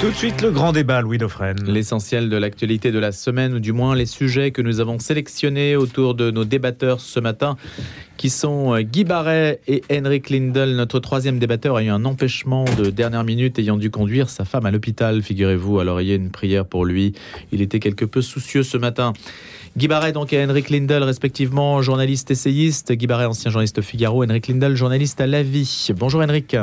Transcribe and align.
Tout 0.00 0.10
de 0.10 0.14
suite, 0.14 0.42
le 0.42 0.52
grand 0.52 0.70
débat, 0.70 1.00
Louis 1.00 1.18
Dauphren. 1.18 1.56
L'essentiel 1.66 2.28
de 2.28 2.36
l'actualité 2.36 2.92
de 2.92 3.00
la 3.00 3.10
semaine, 3.10 3.54
ou 3.54 3.58
du 3.58 3.72
moins 3.72 3.96
les 3.96 4.06
sujets 4.06 4.52
que 4.52 4.62
nous 4.62 4.78
avons 4.78 5.00
sélectionnés 5.00 5.74
autour 5.74 6.14
de 6.14 6.30
nos 6.30 6.44
débatteurs 6.44 7.00
ce 7.00 7.18
matin, 7.18 7.56
qui 8.16 8.30
sont 8.30 8.76
euh, 8.76 8.82
Guy 8.82 9.02
Barret 9.02 9.60
et 9.66 9.82
Henrik 9.90 10.30
Lindel. 10.30 10.76
Notre 10.76 11.00
troisième 11.00 11.40
débatteur 11.40 11.76
a 11.76 11.82
eu 11.82 11.88
un 11.88 12.04
empêchement 12.04 12.64
de 12.78 12.90
dernière 12.90 13.24
minute, 13.24 13.58
ayant 13.58 13.76
dû 13.76 13.90
conduire 13.90 14.30
sa 14.30 14.44
femme 14.44 14.66
à 14.66 14.70
l'hôpital, 14.70 15.20
figurez-vous. 15.20 15.80
Alors, 15.80 16.00
il 16.00 16.06
y 16.06 16.12
a 16.12 16.14
une 16.14 16.30
prière 16.30 16.64
pour 16.64 16.84
lui. 16.84 17.14
Il 17.50 17.60
était 17.60 17.80
quelque 17.80 18.04
peu 18.04 18.22
soucieux 18.22 18.62
ce 18.62 18.78
matin. 18.78 19.14
Guy 19.78 19.86
Barret 19.86 20.10
donc 20.10 20.32
et 20.32 20.44
Henrik 20.44 20.70
Lindel, 20.70 21.04
respectivement 21.04 21.80
journaliste 21.82 22.32
essayiste. 22.32 22.90
Guy 22.90 23.06
Barret, 23.06 23.26
ancien 23.26 23.48
journaliste 23.48 23.80
Figaro. 23.80 24.24
Henrik 24.24 24.48
Lindel, 24.48 24.74
journaliste 24.74 25.20
à 25.20 25.28
La 25.28 25.44
Vie. 25.44 25.90
Bonjour 25.96 26.20
Henrik. 26.20 26.56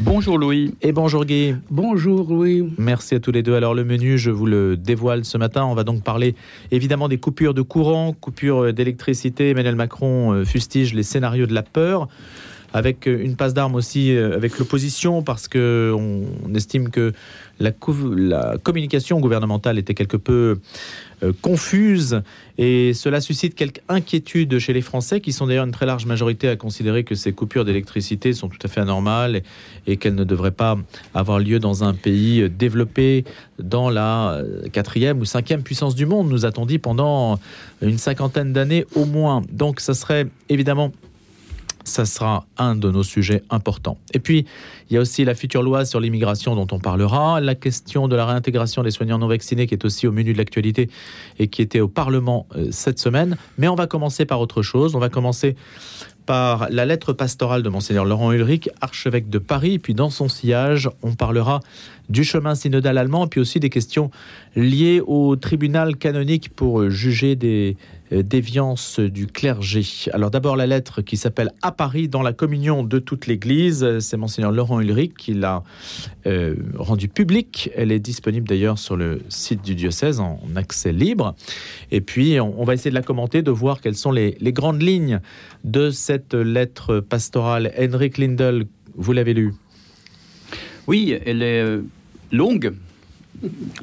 Bonjour 0.00 0.36
Louis. 0.36 0.74
Et 0.82 0.92
bonjour 0.92 1.24
Guy. 1.24 1.54
Bonjour 1.70 2.30
Louis. 2.30 2.70
Merci 2.76 3.14
à 3.14 3.20
tous 3.20 3.32
les 3.32 3.42
deux. 3.42 3.54
Alors 3.54 3.72
le 3.72 3.84
menu, 3.84 4.18
je 4.18 4.30
vous 4.30 4.44
le 4.44 4.76
dévoile 4.76 5.24
ce 5.24 5.38
matin. 5.38 5.64
On 5.64 5.72
va 5.72 5.82
donc 5.82 6.04
parler 6.04 6.34
évidemment 6.70 7.08
des 7.08 7.16
coupures 7.16 7.54
de 7.54 7.62
courant, 7.62 8.12
coupures 8.12 8.70
d'électricité. 8.74 9.48
Emmanuel 9.48 9.74
Macron 9.74 10.34
euh, 10.34 10.44
fustige 10.44 10.92
les 10.92 11.04
scénarios 11.04 11.46
de 11.46 11.54
la 11.54 11.62
peur 11.62 12.06
avec 12.72 13.06
une 13.06 13.36
passe 13.36 13.54
d'armes 13.54 13.74
aussi 13.74 14.14
euh, 14.14 14.36
avec 14.36 14.58
l'opposition 14.58 15.22
parce 15.22 15.48
que 15.48 15.94
on 15.96 16.54
estime 16.54 16.90
que 16.90 17.12
la, 17.60 17.72
la 18.16 18.56
communication 18.62 19.20
gouvernementale 19.20 19.78
était 19.78 19.94
quelque 19.94 20.16
peu 20.16 20.32
euh, 20.32 20.60
confuse 21.42 22.22
et 22.58 22.92
cela 22.92 23.20
suscite 23.20 23.54
quelques 23.54 23.80
inquiétudes 23.88 24.58
chez 24.58 24.72
les 24.72 24.80
Français 24.80 25.20
qui 25.20 25.32
sont 25.32 25.46
d'ailleurs 25.46 25.64
une 25.64 25.72
très 25.72 25.86
large 25.86 26.06
majorité 26.06 26.48
à 26.48 26.56
considérer 26.56 27.04
que 27.04 27.14
ces 27.14 27.32
coupures 27.32 27.64
d'électricité 27.64 28.32
sont 28.32 28.48
tout 28.48 28.58
à 28.62 28.68
fait 28.68 28.80
anormales 28.80 29.42
et, 29.86 29.96
qu'elles 29.96 30.14
ne 30.14 30.24
devraient 30.24 30.50
pas 30.50 30.76
avoir 31.14 31.38
lieu 31.38 31.58
dans 31.58 31.84
un 31.84 31.94
pays 31.94 32.48
développé 32.50 33.24
dans 33.58 33.90
la 33.90 34.32
euh, 34.32 34.68
quatrième 34.72 35.20
ou 35.20 35.24
cinquième 35.24 35.62
puissance 35.62 35.94
du 35.94 36.06
monde, 36.06 36.28
nous 36.28 36.46
a-t-on 36.46 36.66
dit 36.66 36.78
pendant 36.78 37.38
une 37.82 37.98
cinquantaine 37.98 38.52
d'années 38.52 38.84
au 38.94 39.04
moins. 39.04 39.42
Donc 39.52 39.80
ça 39.80 39.94
serait 39.94 40.26
évidemment 40.48 40.92
ça 41.88 42.04
sera 42.04 42.46
un 42.56 42.76
de 42.76 42.90
nos 42.90 43.02
sujets 43.02 43.42
importants. 43.50 43.98
Et 44.14 44.18
puis, 44.18 44.46
il 44.88 44.94
y 44.94 44.96
a 44.96 45.00
aussi 45.00 45.24
la 45.24 45.34
future 45.34 45.62
loi 45.62 45.84
sur 45.84 46.00
l'immigration 46.00 46.54
dont 46.54 46.66
on 46.70 46.78
parlera, 46.78 47.40
la 47.40 47.54
question 47.54 48.08
de 48.08 48.16
la 48.16 48.26
réintégration 48.26 48.82
des 48.82 48.90
soignants 48.90 49.18
non 49.18 49.28
vaccinés 49.28 49.66
qui 49.66 49.74
est 49.74 49.84
aussi 49.84 50.06
au 50.06 50.12
menu 50.12 50.32
de 50.32 50.38
l'actualité 50.38 50.88
et 51.38 51.48
qui 51.48 51.62
était 51.62 51.80
au 51.80 51.88
Parlement 51.88 52.46
euh, 52.56 52.68
cette 52.70 52.98
semaine. 52.98 53.36
Mais 53.58 53.68
on 53.68 53.74
va 53.74 53.86
commencer 53.86 54.24
par 54.24 54.40
autre 54.40 54.62
chose. 54.62 54.94
On 54.94 55.00
va 55.00 55.08
commencer 55.08 55.56
par 56.28 56.68
la 56.68 56.84
lettre 56.84 57.14
pastorale 57.14 57.62
de 57.62 57.70
monseigneur 57.70 58.04
Laurent 58.04 58.32
Ulrich, 58.32 58.68
archevêque 58.82 59.30
de 59.30 59.38
Paris. 59.38 59.78
Puis 59.78 59.94
dans 59.94 60.10
son 60.10 60.28
sillage, 60.28 60.90
on 61.02 61.14
parlera 61.14 61.60
du 62.08 62.24
chemin 62.24 62.54
synodal 62.54 62.98
allemand, 62.98 63.26
puis 63.26 63.40
aussi 63.40 63.60
des 63.60 63.70
questions 63.70 64.10
liées 64.56 65.00
au 65.06 65.36
tribunal 65.36 65.96
canonique 65.96 66.50
pour 66.54 66.88
juger 66.90 67.36
des 67.36 67.76
euh, 68.12 68.22
déviance 68.22 69.00
du 69.00 69.26
clergé. 69.26 69.84
Alors 70.12 70.30
d'abord 70.30 70.56
la 70.56 70.66
lettre 70.66 71.02
qui 71.02 71.18
s'appelle 71.18 71.52
À 71.60 71.72
Paris 71.72 72.08
dans 72.08 72.22
la 72.22 72.32
communion 72.32 72.82
de 72.82 72.98
toute 72.98 73.26
l'Église. 73.26 73.98
C'est 73.98 74.16
monseigneur 74.16 74.50
Laurent 74.50 74.80
Ulrich 74.80 75.12
qui 75.14 75.34
l'a 75.34 75.62
euh, 76.26 76.54
rendue 76.76 77.08
publique. 77.08 77.70
Elle 77.76 77.92
est 77.92 77.98
disponible 77.98 78.48
d'ailleurs 78.48 78.78
sur 78.78 78.96
le 78.96 79.20
site 79.28 79.62
du 79.62 79.74
diocèse 79.74 80.20
en 80.20 80.40
accès 80.56 80.92
libre. 80.92 81.34
Et 81.90 82.00
puis 82.00 82.40
on, 82.40 82.64
va 82.64 82.74
essayer 82.74 82.90
de 82.90 82.94
la 82.94 83.02
commenter, 83.02 83.42
de 83.42 83.50
voir 83.50 83.80
quelles 83.82 83.96
sont 83.96 84.12
les, 84.12 84.38
les 84.40 84.52
grandes 84.54 84.80
lignes 84.80 85.20
de 85.64 85.90
cette 85.90 86.32
lettre 86.32 87.00
pastorale. 87.00 87.72
Henrik 87.78 88.16
Lindel, 88.16 88.66
vous 88.96 89.12
l'avez 89.12 89.34
lu 89.34 89.52
Oui, 90.86 91.14
elle 91.26 91.42
est 91.42 91.62
euh, 91.62 91.82
longue 92.32 92.72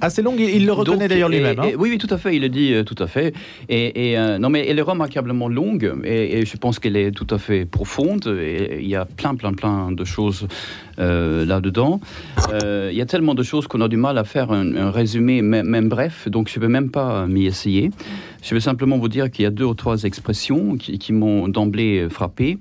Assez 0.02 0.22
longue, 0.22 0.40
il 0.40 0.66
le 0.66 0.74
reconnaît 0.74 1.08
d'ailleurs 1.08 1.30
lui-même. 1.30 1.60
Hein. 1.60 1.70
oui, 1.78 1.92
oui, 1.92 1.98
tout 1.98 2.14
à 2.14 2.18
fait, 2.18 2.36
il 2.36 2.42
le 2.42 2.50
dit 2.50 2.74
euh, 2.74 2.84
tout 2.84 3.02
à 3.02 3.08
fait. 3.08 3.34
Et, 3.70 4.18
euh, 4.18 4.38
non, 4.38 4.50
mais 4.50 4.68
elle 4.68 4.80
est 4.80 4.84
remarquablement 4.84 5.48
longue 5.48 5.94
et, 6.04 6.46
je 6.46 6.58
pense 6.58 6.80
qu'elle 6.80 6.98
est 6.98 7.12
tout 7.12 7.28
à 7.30 7.38
fait 7.38 7.66
profonde. 7.66 8.28
Et 8.42 8.80
il 8.82 8.88
y 8.88 8.96
a 8.96 9.06
plein, 9.06 9.36
plein, 9.36 9.54
plein 9.54 9.92
de 9.92 10.04
choses 10.04 10.48
euh, 11.00 11.46
là-dedans. 11.46 12.00
il 12.52 12.96
y 12.96 13.02
a 13.02 13.06
tellement 13.06 13.36
de 13.36 13.44
choses 13.44 13.68
qu'on 13.68 13.82
a 13.82 13.88
du 13.88 13.98
mal 13.98 14.18
à 14.18 14.24
faire 14.24 14.52
un, 14.52 14.92
résumé, 14.92 15.42
même, 15.42 15.90
bref, 15.90 16.28
donc 16.30 16.50
je 16.50 16.60
ne 16.60 16.66
vais 16.66 16.72
même 16.72 16.92
pas 16.92 17.28
m'y 17.28 17.46
essayer. 17.46 17.92
Je 18.42 18.54
vais 18.54 18.62
simplement 18.62 18.98
vous 18.98 19.10
dire 19.10 19.32
qu'il 19.32 19.44
y 19.44 19.46
a 19.48 19.52
deux 19.52 19.66
ou 19.66 19.74
trois 19.74 20.04
expressions 20.04 20.78
qui 20.78 21.14
m'ont 21.14 21.48
d'emblée 21.48 22.08
frappé. 22.10 22.60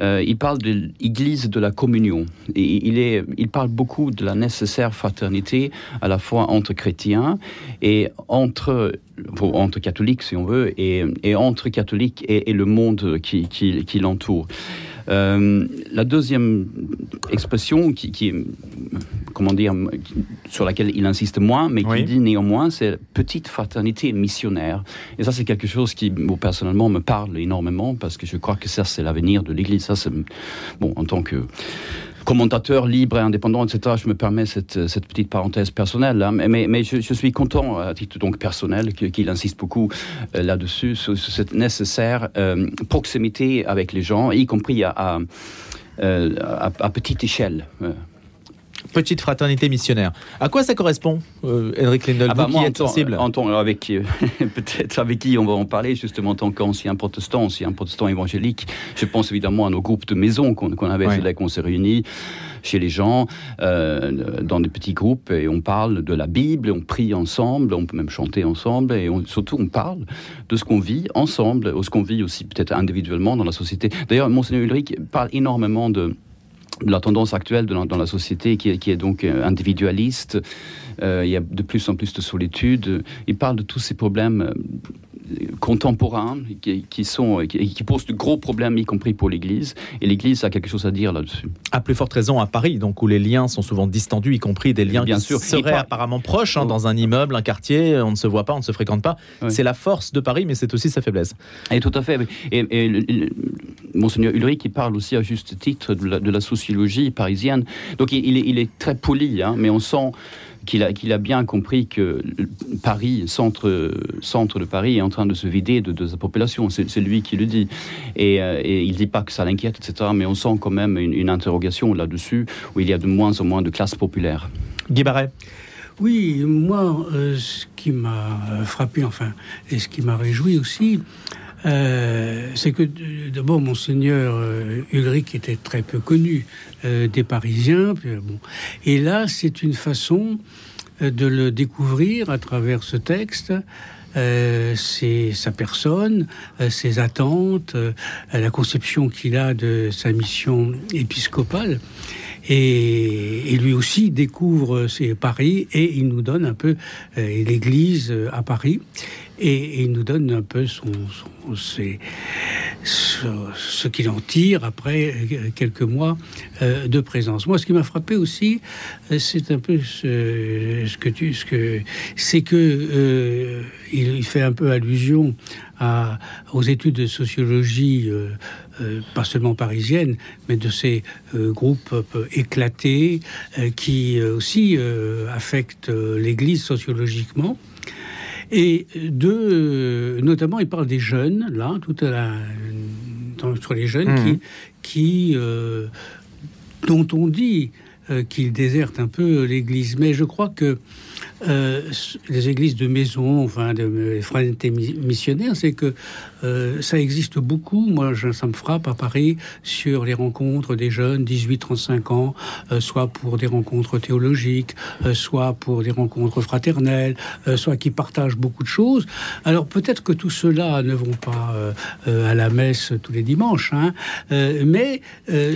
Euh, 0.00 0.22
il 0.26 0.36
parle 0.36 0.58
de 0.58 0.90
l'Église 1.00 1.50
de 1.50 1.60
la 1.60 1.70
communion. 1.70 2.26
Et 2.54 2.86
il, 2.86 3.48
parle 3.48 3.68
beaucoup 3.68 4.10
de 4.10 4.24
la 4.24 4.34
nécessaire 4.34 4.94
fraternité 4.94 5.70
à 6.00 6.08
la 6.08 6.18
fois 6.18 6.50
entre 6.50 6.72
chrétiens 6.72 7.38
et 7.82 8.08
entre, 8.28 8.92
catholiques, 9.80 10.22
si 10.22 10.36
on 10.36 10.44
veut, 10.44 10.72
et, 10.78 11.04
entre 11.34 11.68
catholiques 11.68 12.24
et, 12.28 12.52
le 12.52 12.64
monde 12.64 13.18
qui 13.20 13.98
l'entoure. 14.00 14.46
Euh, 15.08 15.66
la 15.90 16.04
deuxième 16.04 16.68
expression 17.30 17.92
qui, 17.92 18.12
qui, 18.12 18.32
comment 19.32 19.52
dire, 19.52 19.74
sur 20.48 20.64
laquelle 20.64 20.94
il 20.94 21.06
insiste 21.06 21.38
moins, 21.38 21.68
mais 21.68 21.82
qui 21.84 22.04
dit 22.04 22.18
néanmoins, 22.18 22.70
c'est 22.70 22.98
petite 23.14 23.48
fraternité 23.48 24.12
missionnaire. 24.12 24.84
Et 25.18 25.24
ça, 25.24 25.32
c'est 25.32 25.44
quelque 25.44 25.66
chose 25.66 25.94
qui, 25.94 26.12
personnellement, 26.40 26.88
me 26.88 27.00
parle 27.00 27.38
énormément 27.38 27.94
parce 27.94 28.16
que 28.16 28.26
je 28.26 28.36
crois 28.36 28.56
que 28.56 28.68
ça, 28.68 28.84
c'est 28.84 29.02
l'avenir 29.02 29.42
de 29.42 29.52
l'Église. 29.52 29.84
Ça, 29.84 29.96
c'est 29.96 30.12
bon 30.80 30.92
en 30.96 31.04
tant 31.04 31.22
que 31.22 31.44
commentateur 32.24 32.86
libre 32.86 33.18
et 33.18 33.20
indépendant, 33.20 33.64
etc. 33.64 33.96
Je 34.02 34.08
me 34.08 34.14
permets 34.14 34.46
cette, 34.46 34.76
petite 35.06 35.28
parenthèse 35.28 35.70
personnelle, 35.70 36.22
hein. 36.22 36.32
mais, 36.32 36.84
je, 36.84 37.14
suis 37.14 37.32
content, 37.32 37.78
à 37.78 37.94
titre 37.94 38.18
donc 38.18 38.38
personnel, 38.38 38.92
qu'il 38.92 39.28
insiste 39.28 39.58
beaucoup 39.58 39.88
euh, 40.34 40.42
là-dessus, 40.42 40.96
sur, 40.96 41.16
cette 41.16 41.54
nécessaire 41.54 42.28
euh, 42.36 42.68
proximité 42.88 43.66
avec 43.66 43.92
les 43.92 44.02
gens, 44.02 44.30
y 44.30 44.46
compris 44.46 44.84
à, 44.84 45.18
euh, 46.00 46.34
à 46.80 46.90
petite 46.90 47.24
échelle 47.24 47.66
petite 48.92 49.20
fraternité 49.20 49.68
missionnaire. 49.68 50.12
À 50.40 50.48
quoi 50.48 50.62
ça 50.62 50.74
correspond, 50.74 51.18
euh, 51.44 51.72
Henrik 51.80 52.06
Lindel, 52.06 52.28
ah 52.30 52.34
bah 52.34 52.48
qui 52.50 52.58
êtes 52.58 52.78
sensible 52.78 53.16
en, 53.18 53.30
avec 53.54 53.90
euh, 53.90 54.02
peut-être 54.38 54.98
avec 54.98 55.18
qui 55.20 55.38
on 55.38 55.44
va 55.44 55.52
en 55.52 55.64
parler 55.64 55.94
justement 55.94 56.30
en 56.30 56.34
tant 56.34 56.50
qu'ancien 56.50 56.94
protestant, 56.94 57.44
ancien 57.44 57.72
protestant 57.72 58.08
évangélique. 58.08 58.66
Je 58.96 59.06
pense 59.06 59.30
évidemment 59.30 59.66
à 59.66 59.70
nos 59.70 59.80
groupes 59.80 60.06
de 60.06 60.14
maison 60.14 60.54
qu'on 60.54 60.90
avait, 60.90 61.06
ouais. 61.06 61.20
là 61.20 61.34
qu'on 61.34 61.48
s'est 61.48 61.60
réunis 61.60 62.02
chez 62.62 62.78
les 62.78 62.88
gens 62.88 63.26
euh, 63.60 64.40
dans 64.42 64.60
des 64.60 64.68
petits 64.68 64.94
groupes 64.94 65.30
et 65.30 65.48
on 65.48 65.60
parle 65.60 66.02
de 66.02 66.14
la 66.14 66.26
Bible, 66.26 66.70
on 66.70 66.80
prie 66.80 67.12
ensemble, 67.14 67.74
on 67.74 67.86
peut 67.86 67.96
même 67.96 68.10
chanter 68.10 68.44
ensemble 68.44 68.94
et 68.94 69.08
surtout 69.26 69.56
on 69.58 69.66
parle 69.66 70.06
de 70.48 70.56
ce 70.56 70.64
qu'on 70.64 70.80
vit 70.80 71.06
ensemble, 71.14 71.68
ou 71.68 71.82
ce 71.82 71.90
qu'on 71.90 72.02
vit 72.02 72.22
aussi 72.22 72.44
peut-être 72.44 72.72
individuellement 72.72 73.36
dans 73.36 73.44
la 73.44 73.52
société. 73.52 73.90
D'ailleurs, 74.08 74.28
Monseigneur 74.28 74.64
Ulrich 74.64 74.94
parle 75.10 75.28
énormément 75.32 75.90
de 75.90 76.14
la 76.80 77.00
tendance 77.00 77.34
actuelle 77.34 77.66
dans 77.66 77.96
la 77.96 78.06
société 78.06 78.56
qui 78.56 78.70
est, 78.70 78.96
donc 78.96 79.24
euh, 79.24 79.44
individualiste. 79.44 80.40
Euh, 81.02 81.22
il 81.24 81.30
y 81.30 81.36
a 81.36 81.40
de 81.40 81.62
plus 81.62 81.88
en 81.88 81.96
plus 81.96 82.12
de 82.12 82.20
solitude. 82.20 83.04
Il 83.26 83.36
parle 83.36 83.56
de 83.56 83.62
tous 83.62 83.78
ces 83.78 83.94
problèmes 83.94 84.42
euh, 84.42 84.52
contemporains 85.60 86.38
qui, 86.60 87.04
sont, 87.04 87.44
qui, 87.46 87.82
posent 87.84 88.06
de 88.06 88.12
gros 88.12 88.36
problèmes, 88.36 88.78
y 88.78 88.84
compris 88.84 89.14
pour 89.14 89.30
l'Église. 89.30 89.74
Et 90.00 90.06
l'Église 90.06 90.44
a 90.44 90.50
quelque 90.50 90.68
chose 90.68 90.86
à 90.86 90.90
dire 90.90 91.12
là-dessus. 91.12 91.48
À 91.70 91.80
plus 91.80 91.94
forte 91.94 92.12
raison 92.12 92.40
à 92.40 92.46
Paris, 92.46 92.78
donc 92.78 93.02
où 93.02 93.06
les 93.06 93.18
liens 93.18 93.48
sont 93.48 93.62
souvent 93.62 93.86
distendus, 93.86 94.34
y 94.34 94.38
compris 94.38 94.74
des 94.74 94.84
liens 94.84 95.04
Bien 95.04 95.16
qui 95.16 95.22
sûr. 95.22 95.40
seraient 95.40 95.72
apparemment 95.72 96.20
proches 96.20 96.56
hein, 96.56 96.66
dans 96.66 96.86
un 96.86 96.96
immeuble, 96.96 97.34
un 97.36 97.42
quartier, 97.42 97.96
on 98.00 98.10
ne 98.10 98.16
se 98.16 98.26
voit 98.26 98.44
pas, 98.44 98.54
on 98.54 98.58
ne 98.58 98.62
se 98.62 98.72
fréquente 98.72 99.02
pas. 99.02 99.16
C'est 99.48 99.62
la 99.62 99.74
force 99.74 100.12
de 100.12 100.20
Paris, 100.20 100.44
mais 100.46 100.54
c'est 100.54 100.72
aussi 100.74 100.90
sa 100.90 101.02
faiblesse. 101.02 101.34
Et 101.70 101.80
tout 101.80 101.92
à 101.94 102.02
fait. 102.02 102.18
Et, 102.50 102.66
et 102.70 103.32
Monseigneur 103.94 104.34
Ulrich, 104.34 104.60
qui 104.60 104.68
parle 104.68 104.96
aussi 104.96 105.16
à 105.16 105.22
juste 105.22 105.58
titre 105.58 105.94
de 105.94 106.30
la, 106.30 106.40
sociologie 106.40 107.10
parisienne. 107.10 107.64
Donc 107.98 108.12
il, 108.12 108.36
il, 108.36 108.58
est, 108.58 108.68
très 108.78 108.94
poli, 108.94 109.42
hein, 109.42 109.54
mais 109.56 109.70
on 109.70 109.78
sent 109.78 110.10
qu'il 110.66 110.82
a, 110.82 110.92
qu'il 110.92 111.12
a, 111.12 111.18
bien 111.18 111.44
compris 111.44 111.86
que 111.86 112.22
Paris, 112.82 113.24
centre, 113.26 113.92
centre 114.20 114.58
de 114.58 114.64
Paris, 114.64 114.98
est 114.98 115.02
en 115.02 115.08
train 115.08 115.26
de 115.26 115.34
se 115.34 115.46
vider 115.46 115.80
de, 115.80 116.06
sa 116.06 116.16
population. 116.16 116.68
C'est, 116.70 117.00
lui 117.00 117.22
qui 117.22 117.36
le 117.36 117.46
dit. 117.46 117.68
Euh, 118.18 118.60
et, 118.62 118.84
il 118.84 118.92
ne 118.92 118.96
dit 118.96 119.06
pas 119.06 119.22
que 119.22 119.32
ça 119.32 119.44
l'inquiète, 119.44 119.78
etc. 119.78 120.10
Mais 120.14 120.26
on 120.26 120.34
sent 120.34 120.56
quand 120.60 120.70
même 120.70 120.98
une, 120.98 121.30
interrogation 121.30 121.94
là-dessus, 121.94 122.46
où 122.74 122.80
il 122.80 122.88
y 122.88 122.92
a 122.92 122.98
de 122.98 123.06
moins 123.06 123.40
en 123.40 123.44
moins 123.44 123.62
de 123.62 123.70
classes 123.70 123.94
populaires. 123.94 124.50
Guy 124.90 125.02
Barret. 125.02 125.30
Oui, 126.00 126.42
moi, 126.44 127.06
euh, 127.12 127.36
ce 127.38 127.66
qui 127.76 127.92
m'a 127.92 128.64
frappé, 128.64 129.04
enfin, 129.04 129.32
et 129.70 129.78
ce 129.78 129.88
qui 129.88 130.02
m'a 130.02 130.16
réjoui 130.16 130.58
aussi, 130.58 131.00
euh, 131.64 132.50
c'est 132.54 132.72
que 132.72 132.82
d'abord 133.32 133.60
monseigneur 133.60 134.34
euh, 134.36 134.82
Ulrich 134.92 135.34
était 135.34 135.56
très 135.56 135.82
peu 135.82 135.98
connu 135.98 136.46
euh, 136.84 137.08
des 137.08 137.24
Parisiens. 137.24 137.94
bon. 137.94 138.38
Et 138.84 138.98
là, 138.98 139.26
c'est 139.28 139.62
une 139.62 139.72
façon 139.72 140.38
de 141.00 141.26
le 141.26 141.50
découvrir 141.50 142.30
à 142.30 142.38
travers 142.38 142.82
ce 142.82 142.96
texte. 142.96 143.52
c'est 144.14 145.32
sa 145.32 145.50
personne, 145.50 146.26
ses 146.68 146.98
attentes, 146.98 147.74
la 148.32 148.50
conception 148.50 149.08
qu'il 149.08 149.36
a 149.36 149.54
de 149.54 149.88
sa 149.90 150.12
mission 150.12 150.72
épiscopale. 150.92 151.80
et, 152.48 153.58
lui 153.60 153.72
aussi 153.72 154.10
découvre 154.10 154.86
Paris 155.18 155.66
et 155.72 155.92
il 155.96 156.08
nous 156.08 156.22
donne 156.22 156.44
un 156.44 156.54
peu 156.54 156.76
l'Église 157.16 158.14
à 158.32 158.42
Paris 158.42 158.80
et, 159.42 159.82
il 159.82 159.92
nous 159.92 160.04
donne 160.04 160.30
un 160.30 160.42
peu 160.42 160.66
son, 160.66 160.92
ce, 162.84 163.88
qu'il 163.88 164.08
en 164.08 164.20
tire 164.20 164.64
après 164.64 165.14
quelques 165.54 165.82
mois 165.82 166.16
de 166.60 167.00
présence. 167.00 167.46
Moi, 167.46 167.58
ce 167.58 167.66
qui 167.66 167.72
m'a 167.72 167.82
frappé 167.82 168.16
aussi, 168.16 168.60
c'est 169.18 169.50
un 169.50 169.58
peu 169.58 169.78
ce, 169.78 170.96
que 170.96 171.08
tu, 171.08 171.34
ce 171.34 171.44
que 171.44 171.80
c'est 172.16 172.42
que 172.42 173.62
il 173.92 174.24
fait 174.24 174.42
un 174.42 174.52
peu 174.52 174.70
allusion 174.70 175.34
à, 175.78 176.18
aux 176.52 176.62
études 176.62 176.94
de 176.94 177.06
sociologie 177.06 178.10
euh, 178.80 179.00
pas 179.14 179.24
seulement 179.24 179.54
parisienne, 179.54 180.16
mais 180.48 180.56
de 180.56 180.70
ces 180.70 181.02
euh, 181.34 181.52
groupes 181.52 181.94
éclatés 182.32 183.20
euh, 183.58 183.70
qui 183.70 184.20
aussi 184.22 184.78
affectent 185.30 185.90
l'Église 185.90 186.62
sociologiquement. 186.62 187.58
Et 188.52 188.86
de, 188.94 190.20
notamment, 190.22 190.58
il 190.58 190.68
parle 190.68 190.86
des 190.86 190.98
jeunes, 190.98 191.50
là, 191.52 191.78
tout 191.80 191.96
à 192.02 192.10
la, 192.10 192.34
sur 193.60 193.74
les 193.74 193.86
jeunes 193.86 194.14
qui, 194.14 194.32
mmh. 194.32 194.38
qui 194.82 195.36
dont 196.86 197.06
on 197.12 197.28
dit 197.28 197.70
qu'ils 198.28 198.52
désertent 198.52 199.00
un 199.00 199.08
peu 199.08 199.44
l'Église. 199.44 199.96
Mais 199.98 200.12
je 200.12 200.24
crois 200.24 200.50
que 200.50 200.78
les 201.44 202.48
églises 202.48 202.76
de 202.76 202.86
maison, 202.86 203.44
enfin, 203.44 203.74
de 203.74 204.20
fraternités 204.22 204.70
missionnaires, 204.70 205.56
c'est 205.56 205.72
que 205.72 205.94
euh, 206.44 206.82
ça 206.82 206.98
existe 206.98 207.38
beaucoup. 207.38 207.86
Moi, 207.86 208.12
ça 208.32 208.46
me 208.46 208.52
frappe 208.52 208.88
à 208.88 208.94
Paris 208.94 209.36
sur 209.62 210.04
les 210.04 210.14
rencontres 210.14 210.74
des 210.74 210.90
jeunes 210.90 211.24
18-35 211.24 212.12
ans, 212.12 212.34
euh, 212.70 212.80
soit 212.80 213.06
pour 213.08 213.38
des 213.38 213.46
rencontres 213.46 213.98
théologiques, 213.98 214.74
euh, 215.06 215.14
soit 215.14 215.54
pour 215.54 215.82
des 215.82 215.90
rencontres 215.90 216.40
fraternelles, 216.40 217.16
soit 217.56 217.76
qui 217.76 217.90
partagent 217.90 218.36
beaucoup 218.36 218.62
de 218.62 218.68
choses. 218.68 219.06
Alors 219.44 219.66
peut-être 219.66 220.02
que 220.02 220.12
tout 220.12 220.30
cela 220.30 220.82
ne 220.82 220.94
vont 220.94 221.12
pas 221.12 221.54
à 222.06 222.34
la 222.34 222.50
messe 222.50 222.92
tous 223.02 223.12
les 223.12 223.22
dimanches, 223.22 223.72
hein, 223.72 223.92
mais 224.30 225.00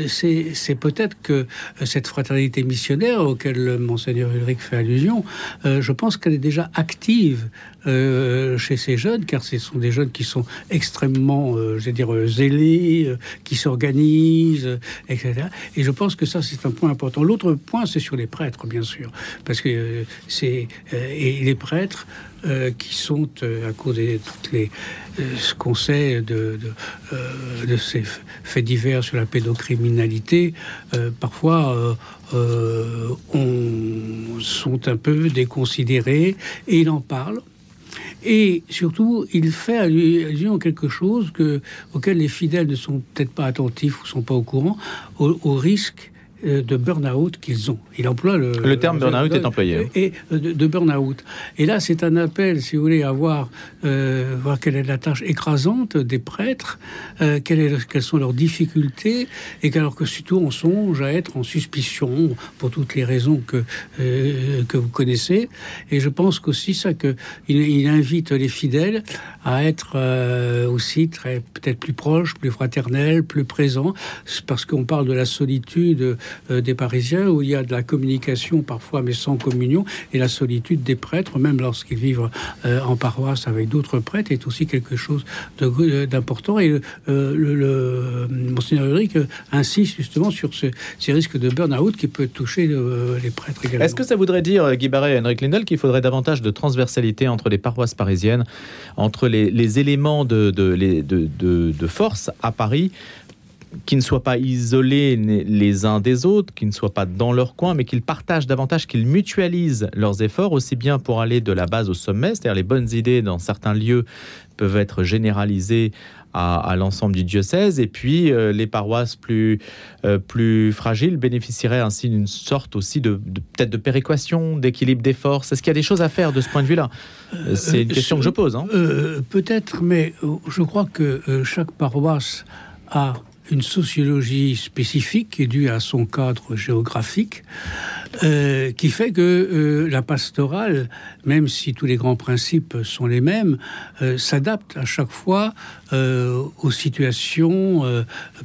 c'est 0.08 0.74
peut-être 0.78 1.16
que 1.22 1.46
cette 1.84 2.06
fraternité 2.06 2.62
missionnaire 2.62 3.20
auquel 3.20 3.78
monseigneur 3.78 4.30
Ulrich 4.34 4.58
fait 4.58 4.76
allusion, 4.76 5.24
je 5.64 5.92
pense 5.92 6.16
qu'elle 6.16 6.34
est 6.34 6.38
déjà 6.38 6.70
active 6.74 7.48
euh, 7.86 8.58
chez 8.58 8.76
ces 8.76 8.96
jeunes, 8.96 9.24
car 9.24 9.44
ce 9.44 9.58
sont 9.58 9.78
des 9.78 9.92
jeunes 9.92 10.10
qui 10.10 10.24
sont 10.24 10.44
extrêmement, 10.70 11.54
euh, 11.54 11.78
je 11.78 11.84
vais 11.84 11.92
dire, 11.92 12.12
euh, 12.12 12.26
zélés, 12.26 13.14
qui 13.44 13.54
s'organisent, 13.54 14.80
etc. 15.08 15.34
Et 15.76 15.84
je 15.84 15.90
pense 15.92 16.16
que 16.16 16.26
ça, 16.26 16.42
c'est 16.42 16.66
un 16.66 16.72
point 16.72 16.90
important. 16.90 17.22
L'autre 17.22 17.52
point, 17.52 17.86
c'est 17.86 18.00
sur 18.00 18.16
les 18.16 18.26
prêtres, 18.26 18.66
bien 18.66 18.82
sûr, 18.82 19.12
parce 19.44 19.60
que 19.60 20.04
c'est 20.26 20.66
et 20.92 21.44
les 21.44 21.54
prêtres 21.54 22.06
qui 22.78 22.94
sont 22.94 23.28
à 23.68 23.72
cause 23.72 23.96
de 23.96 24.18
toutes 24.18 24.52
les 24.52 24.70
ce 25.18 25.54
qu'on 25.54 25.74
sait 25.74 26.20
de, 26.20 26.58
ces 27.78 28.04
faits 28.44 28.64
divers 28.64 29.02
sur 29.02 29.16
la 29.16 29.26
pédocriminalité, 29.26 30.54
parfois 31.20 31.96
on, 32.32 33.56
sont 34.40 34.88
un 34.88 34.96
peu 34.96 35.28
déconsidérés 35.28 36.36
et 36.68 36.80
il 36.80 36.90
en 36.90 37.00
parle. 37.00 37.40
Et 38.24 38.64
surtout, 38.68 39.26
il 39.32 39.52
fait 39.52 39.78
allusion 39.78 40.56
à 40.56 40.58
quelque 40.58 40.88
chose 40.88 41.30
que, 41.32 41.60
auquel 41.94 42.18
les 42.18 42.28
fidèles 42.28 42.66
ne 42.66 42.74
sont 42.74 43.00
peut-être 43.14 43.30
pas 43.30 43.44
attentifs 43.46 44.02
ou 44.02 44.06
sont 44.06 44.22
pas 44.22 44.34
au 44.34 44.42
courant, 44.42 44.76
au, 45.18 45.54
risque 45.54 46.10
euh, 46.10 46.15
de 46.44 46.76
burn-out 46.76 47.38
qu'ils 47.40 47.70
ont. 47.70 47.78
Il 47.98 48.08
emploie 48.08 48.36
le, 48.36 48.52
le 48.52 48.78
terme 48.78 48.98
burn-out 48.98 49.32
est 49.32 49.44
employé. 49.44 49.76
Hein. 49.78 49.88
Et 49.94 50.12
euh, 50.32 50.38
de, 50.38 50.66
burn-out. 50.66 51.24
Et 51.58 51.66
là, 51.66 51.80
c'est 51.80 52.04
un 52.04 52.16
appel, 52.16 52.60
si 52.60 52.76
vous 52.76 52.82
voulez, 52.82 53.02
à 53.02 53.12
voir, 53.12 53.48
euh, 53.84 54.36
voir 54.40 54.60
quelle 54.60 54.76
est 54.76 54.82
la 54.82 54.98
tâche 54.98 55.22
écrasante 55.22 55.96
des 55.96 56.18
prêtres, 56.18 56.78
quelle 57.18 57.60
est, 57.60 57.86
quelles 57.88 58.02
sont 58.02 58.18
leurs 58.18 58.34
difficultés, 58.34 59.28
et 59.62 59.70
qu'alors 59.70 59.94
que 59.94 60.04
surtout 60.04 60.36
on 60.36 60.50
songe 60.50 61.00
à 61.02 61.12
être 61.12 61.36
en 61.36 61.42
suspicion 61.42 62.36
pour 62.58 62.70
toutes 62.70 62.94
les 62.94 63.04
raisons 63.04 63.42
que 63.46 63.64
que 63.96 64.76
vous 64.76 64.88
connaissez. 64.88 65.48
Et 65.90 66.00
je 66.00 66.08
pense 66.08 66.40
qu'aussi 66.40 66.74
ça 66.74 66.94
que 66.94 67.16
il, 67.48 67.86
invite 67.86 68.32
les 68.32 68.48
fidèles 68.48 69.02
à 69.46 69.64
être 69.64 69.96
aussi 70.66 71.08
très 71.08 71.40
peut-être 71.54 71.78
plus 71.78 71.92
proches, 71.92 72.34
plus 72.34 72.50
fraternels, 72.50 73.22
plus 73.22 73.44
présents, 73.44 73.94
parce 74.46 74.64
qu'on 74.64 74.84
parle 74.84 75.06
de 75.06 75.12
la 75.12 75.24
solitude 75.24 76.16
euh, 76.50 76.60
des 76.60 76.74
Parisiens, 76.74 77.28
où 77.28 77.42
il 77.42 77.50
y 77.50 77.54
a 77.54 77.62
de 77.62 77.72
la 77.72 77.82
communication 77.82 78.62
parfois, 78.62 79.02
mais 79.02 79.12
sans 79.12 79.36
communion, 79.36 79.84
et 80.12 80.18
la 80.18 80.28
solitude 80.28 80.82
des 80.82 80.96
prêtres, 80.96 81.38
même 81.38 81.60
lorsqu'ils 81.60 81.98
vivent 81.98 82.30
euh, 82.64 82.80
en 82.80 82.96
paroisse 82.96 83.48
avec 83.48 83.68
d'autres 83.68 83.98
prêtres, 84.00 84.32
est 84.32 84.46
aussi 84.46 84.66
quelque 84.66 84.96
chose 84.96 85.24
euh, 85.62 86.06
d'important. 86.06 86.58
Et 86.58 86.80
le, 87.06 88.26
Monseigneur 88.28 88.86
Ulrich 88.86 89.16
insiste 89.52 89.96
justement 89.96 90.30
sur 90.30 90.50
ces 90.54 91.12
risques 91.12 91.38
de 91.38 91.48
burn-out 91.48 91.96
qui 91.96 92.06
peuvent 92.06 92.28
toucher 92.28 92.66
les 92.66 93.30
prêtres 93.30 93.64
également. 93.64 93.84
Est-ce 93.84 93.94
que 93.94 94.02
ça 94.02 94.16
voudrait 94.16 94.42
dire, 94.42 94.74
Guy 94.76 94.88
Barret 94.88 95.14
et 95.14 95.18
Henrik 95.18 95.40
Lindel, 95.40 95.64
qu'il 95.64 95.78
faudrait 95.78 96.00
davantage 96.00 96.42
de 96.42 96.50
transversalité 96.50 97.28
entre 97.28 97.48
les 97.48 97.58
paroisses 97.58 97.94
parisiennes, 97.94 98.44
entre 98.96 99.28
les, 99.28 99.35
éléments 99.78 100.24
de, 100.24 100.50
de, 100.50 100.76
de, 100.76 101.72
de 101.72 101.86
force 101.86 102.30
à 102.42 102.52
Paris 102.52 102.90
qui 103.84 103.96
ne 103.96 104.00
soient 104.00 104.22
pas 104.22 104.38
isolés 104.38 105.16
les 105.16 105.84
uns 105.84 106.00
des 106.00 106.24
autres, 106.24 106.54
qui 106.54 106.64
ne 106.66 106.70
soient 106.70 106.94
pas 106.94 107.04
dans 107.04 107.32
leur 107.32 107.54
coin, 107.56 107.74
mais 107.74 107.84
qu'ils 107.84 108.02
partagent 108.02 108.46
davantage, 108.46 108.86
qu'ils 108.86 109.06
mutualisent 109.06 109.90
leurs 109.94 110.22
efforts, 110.22 110.52
aussi 110.52 110.76
bien 110.76 110.98
pour 110.98 111.20
aller 111.20 111.40
de 111.40 111.52
la 111.52 111.66
base 111.66 111.90
au 111.90 111.94
sommet, 111.94 112.28
c'est-à-dire 112.28 112.54
les 112.54 112.62
bonnes 112.62 112.90
idées 112.92 113.22
dans 113.22 113.38
certains 113.38 113.74
lieux 113.74 114.04
peuvent 114.56 114.76
être 114.76 115.02
généralisées 115.02 115.92
à, 116.36 116.76
l'ensemble 116.76 117.14
du 117.14 117.24
diocèse, 117.24 117.80
et 117.80 117.86
puis 117.86 118.30
euh, 118.30 118.52
les 118.52 118.66
paroisses 118.66 119.16
plus, 119.16 119.58
euh, 120.04 120.18
plus 120.18 120.70
fragiles 120.72 121.16
bénéficieraient 121.16 121.80
ainsi 121.80 122.10
d'une 122.10 122.26
sorte 122.26 122.76
aussi 122.76 123.00
de, 123.00 123.14
peut-être 123.14 123.70
de 123.70 123.78
péréquation, 123.78 124.58
d'équilibre 124.58 125.00
des 125.00 125.14
forces. 125.14 125.52
Est-ce 125.52 125.62
qu'il 125.62 125.70
y 125.70 125.72
a 125.72 125.74
des 125.74 125.82
choses 125.82 126.02
à 126.02 126.10
faire 126.10 126.32
de 126.32 126.42
ce 126.42 126.48
point 126.50 126.62
de 126.62 126.68
vue-là? 126.68 126.90
Euh, 127.34 127.54
C'est 127.54 127.82
une 127.82 127.88
question 127.88 128.16
que 128.18 128.22
je 128.22 128.30
pose. 128.30 128.54
Hein. 128.54 128.66
peut-être, 129.30 129.82
mais 129.82 130.12
je 130.48 130.62
crois 130.62 130.84
que 130.84 131.22
chaque 131.44 131.70
paroisse 131.72 132.44
a 132.90 133.14
une 133.50 133.62
sociologie 133.62 134.56
spécifique 134.56 135.30
qui 135.30 135.42
est 135.42 135.46
due 135.46 135.68
à 135.68 135.80
son 135.80 136.06
cadre 136.06 136.56
géographique, 136.56 137.44
euh, 138.22 138.72
qui 138.72 138.90
fait 138.90 139.12
que 139.12 139.20
euh, 139.20 139.88
la 139.88 140.02
pastorale, 140.02 140.88
même 141.24 141.48
si 141.48 141.74
tous 141.74 141.86
les 141.86 141.96
grands 141.96 142.16
principes 142.16 142.78
sont 142.82 143.06
les 143.06 143.20
mêmes, 143.20 143.58
euh, 144.02 144.18
s'adapte 144.18 144.76
à 144.76 144.84
chaque 144.84 145.10
fois 145.10 145.54
aux 145.92 146.70
situations 146.70 147.84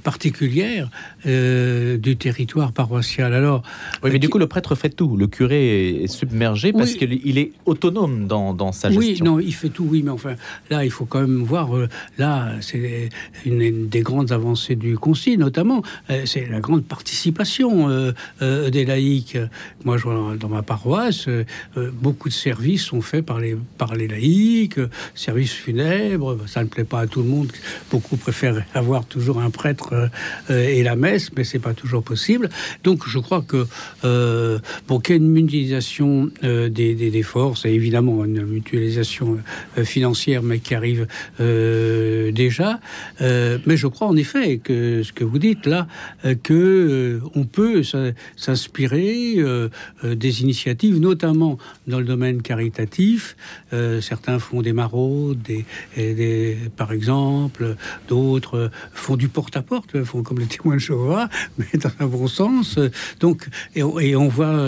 particulières 0.04 0.90
du 1.26 2.18
territoire 2.18 2.72
paroissial. 2.72 3.34
Alors, 3.34 3.64
oui, 4.04 4.12
mais 4.14 4.20
du 4.20 4.30
coup, 4.30 4.38
le 4.38 4.48
prêtre 4.48 4.76
fait 4.76 4.90
tout. 4.90 5.18
Le 5.18 5.28
curé 5.28 6.04
est 6.04 6.08
submergé 6.08 6.74
parce 6.74 6.94
qu'il 6.94 7.38
est 7.38 7.52
autonome 7.66 8.28
dans, 8.28 8.54
dans, 8.54 8.72
sa 8.72 8.90
gestion. 8.90 9.14
Oui, 9.14 9.22
non, 9.24 9.40
il 9.40 9.54
fait 9.54 9.70
tout, 9.70 9.88
oui, 9.90 10.02
mais 10.04 10.12
enfin, 10.12 10.36
là, 10.70 10.86
il 10.86 10.92
faut 10.92 11.06
quand 11.06 11.22
même 11.22 11.44
voir. 11.44 11.70
là, 12.18 12.54
c'est 12.62 13.10
une, 13.46 13.88
des 13.88 14.02
grandes 14.02 14.32
avancées 14.32 14.76
du 14.76 14.98
Concile, 14.98 15.40
notamment, 15.40 15.82
c'est 16.26 16.48
la 16.48 16.60
grande 16.60 16.84
participation 16.84 17.90
des 18.40 18.86
laïcs. 18.86 19.38
Moi, 19.84 19.98
je 19.98 20.04
vois 20.04 20.36
dans 20.40 20.50
ma 20.50 20.62
paroisse, 20.62 21.28
euh, 21.28 21.46
euh, 21.78 21.92
beaucoup 21.92 22.30
de 22.30 22.34
services 22.34 22.84
sont 22.84 23.02
faits 23.02 23.26
par 23.26 23.40
les, 23.40 23.56
par 23.78 23.96
les 23.96 24.08
laïcs, 24.08 24.78
euh, 24.78 24.90
services 25.16 25.54
funèbres, 25.54 26.38
ça 26.48 26.64
ne 26.64 26.70
plaît 26.70 26.84
pas 26.84 27.02
à 27.02 27.08
tout 27.08 27.22
le 27.22 27.30
monde. 27.30 27.31
Beaucoup 27.90 28.18
préfèrent 28.18 28.64
avoir 28.74 29.06
toujours 29.06 29.40
un 29.40 29.50
prêtre 29.50 30.10
et 30.50 30.84
la 30.84 30.96
messe, 30.96 31.32
mais 31.36 31.44
c'est 31.44 31.60
pas 31.60 31.74
toujours 31.74 32.04
possible. 32.04 32.50
Donc, 32.84 33.08
je 33.08 33.20
crois 33.20 33.42
que 33.42 33.68
pour 34.88 35.02
qu'il 35.02 35.16
y 35.16 35.18
ait 35.18 35.22
une 35.22 35.32
mutualisation 35.32 36.30
des, 36.42 36.70
des, 36.96 37.24
forces, 37.24 37.66
et 37.66 37.70
évidemment 37.70 38.26
une 38.26 38.46
mutualisation 38.46 39.40
financière, 39.84 40.44
mais 40.44 40.60
qui 40.60 40.76
arrive 40.76 41.08
déjà, 41.40 42.80
mais 43.20 43.78
je 43.78 43.88
crois 43.88 44.08
en 44.08 44.16
effet 44.16 44.58
que 44.58 45.04
ce 45.04 45.14
que 45.14 45.24
vous 45.24 45.40
dites 45.40 45.66
là, 45.66 45.88
que 46.44 47.22
on 47.36 47.44
peut 47.46 47.84
s'inspirer 48.36 49.36
euh, 49.38 49.70
euh, 50.04 50.16
des 50.16 50.42
initiatives, 50.42 51.00
notamment 51.00 51.58
dans 51.88 52.00
le 52.00 52.06
domaine 52.06 52.42
caritatif. 52.42 53.36
Euh, 53.74 54.02
certains 54.02 54.40
font 54.40 54.62
des 54.62 54.74
maraudes, 54.74 55.42
des, 55.42 56.58
par 56.78 56.92
exemple, 56.92 57.21
d'autres 58.08 58.72
font 58.94 59.16
du 59.16 59.28
porte-à-porte, 59.28 60.04
font 60.04 60.24
comme 60.24 60.40
les 60.40 60.46
témoins 60.46 60.76
de 60.76 60.80
Jéhovah, 60.80 61.30
mais 61.58 61.80
dans 61.80 61.92
un 62.00 62.08
bon 62.08 62.28
sens. 62.28 62.80
Donc, 63.20 63.48
et, 63.76 63.84
on 63.84 64.28
voit 64.28 64.68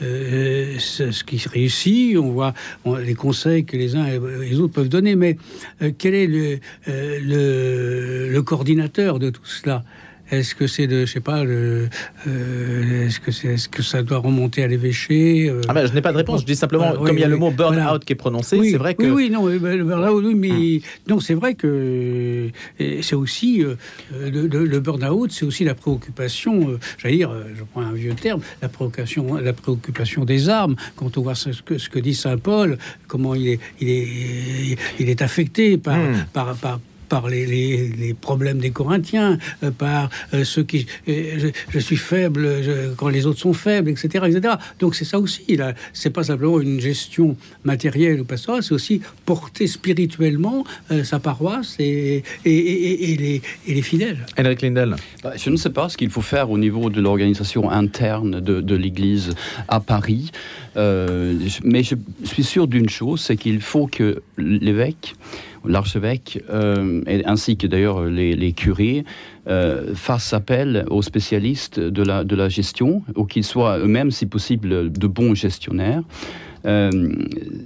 ce, 0.00 1.24
qui 1.24 1.48
réussit, 1.48 2.16
on 2.16 2.30
voit 2.30 2.54
les 3.00 3.14
conseils 3.14 3.64
que 3.64 3.76
les 3.76 3.96
uns 3.96 4.06
et 4.06 4.20
les 4.40 4.60
autres 4.60 4.74
peuvent 4.74 4.88
donner, 4.88 5.16
mais 5.16 5.36
quel 5.98 6.14
est 6.14 6.26
le, 6.26 6.58
le, 6.86 8.28
le 8.30 8.42
coordinateur 8.42 9.18
de 9.18 9.30
tout 9.30 9.44
cela? 9.44 9.84
Est-ce 10.30 10.54
que 10.54 10.66
c'est 10.66 10.86
de, 10.86 11.04
je 11.04 11.12
sais 11.12 11.20
pas, 11.20 11.44
euh, 11.44 11.86
est-ce 12.26 13.20
que 13.20 13.30
c'est, 13.30 13.48
est-ce 13.48 13.68
que 13.68 13.82
ça 13.82 14.02
doit 14.02 14.18
remonter 14.18 14.62
à 14.64 14.66
l'évêché 14.66 15.48
euh, 15.50 15.60
ah 15.68 15.74
ben, 15.74 15.86
Je 15.86 15.92
n'ai 15.92 16.00
pas 16.00 16.12
de 16.12 16.16
réponse. 16.16 16.40
Je 16.40 16.46
dis 16.46 16.56
simplement, 16.56 16.84
Voilà, 16.84 17.00
oui, 17.00 17.06
comme 17.08 17.18
il 17.18 17.20
y 17.20 17.24
a 17.24 17.28
le 17.28 17.36
mot 17.36 17.50
burn-out 17.50 17.76
voilà. 17.84 17.98
qui 17.98 18.12
est 18.14 18.16
prononcé, 18.16 18.56
Oui, 18.58 18.70
c'est 18.70 18.78
vrai 18.78 18.94
que. 18.94 19.02
Oui, 19.04 19.10
oui, 19.10 19.30
non, 19.30 19.44
ben, 19.58 19.76
le 19.78 19.84
burn-out, 19.84 20.24
oui, 20.26 20.34
mais 20.34 20.80
non, 21.08 21.20
c'est 21.20 21.34
vrai 21.34 21.54
que 21.54 22.48
euh, 22.80 22.98
c'est 23.02 23.14
aussi 23.14 23.62
euh, 23.62 23.74
le, 24.12 24.46
le- 24.46 24.64
le 24.64 24.80
burn-out, 24.80 25.30
c'est 25.30 25.44
aussi 25.44 25.64
la 25.64 25.74
préoccupation. 25.74 26.78
J'allais 26.98 27.16
dire, 27.16 27.30
je 27.56 27.62
prends 27.64 27.82
un 27.82 27.92
vieux 27.92 28.14
terme, 28.14 28.40
la 28.62 28.68
préoccupation, 28.68 29.34
la 29.36 29.52
préoccupation 29.52 30.24
des 30.24 30.48
armes. 30.48 30.76
Quand 30.96 31.18
on 31.18 31.22
voit 31.22 31.34
ce 31.34 31.50
que, 31.62 31.76
ce 31.78 31.88
que 31.90 31.98
dit 31.98 32.14
saint 32.14 32.38
Paul, 32.38 32.78
comment 33.08 33.34
il 33.34 33.48
est, 33.48 33.60
il 33.80 33.90
est, 33.90 34.76
il 34.98 35.08
est 35.10 35.22
affecté 35.22 35.76
par, 35.76 35.94
Hmm. 35.98 36.24
par, 36.32 36.54
par 36.56 36.78
par 36.78 36.80
les, 37.28 37.46
les- 37.46 37.88
les 37.88 38.14
problèmes 38.14 38.58
des 38.58 38.70
Corinthiens, 38.70 39.38
euh, 39.62 39.70
par 39.70 40.10
euh, 40.34 40.44
ceux 40.44 40.64
qui... 40.64 40.86
euh, 41.08 41.38
je, 41.38 41.48
je 41.70 41.78
suis 41.78 41.96
faible 41.96 42.62
je- 42.62 42.94
quand 42.94 43.08
les 43.08 43.26
autres 43.26 43.40
sont 43.40 43.52
faibles, 43.52 43.90
etc. 43.90 44.24
etc. 44.28 44.54
Donc 44.80 44.94
c'est 44.94 45.04
ça 45.04 45.18
aussi. 45.18 45.56
là. 45.56 45.74
C'est 45.92 46.10
pas 46.10 46.24
simplement 46.24 46.60
une 46.60 46.80
gestion 46.80 47.36
matérielle 47.64 48.20
ou 48.20 48.24
pastorale, 48.24 48.62
c'est 48.62 48.74
aussi 48.74 49.00
porter 49.24 49.66
spirituellement 49.66 50.64
euh, 50.90 51.04
sa 51.04 51.18
paroisse 51.18 51.76
et, 51.78 52.22
et, 52.44 52.50
et- 52.56 53.12
et 53.12 53.16
les, 53.16 53.42
et 53.68 53.74
les 53.74 53.82
fidèles. 53.82 54.18
Henrik 54.38 54.62
Lindell. 54.62 54.96
Bah, 55.22 55.32
je 55.36 55.50
ne 55.50 55.56
sais 55.56 55.70
pas 55.70 55.88
ce 55.88 55.96
qu'il 55.96 56.10
faut 56.10 56.22
faire 56.22 56.50
au 56.50 56.58
niveau 56.58 56.90
de 56.90 57.00
l'organisation 57.00 57.70
interne 57.70 58.40
de, 58.40 58.60
de 58.60 58.74
l'Église 58.74 59.30
à 59.68 59.80
Paris, 59.80 60.30
Euh, 60.76 61.38
mais 61.62 61.84
je 61.84 61.94
suis 62.24 62.42
sûr 62.42 62.66
d'une 62.66 62.88
chose, 62.88 63.20
c'est 63.20 63.36
qu'il 63.36 63.60
faut 63.60 63.86
que 63.86 64.22
l'évêque, 64.36 65.14
l'archevêque, 65.66 66.42
euh, 66.50 67.02
ainsi 67.24 67.56
que 67.56 67.66
d'ailleurs 67.66 68.04
les, 68.04 68.52
curés, 68.52 69.04
euh, 69.48 69.94
fassent 69.94 70.32
appel 70.32 70.84
aux 70.90 71.02
spécialistes 71.02 71.80
de 71.80 72.02
la, 72.02 72.24
de 72.24 72.36
la 72.36 72.48
gestion, 72.48 73.02
ou 73.16 73.24
qu'ils 73.24 73.44
soient 73.44 73.78
eux-mêmes, 73.78 74.10
si 74.10 74.26
possible, 74.26 74.90
de 74.92 75.06
bons 75.06 75.34
gestionnaires. 75.34 76.02
Euh, 76.66 76.90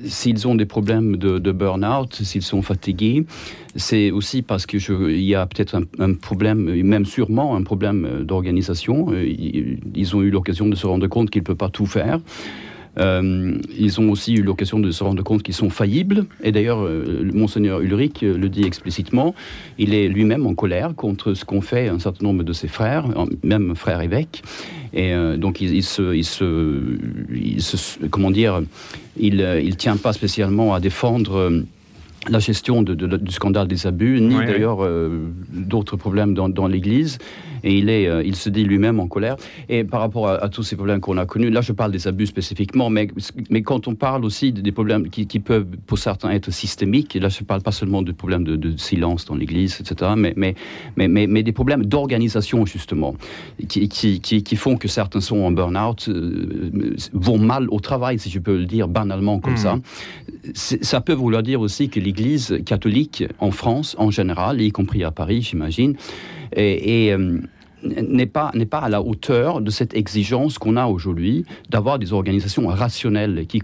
s'ils 0.06 0.48
ont 0.48 0.56
des 0.56 0.66
problèmes 0.66 1.16
de, 1.16 1.52
burn-out, 1.52 2.12
s'ils 2.14 2.42
sont 2.42 2.62
fatigués, 2.62 3.24
c'est 3.76 4.10
aussi 4.10 4.42
parce 4.42 4.66
que 4.66 4.78
je- 4.80 5.10
il 5.10 5.22
y 5.22 5.36
a 5.36 5.46
peut-être 5.46 5.80
un, 6.00 6.14
problème, 6.14 6.82
même 6.82 7.04
sûrement 7.04 7.54
un 7.54 7.62
problème 7.62 8.24
d'organisation. 8.24 9.12
Ils 9.14 10.16
ont 10.16 10.22
eu 10.22 10.30
l'occasion 10.30 10.66
de 10.68 10.74
se 10.74 10.86
rendre 10.86 11.06
compte 11.06 11.30
qu'ils 11.30 11.42
ne 11.42 11.46
peuvent 11.46 11.56
pas 11.56 11.68
tout 11.68 11.86
faire. 11.86 12.18
Euh, 12.98 13.58
ils 13.76 14.00
ont 14.00 14.10
aussi 14.10 14.34
eu 14.34 14.42
l'occasion 14.42 14.78
de 14.78 14.90
se 14.90 15.04
rendre 15.04 15.22
compte 15.22 15.42
qu'ils 15.42 15.54
sont 15.54 15.70
faillibles. 15.70 16.26
Et 16.42 16.52
d'ailleurs, 16.52 16.80
euh, 16.80 17.30
Monseigneur 17.32 17.80
Ulrich 17.80 18.22
euh, 18.22 18.36
le 18.36 18.48
dit 18.48 18.64
explicitement. 18.64 19.34
Il 19.78 19.94
est 19.94 20.08
lui-même 20.08 20.46
en 20.46 20.54
colère 20.54 20.94
contre 20.94 21.34
ce 21.34 21.44
qu'ont 21.44 21.60
fait 21.60 21.88
un 21.88 21.98
certain 21.98 22.24
nombre 22.24 22.42
de 22.42 22.52
ses 22.52 22.68
frères, 22.68 23.06
même 23.42 23.74
frères 23.74 24.00
évêques. 24.00 24.42
Et 24.94 25.12
donc, 25.36 25.60
il, 25.60 25.74
il 25.74 25.84
il 26.14 26.24
se, 27.62 28.08
comment 28.08 28.30
dire, 28.30 28.62
il, 29.18 29.46
il 29.62 29.76
tient 29.76 29.96
pas 29.96 30.12
spécialement 30.12 30.74
à 30.74 30.80
défendre. 30.80 31.62
La 32.30 32.38
gestion 32.38 32.82
de- 32.82 32.94
de- 32.94 33.16
du 33.16 33.32
scandale 33.32 33.68
des 33.68 33.86
abus, 33.86 34.20
ni 34.20 34.34
d'ailleurs 34.46 34.78
euh, 34.84 35.28
d'autres 35.52 35.96
problèmes 35.96 36.34
dans, 36.34 36.48
dans 36.48 36.66
l'Église. 36.68 37.18
Et 37.64 37.76
il, 37.78 37.88
est, 37.90 38.06
euh, 38.06 38.22
il 38.24 38.36
se 38.36 38.50
dit 38.50 38.62
lui-même 38.62 39.00
en 39.00 39.08
colère. 39.08 39.36
Et 39.68 39.82
par 39.82 40.00
rapport 40.00 40.28
à, 40.28 40.34
à 40.44 40.48
tous 40.48 40.62
ces 40.62 40.76
problèmes 40.76 41.00
qu'on 41.00 41.16
a 41.18 41.26
connus, 41.26 41.50
là 41.50 41.60
je 41.60 41.72
parle 41.72 41.90
des 41.90 42.06
abus 42.06 42.26
spécifiquement, 42.26 42.88
mais, 42.88 43.08
mais 43.50 43.62
quand 43.62 43.88
on 43.88 43.96
parle 43.96 44.24
aussi 44.24 44.52
des 44.52 44.70
problèmes 44.70 45.08
qui, 45.10 45.26
qui 45.26 45.40
peuvent 45.40 45.66
pour 45.86 45.98
certains 45.98 46.30
être 46.30 46.52
systémiques, 46.52 47.16
et 47.16 47.20
là 47.20 47.28
je 47.28 47.40
ne 47.40 47.46
parle 47.46 47.62
pas 47.62 47.72
seulement 47.72 48.02
de 48.02 48.12
problèmes 48.12 48.44
de, 48.44 48.54
de 48.54 48.76
silence 48.76 49.24
dans 49.24 49.34
l'Église, 49.34 49.80
etc., 49.80 50.12
mais, 50.16 50.34
mais, 50.36 50.54
mais, 50.96 51.08
mais, 51.08 51.26
mais 51.26 51.42
des 51.42 51.52
problèmes 51.52 51.84
d'organisation 51.84 52.64
justement, 52.64 53.16
qui, 53.68 53.88
qui, 53.88 54.20
qui, 54.20 54.42
qui 54.44 54.56
font 54.56 54.76
que 54.76 54.86
certains 54.86 55.20
sont 55.20 55.38
en 55.38 55.50
burn-out, 55.50 56.08
euh, 56.08 56.94
vont 57.12 57.38
mal 57.38 57.66
au 57.70 57.80
travail, 57.80 58.20
si 58.20 58.30
je 58.30 58.38
peux 58.38 58.56
le 58.56 58.66
dire 58.66 58.86
banalement 58.86 59.40
comme 59.40 59.54
Mhm. 59.54 59.58
ça. 59.58 59.78
Ça 60.54 61.00
peut 61.00 61.12
vouloir 61.12 61.42
dire 61.42 61.60
aussi 61.60 61.88
que 61.88 62.00
l'Église 62.00 62.58
catholique 62.64 63.24
en 63.38 63.50
France, 63.50 63.94
en 63.98 64.10
général, 64.10 64.60
y 64.60 64.70
compris 64.70 65.04
à 65.04 65.10
Paris, 65.10 65.42
j'imagine, 65.42 65.94
euh, 66.56 67.38
n'est 67.82 68.26
pas, 68.26 68.50
n'est 68.54 68.66
pas 68.66 68.78
à 68.78 68.88
la 68.88 69.00
hauteur 69.02 69.60
de 69.60 69.70
cette 69.70 69.94
exigence 69.94 70.58
qu'on 70.58 70.76
a 70.76 70.86
aujourd'hui 70.86 71.44
d'avoir 71.70 71.98
des 72.00 72.12
organisations 72.12 72.66
rationnelles 72.66 73.46
qui, 73.46 73.60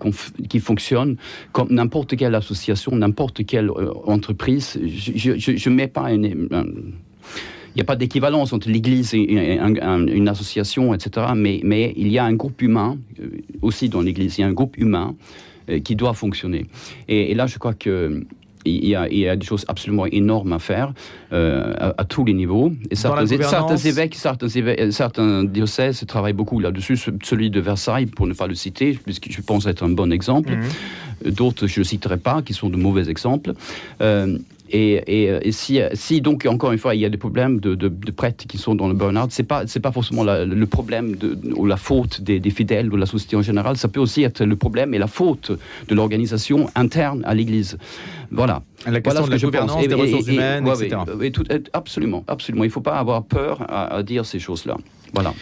qui 0.48 0.60
fonctionnent 0.60 1.16
comme 1.52 1.68
n'importe 1.72 2.14
quelle 2.16 2.34
association, 2.36 2.94
n'importe 2.94 3.44
quelle 3.44 3.70
euh, 3.70 3.90
entreprise. 4.06 4.78
Je 4.84 5.68
ne 5.68 5.74
mets 5.74 5.88
pas 5.88 6.12
il 6.12 7.78
n'y 7.78 7.82
a 7.82 7.84
pas 7.84 7.96
d'équivalence 7.96 8.52
entre 8.52 8.68
l'Église 8.70 9.14
et, 9.14 9.54
et 9.54 9.58
un- 9.58 9.74
un- 9.82 10.06
une 10.06 10.28
association, 10.28 10.94
etc. 10.94 11.26
Mais, 11.34 11.60
mais 11.64 11.92
il 11.96 12.06
y 12.06 12.18
a 12.18 12.24
un 12.24 12.34
groupe 12.34 12.62
humain 12.62 12.96
euh, 13.20 13.30
aussi 13.62 13.88
dans 13.88 14.00
l'Église. 14.00 14.38
Il 14.38 14.42
y 14.42 14.44
a 14.44 14.46
un 14.46 14.52
groupe 14.52 14.78
humain 14.78 15.16
qui 15.84 15.96
doit 15.96 16.14
fonctionner. 16.14 16.66
Et, 17.08 17.30
et 17.30 17.34
là, 17.34 17.46
je 17.46 17.58
crois 17.58 17.74
que 17.74 18.22
il 18.66 18.86
y, 18.88 18.94
a, 18.94 19.06
il 19.10 19.18
y 19.18 19.28
a 19.28 19.36
des 19.36 19.44
choses 19.44 19.66
absolument 19.68 20.06
énormes 20.06 20.54
à 20.54 20.58
faire 20.58 20.94
euh, 21.34 21.74
à, 21.76 21.94
à 21.98 22.04
tous 22.06 22.24
les 22.24 22.32
niveaux. 22.32 22.72
Et 22.90 22.94
certains, 22.96 23.26
évêques, 23.90 24.14
certains, 24.14 24.48
évêques- 24.48 24.80
euh, 24.80 24.90
certains 24.90 25.44
diocèses 25.44 26.02
travaillent 26.08 26.32
beaucoup 26.32 26.60
là-dessus. 26.60 26.96
Ce- 26.96 27.10
Celui 27.22 27.50
de 27.50 27.60
Versailles, 27.60 28.06
pour 28.06 28.26
ne 28.26 28.32
pas 28.32 28.46
le 28.46 28.54
citer, 28.54 28.98
puisque 29.04 29.30
je 29.30 29.42
pense 29.42 29.66
être 29.66 29.82
un 29.84 29.90
bon 29.90 30.10
exemple. 30.10 30.52
Mhm. 30.56 31.30
D'autres, 31.32 31.66
je 31.66 31.80
ne 31.80 31.84
citerai 31.84 32.16
pas, 32.16 32.40
qui 32.40 32.54
sont 32.54 32.70
de 32.70 32.78
mauvais 32.78 33.10
exemples. 33.10 33.52
Euh, 34.00 34.38
et, 34.74 34.94
et- 35.06 35.48
et 35.48 35.52
si, 35.52 35.80
si, 35.94 36.20
donc, 36.20 36.46
encore 36.46 36.72
une 36.72 36.78
fois, 36.78 36.94
il 36.94 37.00
y 37.00 37.04
a 37.04 37.08
des 37.08 37.16
problèmes 37.16 37.60
de, 37.60 37.74
de- 37.74 37.88
de 37.88 38.10
prêtres 38.10 38.44
qui 38.46 38.58
sont 38.58 38.74
dans 38.74 38.88
le 38.88 38.94
burn-out, 38.94 39.30
ce 39.30 39.40
n'est 39.42 39.46
pas, 39.46 39.66
c'est 39.66 39.80
pas 39.80 39.92
forcément 39.92 40.24
la- 40.24 40.44
le 40.44 40.66
problème 40.66 41.14
de, 41.16 41.38
ou 41.54 41.64
la 41.66 41.76
faute 41.76 42.20
des, 42.20 42.40
des 42.40 42.50
fidèles 42.50 42.88
ou 42.88 42.96
de 42.96 43.00
la 43.00 43.06
société 43.06 43.36
en 43.36 43.42
général, 43.42 43.76
ça 43.76 43.88
peut 43.88 44.00
aussi 44.00 44.22
être 44.24 44.44
le 44.44 44.56
problème 44.56 44.92
et 44.94 44.98
la 44.98 45.06
faute 45.06 45.52
de 45.88 45.94
l'organisation 45.94 46.68
interne 46.74 47.22
à 47.24 47.34
l'Église. 47.34 47.78
Voilà. 48.30 48.62
La 48.86 49.00
question 49.00 49.22
Voilà 49.22 49.36
de 49.36 49.42
la 49.42 49.46
gouvernance, 49.46 49.84
Et- 49.84 49.88
des 49.88 49.94
ressources 49.94 50.26
humaines, 50.28 50.64
ouais, 50.68 50.74
etc. 50.86 51.30
tout- 51.32 51.44
absolument, 51.72 52.24
absolument. 52.28 52.64
Il 52.64 52.68
ne 52.68 52.72
faut 52.72 52.80
pas 52.80 52.98
avoir 52.98 53.22
peur 53.24 53.62
à, 53.68 53.94
à 53.94 54.02
dire 54.02 54.26
ces 54.26 54.38
choses-là. 54.40 54.76
Voilà. 55.12 55.32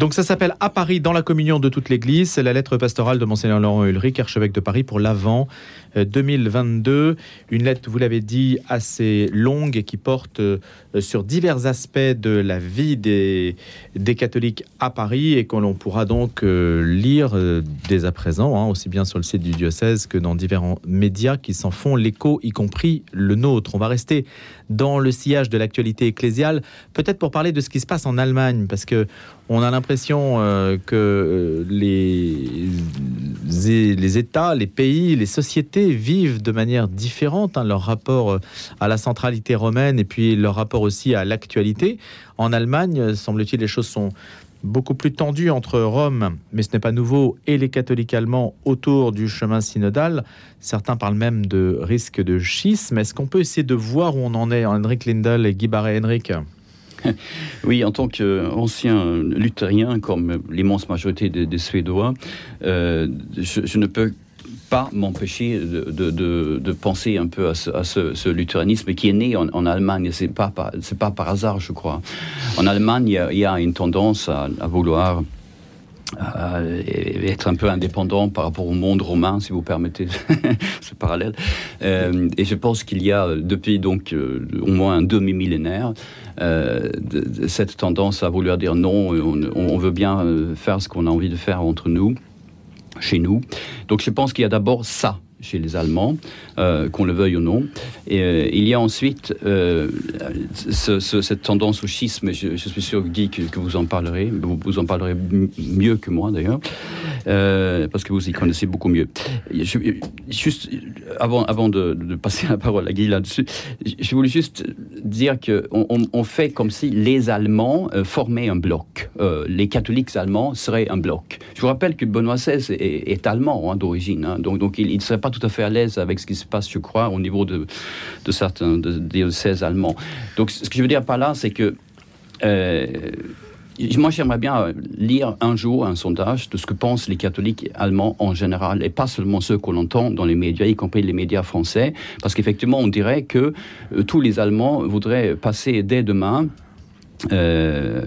Donc 0.00 0.14
ça 0.14 0.22
s'appelle 0.22 0.54
À 0.60 0.70
Paris 0.70 0.98
dans 0.98 1.12
la 1.12 1.20
communion 1.20 1.60
de 1.60 1.68
toute 1.68 1.90
l'Église. 1.90 2.30
C'est 2.30 2.42
la 2.42 2.54
lettre 2.54 2.78
pastorale 2.78 3.18
de 3.18 3.24
Monseigneur 3.26 3.60
Laurent 3.60 3.84
Ulrich, 3.84 4.18
archevêque 4.18 4.52
de 4.52 4.60
Paris 4.60 4.82
pour 4.82 4.98
l'Avent 4.98 5.46
euh, 5.94 6.06
2022. 6.06 7.16
Une 7.50 7.64
lettre, 7.64 7.90
vous 7.90 7.98
l'avez 7.98 8.22
dit, 8.22 8.58
assez 8.66 9.28
longue 9.30 9.76
et 9.76 9.82
qui 9.82 9.98
porte 9.98 10.40
euh, 10.40 10.56
sur 11.00 11.22
divers 11.22 11.66
aspects 11.66 11.98
de 11.98 12.30
la 12.30 12.58
vie 12.58 12.96
des, 12.96 13.56
des 13.94 14.14
catholiques 14.14 14.64
à 14.78 14.88
Paris 14.88 15.34
et 15.34 15.44
que 15.44 15.56
l'on 15.56 15.74
pourra 15.74 16.06
donc 16.06 16.44
euh, 16.44 16.82
lire 16.82 17.32
euh, 17.34 17.62
dès 17.86 18.06
à 18.06 18.12
présent, 18.12 18.56
hein, 18.56 18.70
aussi 18.70 18.88
bien 18.88 19.04
sur 19.04 19.18
le 19.18 19.22
site 19.22 19.42
du 19.42 19.50
diocèse 19.50 20.06
que 20.06 20.16
dans 20.16 20.34
différents 20.34 20.78
médias 20.86 21.36
qui 21.36 21.52
s'en 21.52 21.70
font 21.70 21.94
l'écho, 21.94 22.40
y 22.42 22.52
compris 22.52 23.02
le 23.12 23.34
nôtre. 23.34 23.74
On 23.74 23.78
va 23.78 23.88
rester 23.88 24.24
dans 24.70 24.98
le 24.98 25.10
sillage 25.12 25.50
de 25.50 25.58
l'actualité 25.58 26.06
ecclésiale, 26.06 26.62
peut-être 26.94 27.18
pour 27.18 27.30
parler 27.30 27.52
de 27.52 27.60
ce 27.60 27.68
qui 27.68 27.80
se 27.80 27.86
passe 27.86 28.06
en 28.06 28.16
Allemagne, 28.16 28.66
parce 28.66 28.86
que 28.86 29.06
on 29.52 29.62
a 29.62 29.70
l'impression 29.72 30.36
euh, 30.38 30.78
que 30.78 30.94
euh, 30.94 31.64
les, 31.68 32.70
les 33.96 34.18
États, 34.18 34.54
les 34.54 34.68
pays, 34.68 35.16
les 35.16 35.26
sociétés 35.26 35.92
vivent 35.92 36.40
de 36.40 36.52
manière 36.52 36.86
différente 36.86 37.58
hein, 37.58 37.64
leur 37.64 37.80
rapport 37.80 38.30
euh, 38.30 38.38
à 38.78 38.86
la 38.86 38.96
centralité 38.96 39.56
romaine 39.56 39.98
et 39.98 40.04
puis 40.04 40.36
leur 40.36 40.54
rapport 40.54 40.82
aussi 40.82 41.16
à 41.16 41.24
l'actualité. 41.24 41.98
En 42.38 42.52
Allemagne, 42.52 43.16
semble-t-il, 43.16 43.60
les 43.60 43.66
choses 43.66 43.88
sont 43.88 44.10
beaucoup 44.62 44.94
plus 44.94 45.12
tendues 45.12 45.50
entre 45.50 45.80
Rome, 45.80 46.36
mais 46.52 46.62
ce 46.62 46.68
n'est 46.72 46.78
pas 46.78 46.92
nouveau, 46.92 47.36
et 47.48 47.58
les 47.58 47.70
catholiques 47.70 48.14
allemands 48.14 48.54
autour 48.64 49.10
du 49.10 49.28
chemin 49.28 49.60
synodal. 49.60 50.22
Certains 50.60 50.94
parlent 50.94 51.16
même 51.16 51.46
de 51.46 51.76
risque 51.82 52.22
de 52.22 52.38
schisme. 52.38 52.98
Est-ce 52.98 53.14
qu'on 53.14 53.26
peut 53.26 53.40
essayer 53.40 53.64
de 53.64 53.74
voir 53.74 54.16
où 54.16 54.20
on 54.20 54.34
en 54.34 54.52
est, 54.52 54.64
Henrik 54.64 55.06
Lindel 55.06 55.44
et 55.44 55.54
Guy 55.54 55.66
Barré-Henrik 55.66 56.32
Oui, 57.64 57.84
en 57.84 57.92
tant 57.92 58.08
qu'ancien 58.08 59.16
luthérien, 59.22 60.00
comme 60.00 60.42
l'immense 60.50 60.88
majorité 60.88 61.28
des, 61.28 61.58
Suédois, 61.58 62.14
euh, 62.64 63.08
je, 63.36 63.78
ne 63.78 63.86
peux 63.86 64.12
pas 64.70 64.88
m'empêcher 64.92 65.58
de, 65.58 66.72
penser 66.72 67.18
un 67.18 67.26
peu 67.26 67.48
à 67.48 67.54
ce, 67.54 68.28
à 68.28 68.32
luthéranisme 68.32 68.94
qui 68.94 69.08
est 69.08 69.12
né 69.12 69.36
en, 69.36 69.66
Allemagne. 69.66 70.10
C'est 70.12 70.28
pas 70.28 70.50
pas 70.50 71.10
par 71.10 71.28
hasard, 71.28 71.60
je 71.60 71.72
crois. 71.72 72.00
En 72.56 72.66
Allemagne, 72.66 73.08
il 73.30 73.38
y 73.38 73.44
a, 73.44 73.60
une 73.60 73.74
tendance 73.74 74.28
à, 74.28 74.48
vouloir 74.66 75.22
être 77.24 77.48
un 77.48 77.54
peu 77.54 77.68
indépendant 77.68 78.28
par 78.28 78.44
rapport 78.44 78.66
au 78.66 78.72
monde 78.72 79.02
romain, 79.02 79.38
si 79.40 79.52
vous 79.52 79.62
permettez 79.62 80.08
ce 80.80 80.94
parallèle. 80.94 81.34
Euh, 81.82 82.28
et 82.36 82.44
je 82.44 82.54
pense 82.54 82.84
qu'il 82.84 83.02
y 83.02 83.12
a 83.12 83.34
depuis 83.36 83.78
donc 83.78 84.12
euh, 84.12 84.46
au 84.60 84.70
moins 84.70 84.96
un 84.96 85.02
demi-millénaire 85.02 85.92
euh, 86.40 86.90
de- 87.00 87.46
cette 87.48 87.76
tendance 87.76 88.22
à 88.22 88.28
vouloir 88.28 88.58
dire 88.58 88.74
non, 88.74 89.10
on, 89.10 89.50
on 89.54 89.76
veut 89.78 89.90
bien 89.90 90.20
euh, 90.20 90.54
faire 90.54 90.80
ce 90.82 90.88
qu'on 90.88 91.06
a 91.06 91.10
envie 91.10 91.28
de 91.28 91.36
faire 91.36 91.62
entre 91.62 91.88
nous, 91.88 92.14
chez 93.00 93.18
nous. 93.18 93.40
Donc 93.88 94.02
je 94.02 94.10
pense 94.10 94.32
qu'il 94.32 94.42
y 94.42 94.46
a 94.46 94.48
d'abord 94.48 94.84
ça 94.84 95.18
chez 95.40 95.58
les 95.58 95.76
Allemands, 95.76 96.16
qu'on 96.56 97.04
le 97.04 97.12
veuille 97.12 97.36
ou 97.36 97.40
non. 97.40 97.64
Et 98.06 98.56
il 98.56 98.66
y 98.66 98.74
a 98.74 98.80
ensuite 98.80 99.34
cette 100.54 101.42
tendance 101.42 101.82
au 101.84 101.86
schisme, 101.86 102.32
je, 102.32 102.56
suis 102.56 102.82
sûr, 102.82 103.02
Guy, 103.02 103.28
que, 103.30 103.58
vous 103.58 103.76
en 103.76 103.84
parlerez, 103.84 104.30
vous 104.30 104.78
en 104.78 104.84
parlerez 104.84 105.14
mieux 105.58 105.96
que 105.96 106.10
moi 106.10 106.30
d'ailleurs, 106.30 106.60
parce 107.24 108.04
que 108.04 108.12
vous 108.12 108.28
y 108.28 108.32
connaissez 108.32 108.66
beaucoup 108.66 108.88
mieux. 108.88 109.08
juste 110.28 110.70
avant, 111.18 111.44
avant 111.44 111.68
de, 111.68 111.94
passer 112.20 112.46
la 112.48 112.58
parole 112.58 112.86
à 112.88 112.92
Guy 112.92 113.08
là-dessus, 113.08 113.46
je 113.98 114.14
voulais 114.14 114.28
juste 114.28 114.64
dire 115.02 115.38
qu'on 115.40 115.86
on, 116.12 116.24
fait 116.24 116.50
comme 116.50 116.70
si 116.70 116.90
les 116.90 117.30
Allemands 117.30 117.88
formaient 118.04 118.48
un 118.48 118.56
bloc. 118.56 119.10
les 119.48 119.68
catholiques 119.68 120.10
allemands 120.16 120.54
seraient 120.54 120.88
un 120.88 120.96
bloc. 120.96 121.38
Je 121.54 121.60
vous 121.60 121.66
rappelle 121.66 121.96
que 121.96 122.04
Benoît 122.04 122.36
XVI 122.36 122.72
est, 122.72 123.26
allemand 123.26 123.70
hein, 123.70 123.76
d'origine, 123.76 124.24
hein. 124.24 124.38
donc, 124.38 124.58
donc 124.58 124.78
il 124.78 124.94
ne 124.94 125.00
serait 125.00 125.20
pas 125.20 125.29
tout 125.30 125.44
à 125.44 125.48
fait 125.48 125.62
à 125.62 125.70
l'aise 125.70 125.98
avec 125.98 126.18
ce 126.18 126.26
qui 126.26 126.34
se 126.34 126.44
passe, 126.44 126.68
je 126.70 126.78
crois, 126.78 127.08
au 127.08 127.20
niveau 127.20 127.44
de, 127.44 127.66
de 128.24 128.32
certains 128.32 128.78
diocèses 128.78 129.62
allemands. 129.62 129.96
Donc 130.36 130.50
ce 130.50 130.68
que 130.68 130.76
je 130.76 130.82
veux 130.82 130.88
dire 130.88 131.04
par 131.04 131.18
là, 131.18 131.32
c'est 131.34 131.50
que 131.50 131.74
euh, 132.44 132.86
moi, 133.96 134.10
j'aimerais 134.10 134.38
bien 134.38 134.72
lire 134.98 135.36
un 135.40 135.56
jour 135.56 135.86
un 135.86 135.94
sondage 135.94 136.50
de 136.50 136.56
ce 136.56 136.66
que 136.66 136.74
pensent 136.74 137.08
les 137.08 137.16
catholiques 137.16 137.70
allemands 137.74 138.14
en 138.18 138.34
général, 138.34 138.82
et 138.82 138.90
pas 138.90 139.06
seulement 139.06 139.40
ceux 139.40 139.58
qu'on 139.58 139.76
entend 139.76 140.10
dans 140.10 140.24
les 140.24 140.34
médias, 140.34 140.66
y 140.66 140.76
compris 140.76 141.02
les 141.02 141.12
médias 141.12 141.42
français, 141.42 141.94
parce 142.20 142.34
qu'effectivement, 142.34 142.78
on 142.78 142.88
dirait 142.88 143.22
que 143.22 143.54
euh, 143.96 144.02
tous 144.02 144.20
les 144.20 144.38
Allemands 144.38 144.86
voudraient 144.86 145.34
passer 145.34 145.82
dès 145.82 146.02
demain. 146.02 146.48
Euh, 147.32 148.02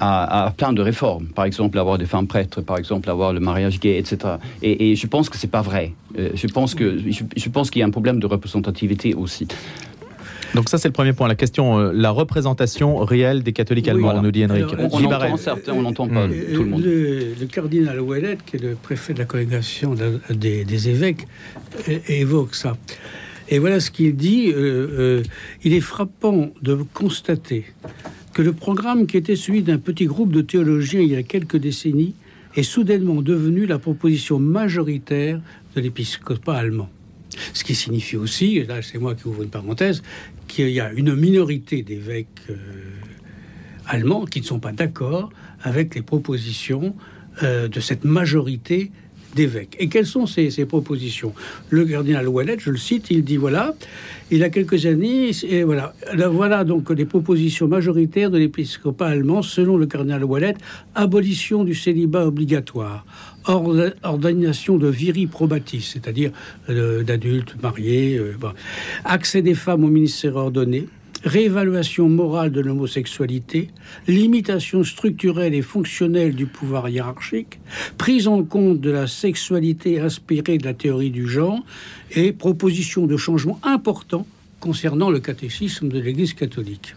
à, 0.00 0.52
plein 0.56 0.72
de 0.72 0.82
réformes. 0.82 1.26
Par 1.26 1.44
exemple, 1.44 1.78
avoir 1.78 1.98
des 1.98 2.06
femmes 2.06 2.26
prêtres, 2.26 2.60
par 2.60 2.78
exemple, 2.78 3.08
avoir 3.10 3.32
le 3.32 3.40
mariage 3.40 3.80
gay, 3.80 3.98
etc. 3.98 4.34
Et, 4.62 4.96
je 4.96 5.06
pense 5.06 5.28
que 5.28 5.36
c'est 5.36 5.50
pas 5.50 5.62
vrai. 5.62 5.92
Euh, 6.18 6.30
je 6.34 6.46
pense 6.46 6.74
que 6.74 6.98
je, 6.98 7.48
pense 7.48 7.70
qu'il 7.70 7.80
y 7.80 7.82
a 7.82 7.86
un 7.86 7.90
problème 7.90 8.20
de 8.20 8.26
représentativité 8.26 9.14
aussi. 9.14 9.48
Donc 10.54 10.68
ça, 10.68 10.78
c'est 10.78 10.88
le 10.88 10.92
premier 10.92 11.12
point. 11.12 11.26
La 11.26 11.34
question, 11.34 11.78
euh, 11.78 11.92
la 11.92 12.10
représentation 12.10 12.98
réelle 12.98 13.42
des 13.42 13.52
catholiques 13.52 13.88
allemands, 13.88 14.22
nous 14.22 14.30
dit 14.30 14.44
Henrik. 14.44 14.66
on, 14.78 14.88
on 14.92 15.04
entend 15.04 15.36
certains, 15.36 15.72
on 15.72 15.82
n'entend 15.82 16.06
pas 16.06 16.28
tout 16.28 16.62
le 16.62 16.68
monde. 16.68 16.82
Le, 16.84 17.46
cardinal 17.46 18.00
Ouellet, 18.00 18.38
qui 18.46 18.56
est 18.56 18.62
le 18.62 18.76
préfet 18.76 19.14
de 19.14 19.18
la 19.18 19.24
congrégation 19.24 19.94
des, 20.30 20.88
évêques, 20.88 21.26
évoque 22.08 22.54
ça. 22.54 22.76
Et 23.48 23.58
voilà 23.58 23.80
ce 23.80 23.90
qu'il 23.90 24.16
dit. 24.16 24.52
Euh, 24.54 25.22
il 25.64 25.74
est 25.74 25.80
frappant 25.80 26.50
de 26.62 26.78
constater 26.94 27.66
que 28.34 28.42
le 28.42 28.52
programme 28.52 29.06
qui 29.06 29.16
était 29.16 29.36
celui 29.36 29.62
d'un 29.62 29.78
petit 29.78 30.06
groupe 30.06 30.32
de 30.32 30.40
théologiens 30.40 31.00
il 31.00 31.12
y 31.12 31.16
a 31.16 31.22
quelques 31.22 31.56
décennies 31.56 32.14
est 32.56 32.64
soudainement 32.64 33.22
devenu 33.22 33.64
la 33.64 33.78
proposition 33.78 34.38
majoritaire 34.40 35.40
de 35.74 35.80
l'épiscopat 35.80 36.56
allemand. 36.56 36.90
Ce 37.52 37.64
qui 37.64 37.74
signifie 37.74 38.16
aussi, 38.16 38.58
et 38.58 38.64
là 38.64 38.82
c'est 38.82 38.98
moi 38.98 39.14
qui 39.14 39.26
ouvre 39.28 39.42
une 39.42 39.50
parenthèse, 39.50 40.02
qu'il 40.48 40.70
y 40.70 40.80
a 40.80 40.92
une 40.92 41.14
minorité 41.14 41.82
d'évêques 41.82 42.26
euh, 42.50 42.56
allemands 43.86 44.24
qui 44.24 44.40
ne 44.40 44.44
sont 44.44 44.60
pas 44.60 44.72
d'accord 44.72 45.30
avec 45.62 45.94
les 45.94 46.02
propositions 46.02 46.94
euh, 47.42 47.68
de 47.68 47.80
cette 47.80 48.04
majorité 48.04 48.90
d'évêques. 49.34 49.76
Et 49.78 49.88
quelles 49.88 50.06
sont 50.06 50.26
ces, 50.26 50.50
propositions? 50.66 51.32
Le 51.70 51.84
cardinal 51.84 52.28
Ouellet, 52.28 52.56
je 52.58 52.70
le 52.70 52.76
cite, 52.76 53.10
il 53.10 53.24
dit 53.24 53.36
voilà, 53.36 53.74
il 54.30 54.42
a 54.42 54.50
quelques 54.50 54.86
années, 54.86 55.30
et 55.48 55.62
voilà, 55.64 55.94
voilà 56.30 56.64
donc 56.64 56.90
les 56.90 57.04
propositions 57.04 57.68
majoritaires 57.68 58.30
de 58.30 58.38
l'épiscopat 58.38 59.06
allemand, 59.06 59.42
selon 59.42 59.76
le 59.76 59.86
cardinal 59.86 60.24
Ouellet, 60.24 60.54
abolition 60.94 61.64
du 61.64 61.74
célibat 61.74 62.26
obligatoire, 62.26 63.04
ordination 63.46 64.78
de 64.78 64.88
viri 64.88 65.26
probatis, 65.26 65.82
c'est-à-dire 65.92 66.30
euh, 66.70 67.02
d'adultes 67.02 67.56
mariés, 67.62 68.16
euh, 68.16 68.34
accès 69.04 69.42
des 69.42 69.54
femmes 69.54 69.84
au 69.84 69.88
ministère 69.88 70.36
ordonné, 70.36 70.86
réévaluation 71.24 72.08
morale 72.08 72.52
de 72.52 72.60
l'homosexualité, 72.60 73.70
limitation 74.06 74.84
structurelle 74.84 75.54
et 75.54 75.62
fonctionnelle 75.62 76.34
du 76.34 76.46
pouvoir 76.46 76.88
hiérarchique, 76.88 77.58
prise 77.98 78.28
en 78.28 78.44
compte 78.44 78.80
de 78.80 78.90
la 78.90 79.06
sexualité 79.06 80.00
inspirée 80.00 80.58
de 80.58 80.64
la 80.64 80.74
théorie 80.74 81.10
du 81.10 81.26
genre 81.26 81.64
et 82.12 82.32
proposition 82.32 83.06
de 83.06 83.16
changements 83.16 83.58
importants 83.62 84.26
concernant 84.60 85.10
le 85.10 85.20
catéchisme 85.20 85.88
de 85.88 85.98
l'Église 85.98 86.34
catholique. 86.34 86.94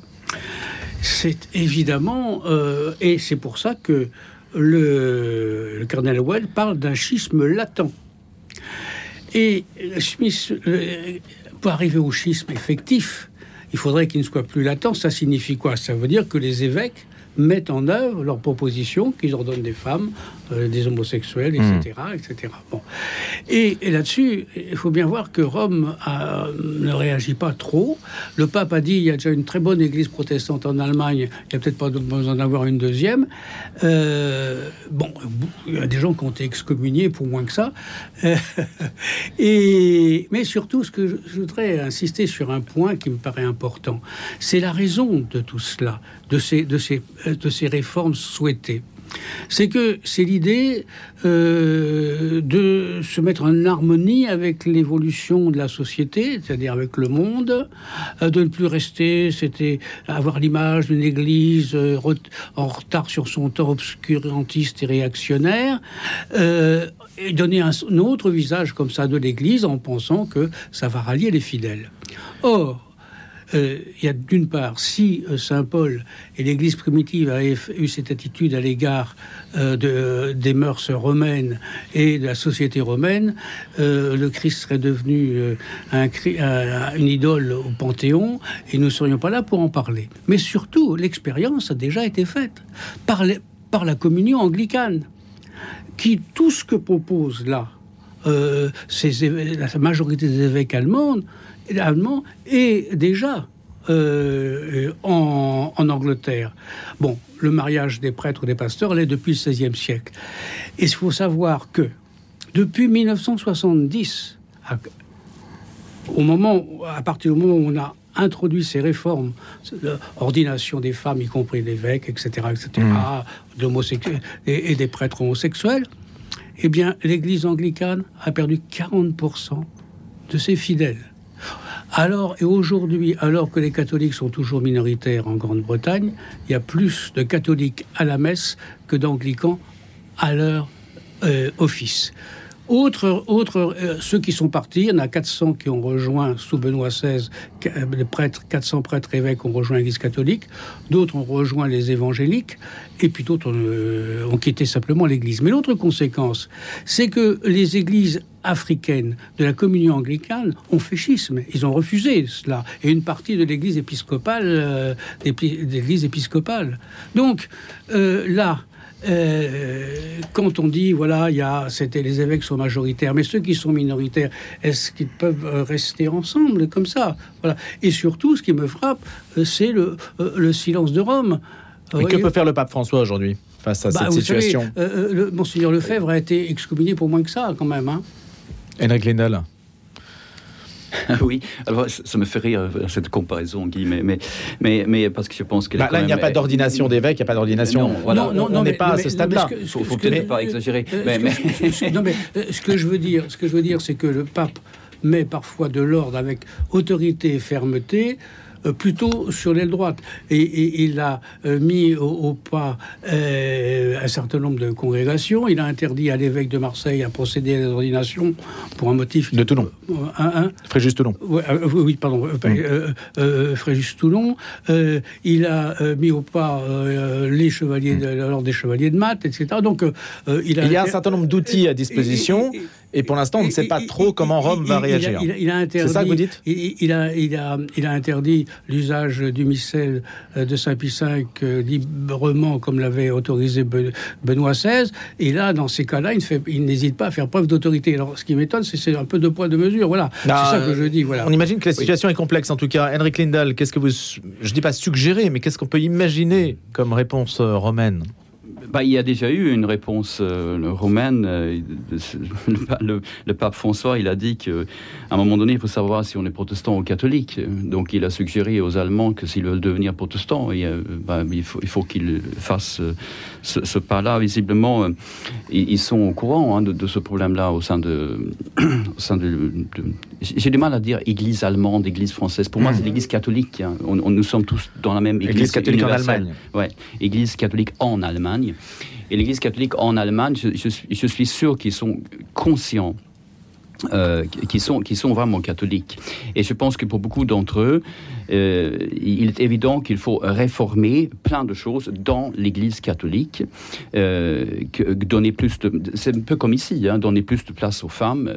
C'est 1.01 1.47
évidemment, 1.53 2.43
euh, 2.45 2.93
et 3.01 3.17
c'est 3.17 3.35
pour 3.35 3.57
ça 3.57 3.75
que 3.75 4.09
le, 4.55 5.77
le 5.79 5.85
cardinal 5.85 6.19
Well 6.19 6.47
parle 6.47 6.77
d'un 6.77 6.95
schisme 6.95 7.45
latent. 7.45 7.91
Et 9.33 9.65
Smith, 9.99 10.53
pour 11.61 11.71
arriver 11.71 11.97
au 11.97 12.11
schisme 12.11 12.51
effectif, 12.51 13.29
il 13.73 13.79
faudrait 13.79 14.07
qu'il 14.07 14.21
ne 14.21 14.25
soit 14.25 14.43
plus 14.43 14.63
latent. 14.63 14.95
Ça 14.95 15.09
signifie 15.09 15.57
quoi? 15.57 15.75
Ça 15.75 15.93
veut 15.93 16.07
dire 16.07 16.27
que 16.27 16.37
les 16.37 16.63
évêques 16.63 17.05
mettent 17.37 17.69
en 17.69 17.87
œuvre 17.87 18.23
leurs 18.23 18.39
propositions, 18.39 19.11
qu'ils 19.11 19.35
ordonnent 19.35 19.61
des 19.61 19.73
femmes, 19.73 20.11
euh, 20.51 20.67
des 20.67 20.87
homosexuels, 20.87 21.55
etc. 21.55 21.95
Hmm. 21.97 22.13
etc. 22.13 22.53
Bon. 22.71 22.81
Et, 23.49 23.77
là-dessus, 23.89 24.45
il 24.55 24.77
faut 24.77 24.91
bien 24.91 25.05
voir 25.05 25.31
que 25.31 25.41
Rome 25.41 25.95
ne 26.63 26.91
réagit 26.91 27.33
pas 27.33 27.53
trop. 27.53 27.97
Le 28.35 28.47
pape 28.47 28.73
a 28.73 28.81
dit 28.81 28.93
il 28.93 29.03
y 29.03 29.09
a 29.09 29.13
déjà 29.13 29.31
une 29.31 29.45
très 29.45 29.59
bonne 29.59 29.81
église 29.81 30.07
protestante 30.07 30.65
en 30.65 30.79
Allemagne, 30.79 31.17
il 31.17 31.27
n'y 31.51 31.55
a 31.55 31.59
peut-être 31.59 31.77
pas 31.77 31.89
besoin 31.89 32.35
d'en 32.35 32.39
avoir 32.39 32.65
une 32.65 32.77
deuxième. 32.77 33.27
Euh, 33.83 34.69
bon, 34.91 35.13
il 35.67 35.75
y 35.75 35.79
a 35.79 35.87
des 35.87 35.99
gens 35.99 36.13
qui 36.13 36.23
ont 36.23 36.31
été 36.31 36.43
excommuniés 36.43 37.09
pour 37.09 37.27
moins 37.27 37.43
que 37.43 37.51
ça. 37.51 37.73
et, 39.39 40.27
mais 40.31 40.43
surtout, 40.43 40.83
ce 40.83 40.91
que 40.91 41.07
je 41.07 41.39
voudrais 41.39 41.79
insister 41.79 42.27
sur 42.27 42.51
un 42.51 42.61
point 42.61 42.95
qui 42.95 43.09
me 43.09 43.17
paraît 43.17 43.43
important, 43.43 44.01
c'est 44.39 44.59
la 44.59 44.71
raison 44.71 45.25
de 45.29 45.41
tout 45.41 45.59
cela, 45.59 46.01
de 46.29 46.39
ces, 46.39 46.63
de 46.63 46.77
ces 46.77 47.01
de 47.25 47.49
ces 47.49 47.67
réformes 47.67 48.15
souhaitées 48.15 48.81
c'est 49.49 49.69
que 49.69 49.99
c'est 50.03 50.23
l'idée 50.23 50.85
euh, 51.25 52.41
de 52.41 53.01
se 53.01 53.21
mettre 53.21 53.43
en 53.43 53.65
harmonie 53.65 54.27
avec 54.27 54.65
l'évolution 54.65 55.49
de 55.51 55.57
la 55.57 55.67
société, 55.67 56.39
c'est-à-dire 56.41 56.73
avec 56.73 56.97
le 56.97 57.07
monde, 57.07 57.69
euh, 58.21 58.29
de 58.29 58.43
ne 58.43 58.49
plus 58.49 58.65
rester, 58.65 59.31
c'était 59.31 59.79
avoir 60.07 60.39
l'image 60.39 60.87
d'une 60.87 61.03
Église 61.03 61.71
euh, 61.75 61.99
en 62.55 62.67
retard 62.67 63.09
sur 63.09 63.27
son 63.27 63.49
temps 63.49 63.69
obscurantiste 63.69 64.83
et 64.83 64.85
réactionnaire, 64.85 65.81
et 66.33 67.33
donner 67.33 67.61
un, 67.61 67.71
un, 67.71 67.97
autre 67.97 68.29
visage 68.29 68.73
comme 68.73 68.89
ça 68.89 69.07
de 69.07 69.17
l'Église 69.17 69.65
en 69.65 69.77
pensant 69.77 70.25
que 70.25 70.49
ça 70.71 70.87
va 70.87 71.01
rallier 71.01 71.31
les 71.31 71.39
fidèles. 71.39 71.89
Or, 72.43 72.86
euh, 73.53 73.79
il 74.01 74.05
y 74.05 74.09
a 74.09 74.13
d'une 74.13 74.47
part, 74.49 74.79
si 74.79 75.23
euh, 75.29 75.37
Saint 75.37 75.63
Paul 75.63 76.03
et 76.37 76.43
l'Église 76.43 76.75
primitive 76.75 77.29
avaient 77.29 77.55
eu 77.77 77.87
cette 77.87 78.11
attitude 78.11 78.53
à 78.53 78.59
l'égard 78.59 79.15
euh, 79.55 79.77
de, 79.77 80.33
des 80.33 80.53
mœurs 80.53 80.91
romaines 80.91 81.59
et 81.93 82.19
de 82.19 82.25
la 82.25 82.35
société 82.35 82.81
romaine, 82.81 83.35
le 83.77 84.27
Christ 84.27 84.63
serait 84.63 84.77
devenu 84.77 85.55
un, 85.91 86.07
une 86.95 87.07
idole 87.07 87.53
au 87.53 87.71
Panthéon 87.77 88.39
et 88.71 88.77
nous 88.77 88.85
ne 88.85 88.89
serions 88.89 89.17
pas 89.17 89.29
là 89.29 89.43
pour 89.43 89.59
en 89.59 89.69
parler. 89.69 90.09
Mais 90.27 90.37
surtout, 90.37 90.95
l'expérience 90.95 91.71
a 91.71 91.75
déjà 91.75 92.05
été 92.05 92.25
faite 92.25 92.63
par 93.05 93.23
la 93.85 93.95
communion 93.95 94.39
anglicane, 94.39 95.03
qui 95.95 96.19
tout 96.33 96.51
ce 96.51 96.63
que 96.63 96.75
propose 96.75 97.45
là, 97.45 97.69
c'est 98.87 99.11
la 99.21 99.79
majorité 99.79 100.27
des 100.27 100.41
évêques 100.41 100.73
allemands 100.73 101.17
allemand 101.75 102.23
est 102.45 102.95
déjà 102.95 103.47
euh, 103.89 104.91
en, 105.03 105.71
Angleterre. 105.77 106.53
Bon, 106.99 107.17
le 107.39 107.51
mariage 107.51 107.99
des 107.99 108.11
prêtres 108.11 108.43
ou 108.43 108.45
des 108.45 108.55
pasteurs 108.55 108.93
l'est 108.93 109.05
depuis 109.05 109.33
le 109.33 109.51
XVIe 109.51 109.75
siècle. 109.75 110.13
Et 110.77 110.83
il 110.83 110.93
faut 110.93 111.11
savoir 111.11 111.71
que 111.71 111.89
depuis 112.53 112.87
1970, 112.87 114.37
à, 114.67 114.77
au 116.15 116.21
moment, 116.21 116.65
à 116.87 117.01
partir 117.01 117.33
du 117.33 117.39
moment 117.39 117.55
où 117.55 117.71
on 117.73 117.79
a 117.79 117.95
introduit 118.15 118.63
ces 118.63 118.81
réformes, 118.81 119.33
l'ordination 120.19 120.79
des 120.79 120.93
femmes, 120.93 121.21
y 121.21 121.27
compris 121.27 121.61
l'évêque, 121.61 122.09
etc., 122.09 122.47
etc., 122.49 122.87
mmh. 122.87 123.97
et, 124.47 124.71
et, 124.71 124.75
des 124.75 124.87
prêtres 124.87 125.21
homosexuels, 125.21 125.85
eh 126.59 126.69
bien, 126.69 126.95
l'Église 127.03 127.45
anglicane 127.45 128.03
a 128.21 128.31
perdu 128.31 128.59
40% 128.71 129.63
de 130.29 130.37
ses 130.37 130.55
fidèles. 130.55 131.13
Alors, 131.91 132.35
et 132.39 132.43
aujourd'hui, 132.43 133.15
alors 133.19 133.49
que 133.49 133.59
les 133.59 133.71
catholiques 133.71 134.13
sont 134.13 134.29
toujours 134.29 134.61
minoritaires 134.61 135.27
en 135.27 135.35
Grande-Bretagne, 135.35 136.13
il 136.47 136.51
y 136.51 136.55
a 136.55 136.59
plus 136.59 137.13
de 137.15 137.23
catholiques 137.23 137.85
à 137.95 138.03
la 138.03 138.17
messe 138.17 138.57
que 138.87 138.95
d'anglicans 138.95 139.59
à 140.17 140.33
leur 140.33 140.67
euh, 141.23 141.51
office. 141.57 142.13
Autre, 142.69 143.23
autre, 143.27 143.75
euh, 143.79 143.97
ceux 144.01 144.19
qui 144.19 144.31
sont 144.31 144.49
partis, 144.49 144.81
il 144.81 144.87
y 144.87 144.91
en 144.91 144.97
a 144.97 145.07
400 145.07 145.53
qui 145.53 145.69
ont 145.69 145.81
rejoint 145.81 146.35
sous 146.37 146.57
Benoît 146.57 146.89
XVI, 146.89 147.29
euh, 147.65 147.85
les 147.95 148.05
prêtres, 148.05 148.45
400 148.49 148.81
prêtres 148.81 149.13
évêques 149.15 149.45
ont 149.45 149.51
rejoint 149.51 149.77
l'Église 149.77 149.97
catholique, 149.97 150.43
d'autres 150.89 151.15
ont 151.15 151.23
rejoint 151.23 151.67
les 151.67 151.91
évangéliques, 151.91 152.57
et 152.99 153.09
puis 153.09 153.23
d'autres 153.23 153.51
ont, 153.51 154.33
ont 154.33 154.37
quitté 154.37 154.65
simplement 154.65 155.05
l'Église. 155.05 155.41
Mais 155.41 155.51
l'autre 155.51 155.73
conséquence, 155.75 156.49
c'est 156.85 157.07
que 157.07 157.39
les 157.43 157.77
églises 157.77 158.21
africaines 158.47 159.17
de 159.37 159.45
la 159.45 159.53
communion 159.53 159.95
anglicane 159.95 160.53
ont 160.71 160.79
fait 160.79 160.95
schisme. 160.95 161.41
Ils 161.53 161.65
ont 161.65 161.73
refusé 161.73 162.25
cela. 162.27 162.63
Et 162.83 162.89
une 162.89 163.03
partie 163.03 163.37
de 163.37 163.43
l'église 163.43 163.77
épiscopale, 163.77 164.43
euh, 164.45 164.93
d'église 165.23 166.05
épiscopale. 166.05 166.79
Donc, 167.15 167.49
euh, 167.91 168.25
là, 168.27 168.61
euh, 169.07 170.19
quand 170.33 170.59
on 170.59 170.67
dit 170.67 170.93
voilà, 170.93 171.29
il 171.29 171.37
y 171.37 171.41
a, 171.41 171.67
c'était 171.69 172.01
les 172.01 172.21
évêques 172.21 172.43
sont 172.43 172.57
majoritaires, 172.57 173.13
mais 173.13 173.23
ceux 173.23 173.39
qui 173.39 173.53
sont 173.55 173.71
minoritaires, 173.71 174.29
est-ce 174.63 174.91
qu'ils 174.91 175.07
peuvent 175.07 175.65
rester 175.67 176.07
ensemble 176.07 176.67
comme 176.67 176.85
ça? 176.85 177.15
Voilà. 177.41 177.57
Et 177.81 177.91
surtout, 177.91 178.35
ce 178.37 178.43
qui 178.43 178.53
me 178.53 178.67
frappe, 178.67 178.99
c'est 179.43 179.71
le, 179.71 179.97
le 180.35 180.53
silence 180.53 180.91
de 180.91 181.01
Rome. 181.01 181.39
Mais 181.93 182.05
que 182.05 182.17
peut 182.17 182.29
faire 182.29 182.45
le 182.45 182.53
pape 182.53 182.69
François 182.69 182.99
aujourd'hui 182.99 183.37
face 183.59 183.85
à 183.85 183.91
bah, 183.91 183.99
cette 184.03 184.13
situation? 184.13 184.71
savez, 184.75 185.13
le, 185.13 185.31
Monseigneur 185.31 185.71
Lefebvre 185.71 186.09
a 186.09 186.17
été 186.17 186.49
excommunié 186.49 186.95
pour 186.95 187.09
moins 187.09 187.23
que 187.23 187.29
ça, 187.29 187.53
quand 187.57 187.65
même. 187.65 187.87
Hein. 187.89 188.01
Henrik 188.81 189.05
oui, 191.21 191.39
alors 191.65 191.85
ça 191.89 192.17
me 192.17 192.25
fait 192.25 192.39
rire 192.39 192.69
cette 192.87 193.09
comparaison, 193.09 193.67
Guy, 193.67 193.85
mais, 193.85 194.01
mais, 194.03 194.19
mais, 194.59 194.85
mais 194.87 195.09
parce 195.09 195.27
que 195.27 195.35
je 195.35 195.43
pense 195.43 195.67
que. 195.67 195.77
Bah, 195.77 195.89
là, 195.91 196.01
il 196.01 196.05
n'y 196.05 196.13
a 196.13 196.17
pas 196.17 196.31
d'ordination 196.31 196.87
d'évêque, 196.87 197.19
il 197.19 197.23
n'y 197.23 197.25
a 197.25 197.27
pas 197.27 197.35
d'ordination. 197.35 197.89
Non, 197.89 197.95
voilà, 198.03 198.31
non, 198.33 198.49
on 198.51 198.63
n'est 198.63 198.73
pas 198.73 198.93
à 198.93 198.97
ce 198.97 199.09
stade-là. 199.09 199.47
Il 199.59 199.67
faut, 199.67 199.83
faut 199.83 199.97
peut-être 199.97 200.27
pas 200.27 200.41
exagérer. 200.41 200.85
mais, 201.05 201.19
mais... 201.19 201.31
non, 201.91 202.01
mais 202.01 202.15
ce 202.51 202.61
que 202.61 202.77
je 202.77 202.87
veux 202.87 202.97
dire, 202.97 203.25
ce 203.27 203.37
que 203.37 203.47
je 203.47 203.53
veux 203.53 203.61
dire, 203.61 203.81
c'est 203.81 203.95
que 203.95 204.07
le 204.07 204.23
pape 204.23 204.59
met 205.03 205.25
parfois 205.25 205.69
de 205.69 205.81
l'ordre 205.81 206.17
avec 206.17 206.39
autorité 206.71 207.35
et 207.35 207.39
fermeté 207.39 208.17
euh, 208.17 208.17
plutôt 208.77 209.31
sur 209.31 209.53
l'aile 209.53 209.69
droite. 209.69 209.99
Et, 210.29 210.83
il 210.83 210.99
a 210.99 211.21
euh, 211.45 211.59
mis 211.59 211.95
au, 211.95 212.33
pas 212.33 212.77
euh, 213.07 213.99
un 214.01 214.07
certain 214.07 214.39
nombre 214.39 214.59
de 214.59 214.71
congrégations. 214.71 215.47
Il 215.47 215.59
a 215.59 215.65
interdit 215.65 216.09
à 216.11 216.17
l'évêque 216.17 216.49
de 216.49 216.57
Marseille 216.57 217.03
à 217.03 217.09
procéder 217.09 217.55
à 217.55 217.59
des 217.59 217.65
ordinations 217.65 218.33
pour 218.77 218.89
un 218.89 218.93
motif... 218.93 219.33
De 219.33 219.43
Toulon. 219.43 219.69
Un, 220.17 220.51
Fréjus 220.69 220.93
Toulon. 220.93 221.15
oui, 221.21 221.95
pardon. 221.95 222.27
Mmh. 222.27 223.55
Fréjus 223.55 223.95
Toulon. 223.95 224.35
il 225.23 225.45
a 225.45 225.75
mis 225.95 226.11
au 226.11 226.21
pas 226.21 226.61
les 227.29 227.49
chevaliers 227.49 227.95
de 227.95 228.07
l'ordre 228.07 228.43
des 228.43 228.51
chevaliers 228.51 228.89
de 228.89 228.97
maths, 228.97 229.25
etc. 229.25 229.61
Donc, 229.61 229.83
il, 230.27 230.59
a 230.59 230.65
il 230.65 230.71
y 230.71 230.75
a 230.75 230.83
un 230.83 230.87
certain 230.87 231.11
nombre 231.11 231.27
d'outils 231.27 231.67
à 231.67 231.73
disposition. 231.73 232.51
Et 232.53 232.59
pour 233.03 233.15
l'instant, 233.15 233.39
on 233.39 233.45
ne 233.45 233.51
sait 233.51 233.67
pas 233.67 233.81
trop 233.81 234.13
comment 234.13 234.41
Rome 234.41 234.65
va 234.65 234.79
réagir. 234.79 235.21
Il 235.21 235.49
a, 235.49 235.57
interdit. 235.57 235.87
C'est 235.87 235.93
ça 235.93 236.03
que 236.03 236.09
vous 236.09 236.15
dites 236.15 236.41
il, 236.45 236.91
a, 236.91 237.13
il, 237.13 237.35
a, 237.35 237.57
il 237.75 237.85
a 237.85 237.91
interdit 237.91 238.45
l'usage 238.67 239.19
du 239.19 239.45
missel 239.45 240.03
euh, 240.35 240.45
de 240.45 240.55
Saint 240.55 240.75
Pie 240.75 240.93
V 240.99 241.27
euh, 241.43 241.61
librement, 241.61 242.59
comme 242.59 242.79
l'avait 242.79 243.09
autorisé 243.09 243.65
Benoît 244.23 244.51
XVI. 244.51 244.91
Et 245.19 245.31
là, 245.31 245.53
dans 245.53 245.67
ces 245.67 245.85
cas-là, 245.85 246.13
il 246.47 246.65
n'hésite 246.65 246.95
pas 246.97 247.07
à 247.07 247.11
faire 247.11 247.27
preuve 247.27 247.47
d'autorité. 247.47 247.95
Alors, 247.95 248.17
ce 248.17 248.25
qui 248.25 248.35
m'étonne, 248.35 248.63
c'est 248.63 248.95
un 248.95 249.05
peu 249.05 249.19
de 249.19 249.27
poids 249.27 249.47
de 249.47 249.57
mesure. 249.57 249.87
Voilà. 249.87 250.09
c'est 250.23 250.29
ça 250.29 250.63
que 250.65 250.73
je 250.73 250.83
dis. 250.83 251.03
Voilà. 251.03 251.25
On 251.27 251.31
imagine 251.31 251.59
que 251.59 251.69
la 251.69 251.75
situation 251.75 252.09
est 252.09 252.13
complexe. 252.13 252.49
En 252.49 252.55
tout 252.55 252.67
cas, 252.67 252.91
Henrik 252.97 253.17
Lindahl, 253.17 253.55
qu'est-ce 253.55 253.73
que 253.73 253.79
vous, 253.79 253.89
je 253.89 254.53
dis 254.53 254.61
pas 254.61 254.73
suggérer, 254.73 255.29
mais 255.29 255.39
qu'est-ce 255.39 255.57
qu'on 255.57 255.67
peut 255.67 255.81
imaginer 255.81 256.57
comme 256.73 256.93
réponse 256.93 257.39
euh, 257.39 257.57
romaine? 257.57 258.03
Bah, 258.69 258.83
il 258.83 258.89
y 258.89 258.97
a 258.97 259.03
déjà 259.03 259.29
eu 259.29 259.51
une 259.51 259.65
réponse 259.65 260.19
euh, 260.21 260.59
romaine. 260.71 261.25
Euh, 261.25 261.59
le, 262.81 263.01
le, 263.25 263.33
pape 263.33 263.55
François, 263.55 263.99
il 263.99 264.07
a 264.07 264.15
dit 264.15 264.37
qu'à 264.37 264.51
un 265.11 265.17
moment 265.17 265.37
donné, 265.37 265.53
il 265.53 265.59
faut 265.59 265.67
savoir 265.67 266.03
si 266.05 266.17
on 266.17 266.25
est 266.25 266.31
protestant 266.31 266.77
ou 266.77 266.83
catholique. 266.83 267.39
Donc, 267.47 267.93
il 267.93 268.03
a 268.03 268.09
suggéré 268.09 268.61
aux 268.61 268.77
Allemands 268.77 269.13
que 269.13 269.25
s'ils 269.25 269.45
veulent 269.45 269.61
devenir 269.61 269.93
protestants, 269.93 270.51
il, 270.51 270.67
bah, 271.05 271.23
il 271.31 271.43
faut, 271.43 271.59
il 271.61 271.67
faut 271.69 271.83
qu'ils 271.83 272.21
fassent 272.37 272.81
ce, 273.41 273.79
pas-là. 273.79 274.19
Visiblement, 274.19 274.87
ils, 275.49 275.79
sont 275.79 275.99
au 275.99 276.11
courant 276.11 276.57
hein, 276.57 276.61
de, 276.61 276.87
ce 276.87 276.99
problème-là 276.99 277.51
au 277.51 277.61
sein 277.61 277.79
de. 277.79 278.31
au 278.59 278.99
sein 278.99 279.17
de, 279.17 279.51
J'ai 280.21 280.49
du 280.49 280.57
mal 280.57 280.73
à 280.73 280.79
dire 280.79 280.99
Église 281.05 281.43
allemande, 281.43 281.87
Église 281.87 282.11
française. 282.11 282.49
Pour 282.49 282.61
moi, 282.61 282.73
c'est 282.73 282.81
mmh. 282.81 282.85
l'Église 282.85 283.07
catholique. 283.07 283.61
Hein. 283.61 283.75
On, 283.85 284.09
nous 284.09 284.23
sommes 284.23 284.45
tous 284.45 284.69
dans 284.81 284.93
la 284.93 285.01
même 285.01 285.17
Église, 285.17 285.35
église 285.35 285.51
catholique 285.51 285.83
en 285.83 285.89
Allemagne. 285.89 286.33
Ouais, 286.53 286.69
Église 286.99 287.35
catholique 287.35 287.71
en 287.79 288.01
Allemagne. 288.01 288.55
Et 289.09 289.17
l'Église 289.17 289.39
catholique 289.39 289.77
en 289.77 289.95
Allemagne, 289.97 290.35
je, 290.35 291.07
suis 291.07 291.25
sûr 291.25 291.57
qu'ils 291.57 291.73
sont 291.73 292.01
conscients 292.33 292.95
euh, 293.93 294.25
qui, 294.49 294.59
sont, 294.59 294.79
qui 294.79 294.95
sont 294.95 295.13
vraiment 295.13 295.39
catholiques. 295.39 295.99
Et 296.35 296.41
je 296.41 296.53
pense 296.53 296.77
que 296.77 296.85
pour 296.85 296.97
beaucoup 296.97 297.25
d'entre 297.25 297.59
eux, 297.59 297.83
euh, 298.31 298.75
il 298.99 299.29
est 299.29 299.39
évident 299.39 299.81
qu'il 299.81 299.97
faut 299.97 300.19
réformer 300.21 301.11
plein 301.21 301.45
de 301.45 301.53
choses 301.53 301.91
dans 301.93 302.31
l'Église 302.35 302.81
catholique, 302.81 303.43
euh, 303.95 304.45
donner 304.97 305.31
plus 305.31 305.59
de, 305.59 305.71
c'est 305.93 306.15
un 306.15 306.21
peu 306.21 306.35
comme 306.35 306.53
ici, 306.53 306.87
hein, 306.89 306.97
donner 306.97 307.21
plus 307.21 307.45
de 307.45 307.53
place 307.53 307.83
aux 307.83 307.89
femmes, 307.89 308.33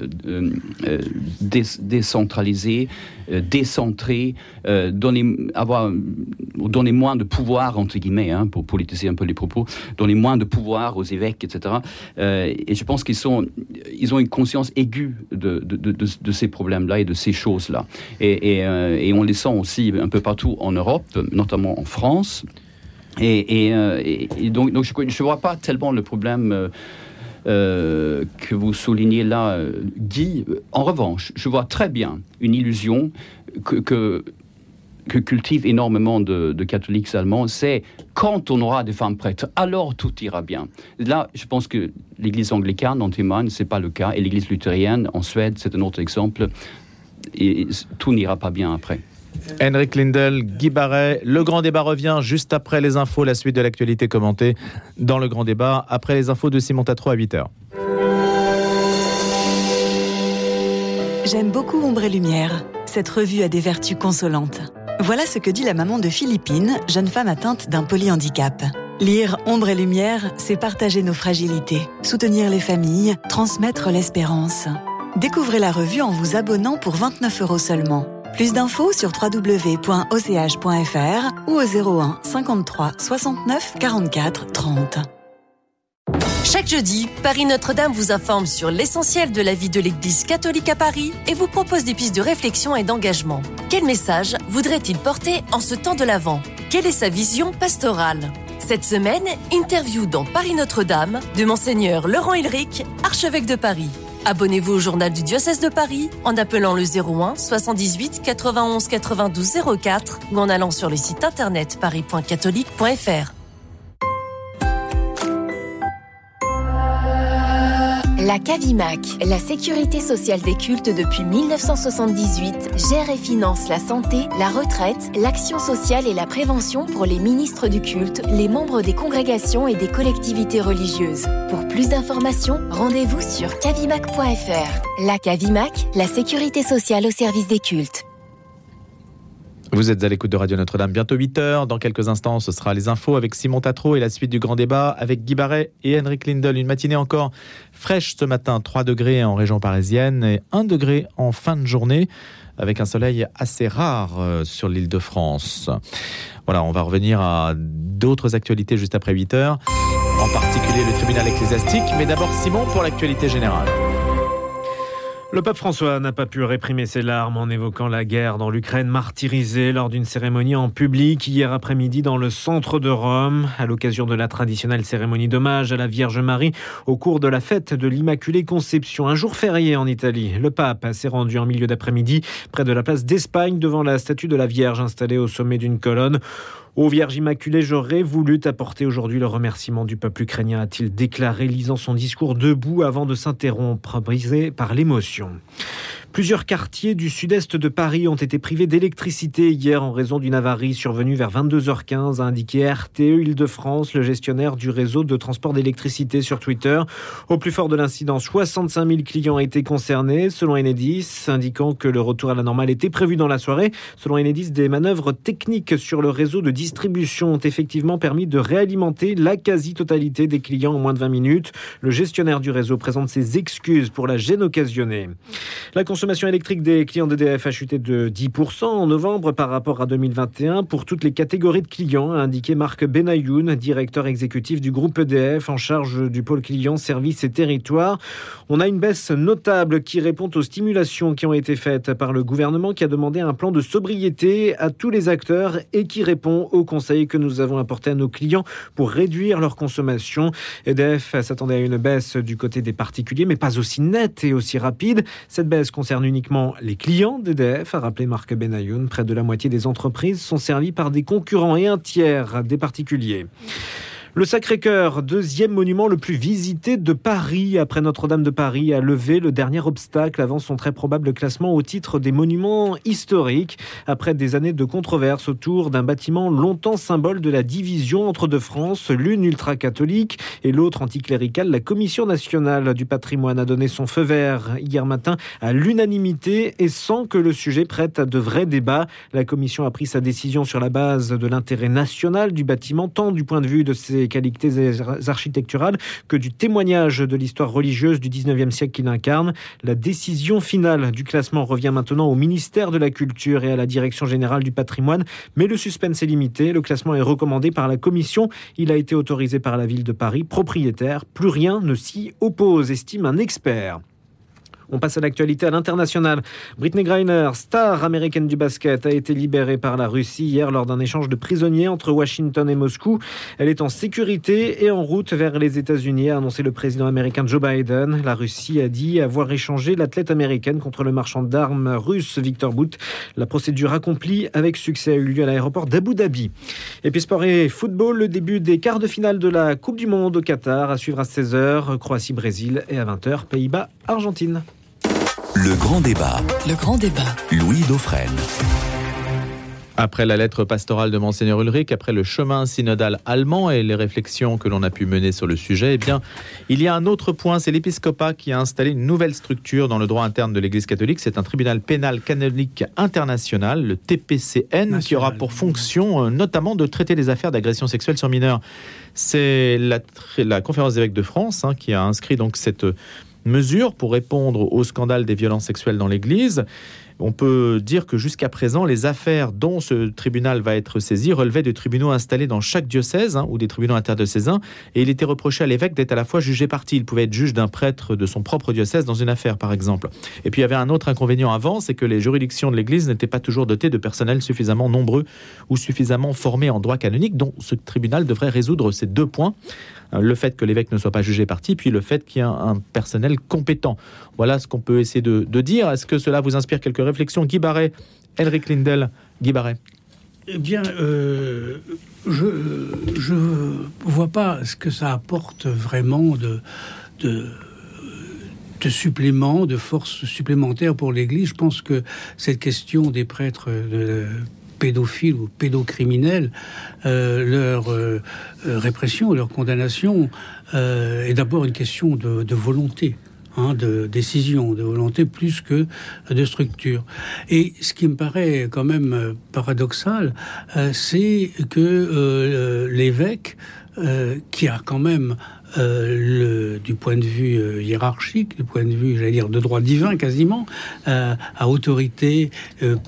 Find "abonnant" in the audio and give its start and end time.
76.37-76.77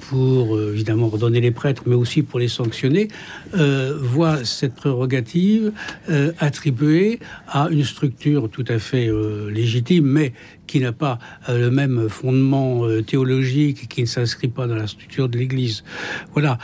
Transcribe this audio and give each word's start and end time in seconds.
pour 0.09 0.61
évidemment 0.61 1.09
redonner 1.09 1.41
les 1.41 1.51
prêtres, 1.51 1.83
mais 1.87 1.95
aussi 1.95 2.23
pour 2.23 2.39
les 2.39 2.49
sanctionner, 2.49 3.09
voit 4.01 4.45
cette 4.45 4.75
prérogative 4.75 5.73
attribuée 6.39 7.19
à 7.49 7.69
une 7.71 7.85
structure 7.85 8.49
tout 8.51 8.65
à 8.69 8.79
fait 8.79 9.11
légitime, 9.51 10.07
mais 10.07 10.33
qui 10.67 10.81
n'a 10.81 10.93
pas 10.93 11.19
le 11.49 11.71
même 11.71 12.09
fondement 12.09 12.87
théologique, 13.07 13.89
qui 13.89 14.03
ne 14.03 14.07
s'inscrit 14.07 14.49
pas 14.49 14.67
dans 14.67 14.77
la 14.77 14.87
structure 14.87 15.29
de 15.29 15.39
l'Église. 15.39 15.85
Voilà. 16.33 16.59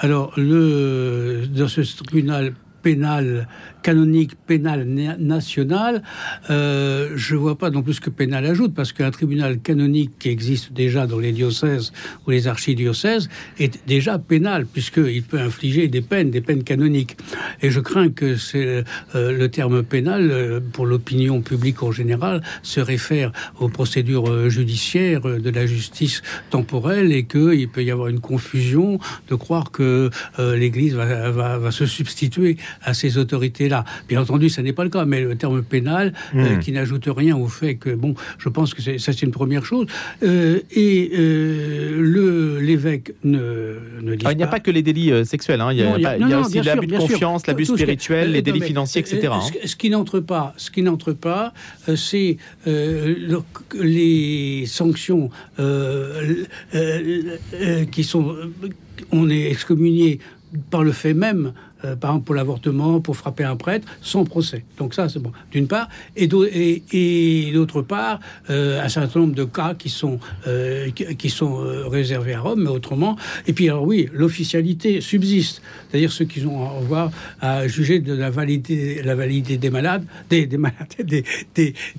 alors, 0.00 0.32
le, 0.36 1.44
dans 1.48 1.68
ce 1.68 1.80
tribunal 2.02 2.54
pénal 2.86 3.48
canonique 3.86 4.34
pénal 4.48 4.84
national, 5.20 6.02
euh, 6.50 7.10
je 7.14 7.36
vois 7.36 7.56
pas 7.56 7.70
non 7.70 7.82
plus 7.82 8.00
que 8.00 8.10
pénal 8.10 8.44
ajoute, 8.44 8.74
parce 8.74 8.92
qu'un 8.92 9.12
tribunal 9.12 9.60
canonique 9.60 10.10
qui 10.18 10.28
existe 10.28 10.72
déjà 10.72 11.06
dans 11.06 11.20
les 11.20 11.30
diocèses 11.30 11.92
ou 12.26 12.32
les 12.32 12.48
archidiocèses 12.48 13.28
est 13.60 13.86
déjà 13.86 14.18
pénal, 14.18 14.66
puisqu'il 14.66 15.22
peut 15.22 15.38
infliger 15.38 15.86
des 15.86 16.00
peines, 16.00 16.32
des 16.32 16.40
peines 16.40 16.64
canoniques. 16.64 17.16
Et 17.62 17.70
je 17.70 17.78
crains 17.78 18.10
que 18.10 18.34
euh, 18.56 18.82
le 19.14 19.48
terme 19.50 19.84
pénal, 19.84 20.30
euh, 20.32 20.58
pour 20.72 20.84
l'opinion 20.84 21.40
publique 21.40 21.84
en 21.84 21.92
général, 21.92 22.42
se 22.64 22.80
réfère 22.80 23.30
aux 23.60 23.68
procédures 23.68 24.28
euh, 24.28 24.48
judiciaires 24.48 25.22
de 25.46 25.50
la 25.50 25.64
justice 25.64 26.22
temporelle 26.50 27.12
et 27.12 27.24
qu'il 27.24 27.68
peut 27.68 27.84
y 27.84 27.92
avoir 27.92 28.08
une 28.08 28.20
confusion 28.20 28.98
de 29.28 29.36
croire 29.36 29.70
que 29.70 30.10
l'Église 30.38 30.94
va 30.94 31.70
se 31.70 31.86
substituer 31.86 32.56
à 32.82 32.92
ces 32.92 33.18
autorités-là. 33.18 33.75
Bien 34.08 34.20
entendu, 34.20 34.48
ça 34.48 34.62
n'est 34.62 34.72
pas 34.72 34.84
le 34.84 34.90
cas, 34.90 35.04
mais 35.04 35.20
le 35.20 35.36
terme 35.36 35.62
pénal, 35.62 36.12
euh, 36.34 36.56
hmm. 36.56 36.60
qui 36.60 36.72
n'ajoute 36.72 37.08
rien 37.08 37.36
au 37.36 37.48
fait 37.48 37.76
que, 37.76 37.90
bon, 37.90 38.14
je 38.38 38.48
pense 38.48 38.74
que 38.74 38.82
ça, 38.82 39.12
c'est 39.12 39.22
une 39.22 39.30
première 39.30 39.64
chose. 39.64 39.86
Euh, 40.22 40.60
et 40.70 41.10
euh, 41.14 41.96
le, 41.98 42.60
l'évêque 42.60 43.12
ne, 43.24 43.78
ne 44.02 44.14
dit 44.14 44.24
ah, 44.26 44.32
Il 44.32 44.38
n'y 44.38 44.44
a 44.44 44.48
pas 44.48 44.60
que 44.60 44.70
les 44.70 44.82
délits 44.82 45.24
sexuels, 45.24 45.60
hein. 45.60 45.72
il, 45.72 45.78
y 45.78 45.82
a, 45.82 46.40
aussi 46.40 46.60
l'abus 46.62 46.86
de 46.86 46.96
confiance, 46.96 47.46
l'abus 47.46 47.66
spirituel, 47.66 48.32
les 48.32 48.42
délits 48.42 48.60
financiers, 48.60 49.00
etc. 49.00 49.28
Hein. 49.32 49.40
Ce, 49.64 49.76
qui 49.76 49.90
n'entre 49.90 50.20
pas, 50.20 50.54
ce 50.56 50.70
qui 50.70 50.82
n'entre 50.82 51.12
pas, 51.12 51.52
c'est 51.94 52.36
les 52.66 54.64
sanctions 54.66 55.30
qui 57.90 58.04
sont 58.04 58.36
on 59.12 59.30
est 59.30 59.50
excommunié 59.50 60.20
par 60.70 60.82
le 60.82 60.92
fait 60.92 61.14
même 61.14 61.52
euh, 61.84 61.94
par 61.94 62.10
exemple 62.10 62.24
pour 62.24 62.34
l'avortement, 62.34 63.00
pour 63.00 63.16
frapper 63.16 63.44
un 63.44 63.56
prêtre, 63.56 63.86
sans 64.00 64.24
procès. 64.24 64.64
Donc 64.78 64.94
ça, 64.94 65.10
c'est 65.10 65.18
bon, 65.18 65.32
d'une 65.52 65.68
part. 65.68 65.88
Et 66.16 66.26
d'autre 66.26 67.82
part, 67.82 68.18
euh, 68.48 68.82
un 68.82 68.88
certain 68.88 69.20
nombre 69.20 69.34
de 69.34 69.44
cas 69.44 69.74
qui 69.74 69.90
sont, 69.90 70.18
euh, 70.46 70.90
qui, 70.90 71.28
sont 71.28 71.58
réservés 71.88 72.32
à 72.32 72.40
Rome, 72.40 72.62
mais 72.62 72.70
autrement. 72.70 73.16
Et 73.46 73.52
puis, 73.52 73.68
alors 73.68 73.84
oui, 73.84 74.08
l'officialité 74.12 75.02
subsiste. 75.02 75.60
C'est-à-dire 75.90 76.10
ceux 76.10 76.24
qui 76.24 76.44
ont 76.46 76.64
à 76.64 76.80
voir 76.80 77.10
à 77.40 77.68
juger 77.68 78.00
de 78.00 78.14
la 78.14 78.30
validité, 78.30 79.02
la 79.02 79.14
validité 79.14 79.58
des 79.58 79.70
malades, 79.70 80.04
des, 80.30 80.46
des, 80.46 80.56
malades, 80.56 80.76
des, 81.04 81.24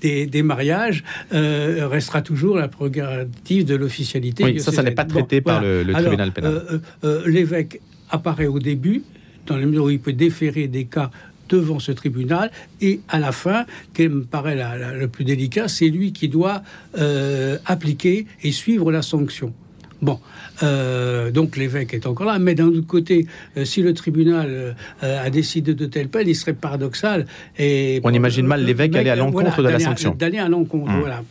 des, 0.01 0.25
des, 0.25 0.43
mariages, 0.43 1.03
restera 1.31 2.23
toujours 2.23 2.57
la 2.57 2.67
prérogative 2.67 3.65
de 3.65 3.75
l'officialité. 3.75 4.43
Oui, 4.43 4.59
ça, 4.59 4.71
ça 4.71 4.81
n'est 4.81 4.91
pas 4.91 5.05
traité 5.05 5.39
par 5.39 5.61
le, 5.61 5.85
tribunal 5.93 6.31
pénal. 6.31 6.81
L'évêque 7.27 7.79
apparaît 8.09 8.47
au 8.47 8.59
début, 8.59 9.03
dans 9.45 9.57
la 9.57 9.65
mesure 9.65 9.85
où 9.85 9.89
il 9.89 9.99
peut 9.99 10.13
déférer 10.13 10.67
des 10.67 10.85
cas 10.85 11.11
devant 11.49 11.79
ce 11.79 11.91
tribunal. 11.91 12.51
Et 12.81 13.01
à 13.09 13.19
la 13.19 13.31
fin, 13.31 13.65
qui 13.93 14.07
me 14.07 14.23
paraît 14.23 14.57
le 14.95 15.07
plus 15.07 15.23
délicat, 15.23 15.67
c'est 15.67 15.87
lui 15.87 16.11
qui 16.13 16.27
doit 16.27 16.63
euh, 16.97 17.57
appliquer 17.65 18.27
et 18.43 18.51
suivre 18.51 18.91
la 18.91 19.01
sanction. 19.01 19.53
Bon, 19.99 20.19
euh, 20.61 21.31
donc 21.31 21.57
l'évêque 21.57 21.95
est 21.95 22.05
encore 22.05 22.27
là, 22.27 22.37
mais 22.37 22.53
d'un 22.53 22.67
autre 22.67 22.85
côté, 22.85 23.25
euh, 23.55 23.65
si 23.65 23.81
le 23.81 23.95
tribunal 23.95 24.75
a 25.01 25.29
décidé 25.31 25.73
de 25.73 25.85
telle 25.87 26.07
peine, 26.07 26.27
il 26.27 26.35
serait 26.35 26.53
paradoxal. 26.53 27.25
Et 27.57 27.99
on 28.03 28.13
imagine 28.13 28.45
mal 28.45 28.63
l'évêque 28.63 28.95
aller 28.95 29.09
à 29.09 29.15
l'encontre 29.15 29.63
de 29.63 29.69
la 29.69 29.79
sanction. 29.79 30.13
D'aller 30.13 30.37
à 30.37 30.49
l'encontre, 30.49 30.91
hmm. 30.91 30.99
voilà. 30.99 31.23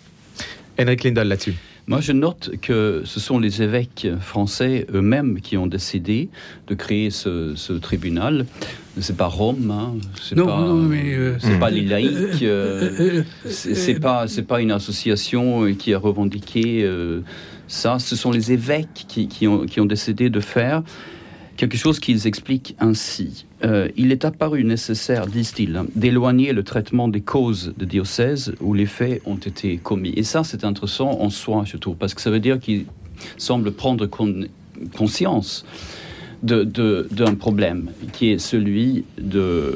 Henrik 0.78 1.04
Lindahl 1.04 1.28
là-dessus. 1.28 1.54
Moi, 1.88 2.01
je 2.01 2.11
note 2.11 2.51
que 2.61 3.03
ce 3.05 3.20
sont 3.20 3.38
les 3.38 3.62
évêques 3.62 4.09
français 4.20 4.88
eux-mêmes 4.92 5.40
qui 5.40 5.57
ont 5.57 5.68
décidé 5.68 6.29
de 6.66 6.75
créer 6.75 7.11
ce, 7.11 7.72
tribunal. 7.79 8.46
C'est 8.99 9.16
pas 9.16 9.27
Rome, 9.27 9.70
hein. 9.70 9.94
c'est 10.20 10.35
pas, 10.35 10.62
euh, 10.62 11.37
c'est 11.38 11.59
pas 11.61 11.70
les 11.70 11.83
laïcs, 11.83 12.42
euh, 12.42 13.22
c'est 13.44 14.01
pas, 14.01 14.27
c'est 14.27 14.42
pas 14.42 14.61
une 14.61 14.72
association 14.72 15.72
qui 15.75 15.94
a 15.94 15.99
revendiqué 15.99 16.83
euh, 16.83 17.20
ça. 17.68 17.99
Ce 18.01 18.16
sont 18.16 18.33
les 18.33 18.51
évêques 18.53 19.05
qui, 19.07 19.29
qui, 19.29 19.46
ont, 19.46 19.66
qui 19.66 19.81
ont 19.81 19.87
décidé 19.87 20.29
de 20.29 20.40
faire 20.40 20.83
quelque 21.57 21.77
chose 21.77 22.01
qu'ils 22.01 22.27
expliquent 22.27 22.77
ainsi. 22.79 23.47
Euh, 23.64 23.88
il 23.97 24.12
est 24.12 24.25
apparu 24.25 24.64
nécessaire, 24.64 25.27
disent-ils, 25.27 25.83
d'éloigner 25.95 26.53
le 26.53 26.62
traitement 26.62 27.09
des 27.09 27.21
causes 27.21 27.75
de 27.77 27.85
diocèse 27.85 28.55
où 28.61 28.75
les 28.75 28.87
faits 28.87 29.23
ont 29.27 29.37
été 29.37 29.79
commis. 29.79 30.12
Et 30.16 30.23
ça, 30.23 30.45
c'est 30.45 30.64
intéressant 30.64 31.21
en 31.21 31.31
soi, 31.31 31.64
je 31.64 31.77
trouve, 31.77 31.97
parce 31.97 32.14
que 32.14 32.21
ça 32.21 32.31
veut 32.31 32.40
dire 32.40 32.61
qu'ils 32.61 32.87
semblent 33.38 33.73
prendre 33.73 34.07
conscience 34.97 35.64
d'un 36.42 37.35
problème 37.35 37.90
qui 38.12 38.31
est 38.31 38.38
celui 38.38 39.05
de 39.19 39.75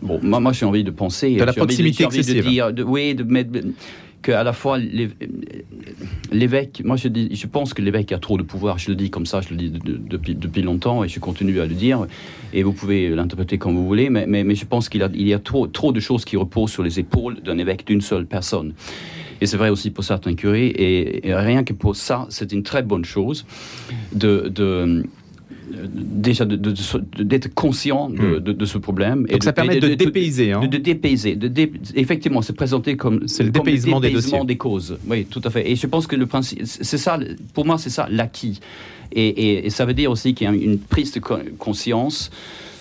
bon 0.00 0.18
moi, 0.22 0.40
moi 0.40 0.52
j'ai 0.52 0.64
envie 0.64 0.82
de 0.82 0.90
penser 0.90 1.36
de 1.36 1.44
la 1.44 1.52
proximité 1.52 2.04
excessive 2.04 2.44
de 2.44 2.48
dire 2.48 2.72
oui 2.86 3.14
de 3.14 3.24
mettre 3.24 3.50
qu'à 4.22 4.42
la 4.42 4.52
fois 4.52 4.78
l'évêque, 6.30 6.82
moi 6.84 6.96
je, 6.96 7.46
pense 7.46 7.74
que 7.74 7.82
l'évêque 7.82 8.12
a 8.12 8.18
trop 8.18 8.36
de 8.36 8.42
pouvoir, 8.42 8.78
je 8.78 8.90
le 8.90 8.96
dis 8.96 9.10
comme 9.10 9.26
ça, 9.26 9.40
je 9.40 9.50
le 9.50 9.56
dis 9.56 9.70
depuis, 9.70 10.34
depuis 10.34 10.62
longtemps 10.62 11.04
et 11.04 11.08
je 11.08 11.20
continue 11.20 11.60
à 11.60 11.66
le 11.66 11.74
dire, 11.74 12.06
et 12.52 12.62
vous 12.62 12.72
pouvez 12.72 13.08
l'interpréter 13.10 13.58
comme 13.58 13.74
vous 13.74 13.86
voulez, 13.86 14.10
mais, 14.10 14.26
mais, 14.26 14.54
je 14.54 14.64
pense 14.64 14.88
qu'il 14.88 15.08
il 15.14 15.28
y 15.28 15.34
a 15.34 15.38
trop, 15.38 15.66
trop 15.66 15.92
de 15.92 16.00
choses 16.00 16.24
qui 16.24 16.36
reposent 16.36 16.72
sur 16.72 16.82
les 16.82 16.98
épaules 16.98 17.40
d'un 17.40 17.58
évêque 17.58 17.86
d'une 17.86 18.00
seule 18.00 18.26
personne. 18.26 18.74
Et 19.40 19.46
c'est 19.46 19.56
vrai 19.56 19.70
aussi 19.70 19.90
pour 19.90 20.04
certains 20.04 20.34
curés, 20.34 20.72
et, 20.76 21.34
rien 21.34 21.62
que 21.64 21.72
pour 21.72 21.94
ça, 21.94 22.26
c'est 22.28 22.52
une 22.52 22.62
très 22.62 22.82
bonne 22.82 23.04
chose 23.04 23.46
de, 24.12 24.48
de 24.48 25.04
déjà 25.70 26.44
d'être 26.44 27.54
conscient 27.54 28.08
hmm. 28.08 28.40
de, 28.40 28.64
ce 28.64 28.78
problème. 28.78 29.26
Donc 29.26 29.42
et 29.42 29.44
ça 29.44 29.52
permet 29.52 29.80
de, 29.80 29.94
dépayser. 29.94 30.52
Hein. 30.52 30.66
De, 30.66 30.78
dépayser. 30.78 31.38
effectivement, 31.94 32.42
c'est 32.42 32.52
présenté 32.52 32.96
comme, 32.96 33.26
c'est 33.26 33.42
le 33.42 33.50
dépaysement, 33.50 34.00
des, 34.00 34.14
des, 34.46 34.56
causes. 34.56 34.98
Oui, 35.06 35.24
tout 35.24 35.42
à 35.44 35.50
fait. 35.50 35.70
Et 35.70 35.76
je 35.76 35.86
pense 35.86 36.06
que 36.06 36.16
le 36.16 36.26
principe, 36.26 36.60
c'est 36.64 36.98
ça, 36.98 37.18
pour 37.54 37.66
moi, 37.66 37.78
c'est 37.78 37.90
ça 37.90 38.08
l'acquis. 38.10 38.60
Et, 39.12 39.66
et, 39.66 39.70
ça 39.70 39.86
veut 39.86 39.94
dire 39.94 40.10
aussi 40.10 40.34
qu'il 40.34 40.46
y 40.46 40.50
a 40.50 40.52
une 40.52 40.78
prise 40.78 41.12
de 41.12 41.20
conscience 41.20 42.30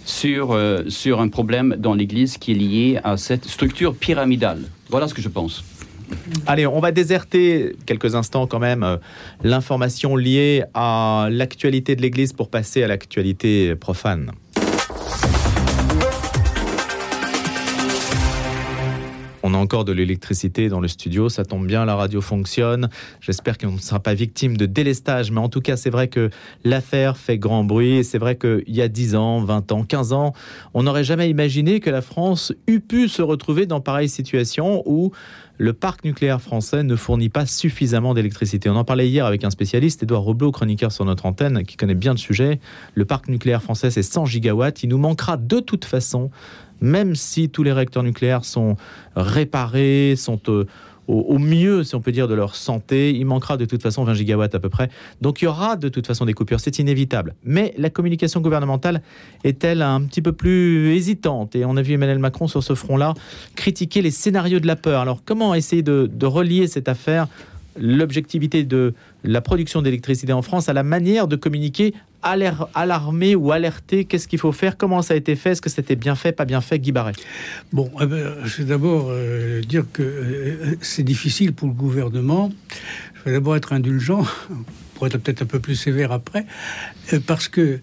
sur, 0.07 0.51
euh, 0.51 0.83
sur 0.87 1.21
un 1.21 1.27
problème 1.27 1.75
dans 1.77 1.93
l'Église 1.93 2.37
qui 2.37 2.51
est 2.51 2.55
lié 2.55 2.99
à 3.03 3.17
cette 3.17 3.45
structure 3.45 3.95
pyramidale. 3.95 4.63
Voilà 4.89 5.07
ce 5.07 5.13
que 5.13 5.21
je 5.21 5.29
pense. 5.29 5.63
Allez, 6.45 6.65
on 6.67 6.79
va 6.79 6.91
déserter 6.91 7.75
quelques 7.85 8.15
instants 8.15 8.47
quand 8.47 8.59
même 8.59 8.83
euh, 8.83 8.97
l'information 9.43 10.15
liée 10.15 10.63
à 10.73 11.27
l'actualité 11.31 11.95
de 11.95 12.01
l'Église 12.01 12.33
pour 12.33 12.49
passer 12.49 12.83
à 12.83 12.87
l'actualité 12.87 13.75
profane. 13.75 14.31
On 19.47 19.53
a 19.53 19.57
encore 19.57 19.85
de 19.85 19.93
l'électricité 19.93 20.67
dans 20.67 20.81
le 20.81 20.89
studio, 20.89 21.29
ça 21.29 21.45
tombe 21.45 21.65
bien, 21.65 21.85
la 21.85 21.95
radio 21.95 22.19
fonctionne. 22.19 22.89
J'espère 23.21 23.57
qu'on 23.57 23.71
ne 23.71 23.79
sera 23.79 24.01
pas 24.01 24.13
victime 24.13 24.57
de 24.57 24.65
délestage, 24.65 25.31
mais 25.31 25.39
en 25.39 25.47
tout 25.47 25.61
cas, 25.61 25.77
c'est 25.77 25.89
vrai 25.89 26.09
que 26.09 26.29
l'affaire 26.65 27.15
fait 27.15 27.37
grand 27.37 27.63
bruit. 27.63 28.03
c'est 28.03 28.17
vrai 28.17 28.35
qu'il 28.35 28.63
y 28.67 28.81
a 28.81 28.89
10 28.89 29.15
ans, 29.15 29.39
20 29.39 29.71
ans, 29.71 29.83
15 29.85 30.11
ans, 30.11 30.33
on 30.73 30.83
n'aurait 30.83 31.05
jamais 31.05 31.29
imaginé 31.29 31.79
que 31.79 31.89
la 31.89 32.01
France 32.01 32.51
eût 32.67 32.81
pu 32.81 33.07
se 33.07 33.21
retrouver 33.21 33.67
dans 33.67 33.79
pareille 33.79 34.09
situation 34.09 34.83
où 34.85 35.13
le 35.57 35.73
parc 35.73 36.03
nucléaire 36.03 36.41
français 36.41 36.83
ne 36.83 36.95
fournit 36.95 37.29
pas 37.29 37.45
suffisamment 37.45 38.13
d'électricité. 38.13 38.69
On 38.69 38.75
en 38.75 38.83
parlait 38.83 39.07
hier 39.07 39.25
avec 39.25 39.43
un 39.43 39.49
spécialiste, 39.49 40.03
Edouard 40.03 40.21
Roblot, 40.21 40.51
chroniqueur 40.51 40.91
sur 40.91 41.05
notre 41.05 41.25
antenne, 41.25 41.63
qui 41.63 41.77
connaît 41.77 41.95
bien 41.95 42.11
le 42.11 42.17
sujet. 42.17 42.59
Le 42.93 43.05
parc 43.05 43.27
nucléaire 43.27 43.63
français, 43.63 43.89
c'est 43.89 44.03
100 44.03 44.25
gigawatts. 44.25 44.83
Il 44.83 44.89
nous 44.89 44.97
manquera 44.97 45.37
de 45.37 45.59
toute 45.59 45.85
façon, 45.85 46.29
même 46.79 47.15
si 47.15 47.49
tous 47.49 47.63
les 47.63 47.71
réacteurs 47.71 48.03
nucléaires 48.03 48.45
sont 48.45 48.77
réparés, 49.15 50.15
sont... 50.15 50.39
Euh, 50.49 50.65
au, 51.07 51.39
mieux, 51.39 51.83
si 51.83 51.95
on 51.95 52.01
peut 52.01 52.11
dire, 52.11 52.27
de 52.27 52.33
leur 52.33 52.55
santé. 52.55 53.13
Il 53.13 53.25
manquera 53.25 53.57
de 53.57 53.65
toute 53.65 53.81
façon 53.81 54.03
20 54.03 54.13
gigawatts 54.13 54.55
à 54.55 54.59
peu 54.59 54.69
près. 54.69 54.89
Donc 55.21 55.41
il 55.41 55.45
y 55.45 55.47
aura 55.47 55.75
de 55.75 55.89
toute 55.89 56.05
façon 56.05 56.25
des 56.25 56.33
coupures, 56.33 56.59
c'est 56.59 56.79
inévitable. 56.79 57.35
Mais 57.43 57.73
la 57.77 57.89
communication 57.89 58.41
gouvernementale 58.41 59.01
est-elle 59.43 59.81
un 59.81 60.01
petit 60.01 60.21
peu 60.21 60.33
plus 60.33 60.95
hésitante? 60.95 61.55
Et 61.55 61.65
on 61.65 61.77
a 61.77 61.81
vu 61.81 61.93
Emmanuel 61.93 62.19
Macron 62.19 62.47
sur 62.47 62.63
ce 62.63 62.75
front-là 62.75 63.13
critiquer 63.55 64.01
les 64.01 64.11
scénarios 64.11 64.59
de 64.59 64.67
la 64.67 64.75
peur. 64.75 65.01
Alors 65.01 65.23
comment 65.23 65.55
essayer 65.55 65.81
de, 65.81 66.09
de 66.11 66.25
relier 66.25 66.67
cette 66.67 66.89
affaire 66.89 67.27
l'objectivité 67.79 68.63
de 68.63 68.93
la 69.23 69.41
production 69.41 69.81
d'électricité 69.81 70.33
en 70.33 70.41
France 70.41 70.69
à 70.69 70.73
la 70.73 70.83
manière 70.83 71.27
de 71.27 71.35
communiquer, 71.35 71.93
alarmer 72.21 73.35
ou 73.35 73.51
alerter 73.51 74.05
Qu'est-ce 74.05 74.27
qu'il 74.27 74.39
faut 74.39 74.51
faire? 74.51 74.77
Comment 74.77 75.01
ça 75.01 75.13
a 75.13 75.17
été 75.17 75.35
fait? 75.35 75.51
Est-ce 75.51 75.61
que 75.61 75.69
c'était 75.69 75.95
bien 75.95 76.15
fait, 76.15 76.31
pas 76.31 76.45
bien 76.45 76.61
fait 76.61 76.79
Guy 76.79 76.91
Barret 76.91 77.13
Bon, 77.73 77.89
eh 78.01 78.05
ben, 78.05 78.33
je 78.43 78.57
vais 78.57 78.65
d'abord 78.65 79.07
euh, 79.09 79.61
dire 79.61 79.85
que 79.91 80.03
euh, 80.03 80.75
c'est 80.81 81.03
difficile 81.03 81.53
pour 81.53 81.67
le 81.67 81.73
gouvernement. 81.73 82.51
Je 83.15 83.23
vais 83.25 83.31
d'abord 83.33 83.55
être 83.55 83.73
indulgent 83.73 84.25
pour 84.95 85.07
être 85.07 85.17
peut-être 85.17 85.43
un 85.43 85.45
peu 85.45 85.59
plus 85.59 85.75
sévère 85.75 86.11
après, 86.11 86.45
euh, 87.13 87.19
parce 87.25 87.47
que 87.47 87.79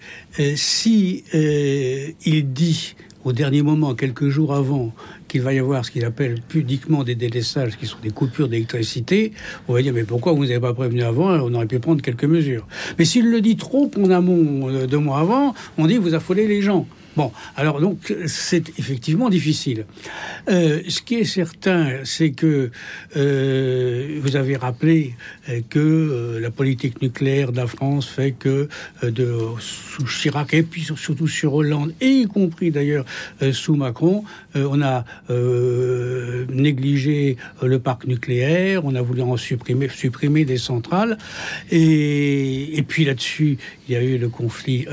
si 0.57 1.25
il 1.33 2.53
dit 2.53 2.97
au 3.25 3.33
dernier 3.33 3.63
moment, 3.63 3.95
quelques 3.95 4.29
jours 4.29 4.55
avant, 4.55 4.93
qu'il 5.35 5.43
va 5.43 5.53
y 5.53 5.59
avoir 5.59 5.85
ce 5.85 5.91
qu'il 5.91 6.05
appelle 6.05 6.41
pudiquement 6.49 7.03
des 7.03 7.17
délaissages, 7.17 7.77
qui 7.77 7.87
sont 7.87 7.97
des 8.01 8.13
coupures 8.13 8.47
d'électricité, 8.47 9.33
on 9.67 9.73
va 9.73 9.83
dire 9.83 9.93
mais 9.93 10.05
pourquoi 10.05 10.33
vous 10.33 10.45
n'avez 10.45 10.61
pas 10.61 10.73
prévenu 10.75 11.03
avant 11.03 11.31
On 11.41 11.53
aurait 11.55 11.67
pu 11.67 11.81
prendre 11.81 12.01
quelques 12.03 12.25
mesures. 12.25 12.65
Mais 13.01 13.05
s'il 13.05 13.29
le 13.29 13.41
dit 13.41 13.57
trop 13.57 13.91
en 13.99 14.11
amont, 14.11 14.69
euh, 14.69 14.87
deux 14.87 14.99
mois 14.99 15.19
avant, 15.19 15.53
on 15.77 15.89
dit 15.89 15.97
vous 15.97 16.15
affolez 16.15 16.47
les 16.47 16.63
gens. 16.63 16.87
Bon, 17.17 17.31
alors 17.57 17.81
donc 17.81 18.13
c'est 18.27 18.77
effectivement 18.77 19.29
difficile. 19.29 19.87
Euh, 20.49 20.81
ce 20.89 21.01
qui 21.01 21.15
est 21.15 21.25
certain, 21.25 22.01
c'est 22.03 22.31
que 22.31 22.71
euh, 23.17 24.19
vous 24.21 24.35
avez 24.35 24.57
rappelé 24.57 25.15
euh, 25.49 25.61
que 25.71 26.39
la 26.41 26.51
politique 26.51 27.03
nucléaire 27.03 27.53
de 27.53 27.59
la 27.59 27.69
France 27.69 28.07
fait 28.07 28.33
que 28.33 28.69
de 29.03 29.39
sous 29.61 30.05
Chirac 30.07 30.55
et 30.55 30.65
puis 30.65 30.83
surtout 30.83 31.29
sur 31.29 31.55
Hollande 31.55 31.95
et 32.01 32.09
y 32.09 32.27
compris 32.27 32.71
d'ailleurs 32.71 33.05
sous 33.53 33.77
Macron, 33.77 34.25
on 34.55 34.83
a 34.83 35.05
négligé 36.53 37.37
le 37.63 37.79
parc 37.79 38.07
nucléaire, 38.07 38.85
on 38.85 38.95
a 38.95 39.03
voulu 39.03 39.23
en 39.23 39.37
supprimer, 39.37 40.45
des 40.45 40.59
centrales 40.59 41.19
et, 41.71 42.77
et 42.77 42.83
puis 42.83 43.05
là-dessus 43.05 43.59
il 43.89 43.95
y 43.95 43.97
a 43.97 44.03
eu 44.03 44.19
le 44.19 44.29
conflit 44.29 44.87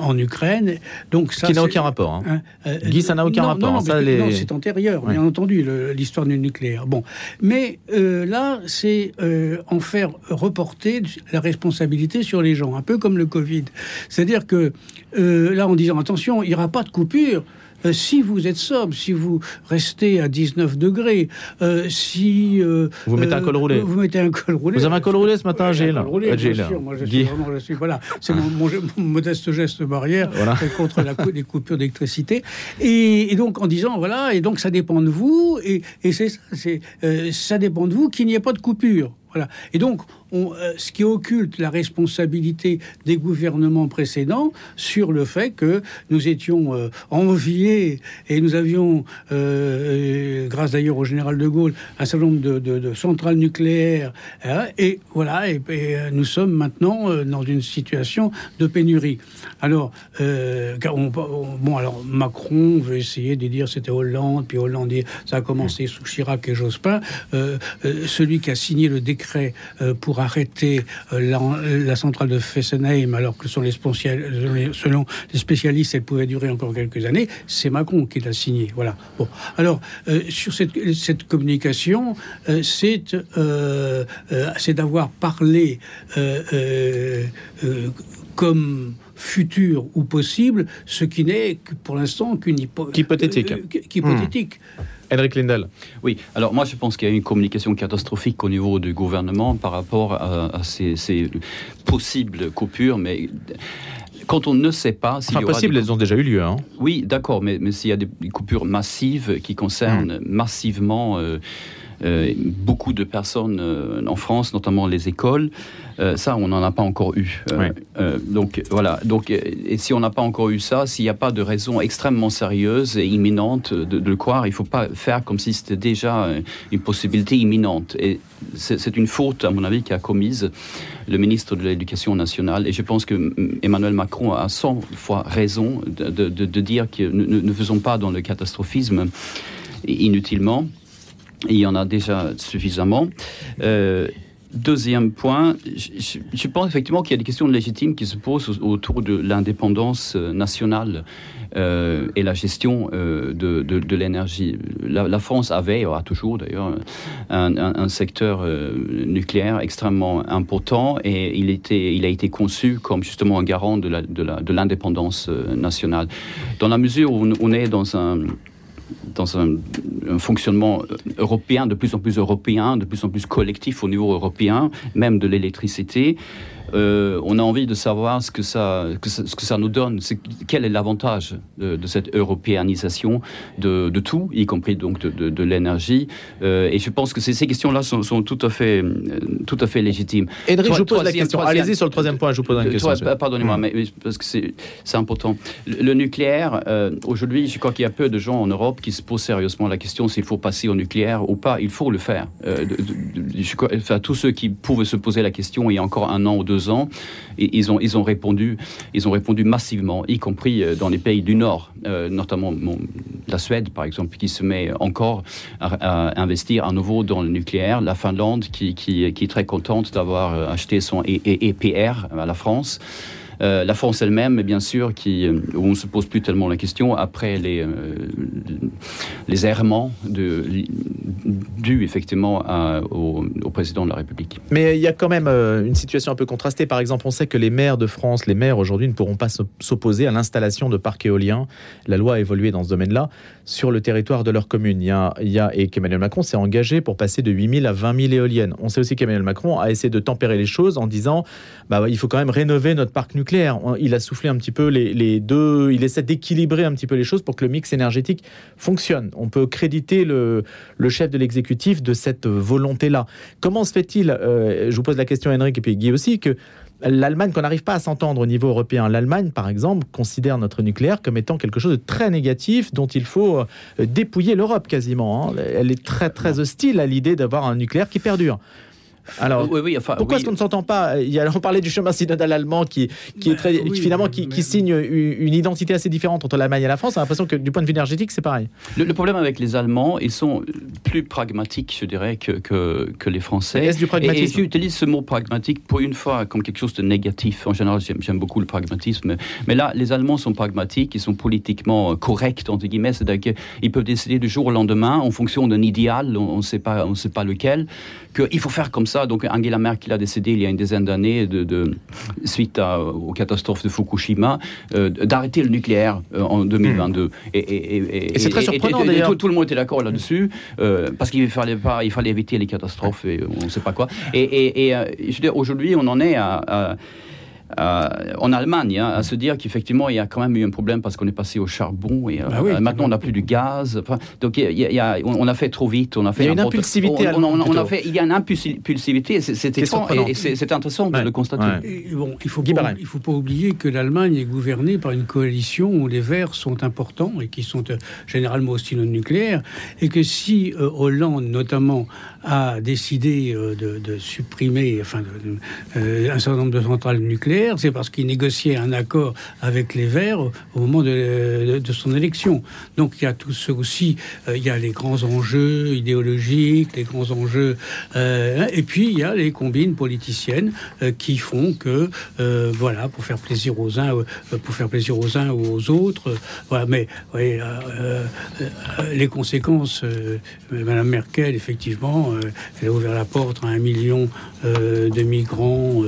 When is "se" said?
148.06-148.16, 198.92-199.02, 204.84-204.96, 214.28-214.42, 225.74-225.86, 263.64-263.72, 329.02-329.14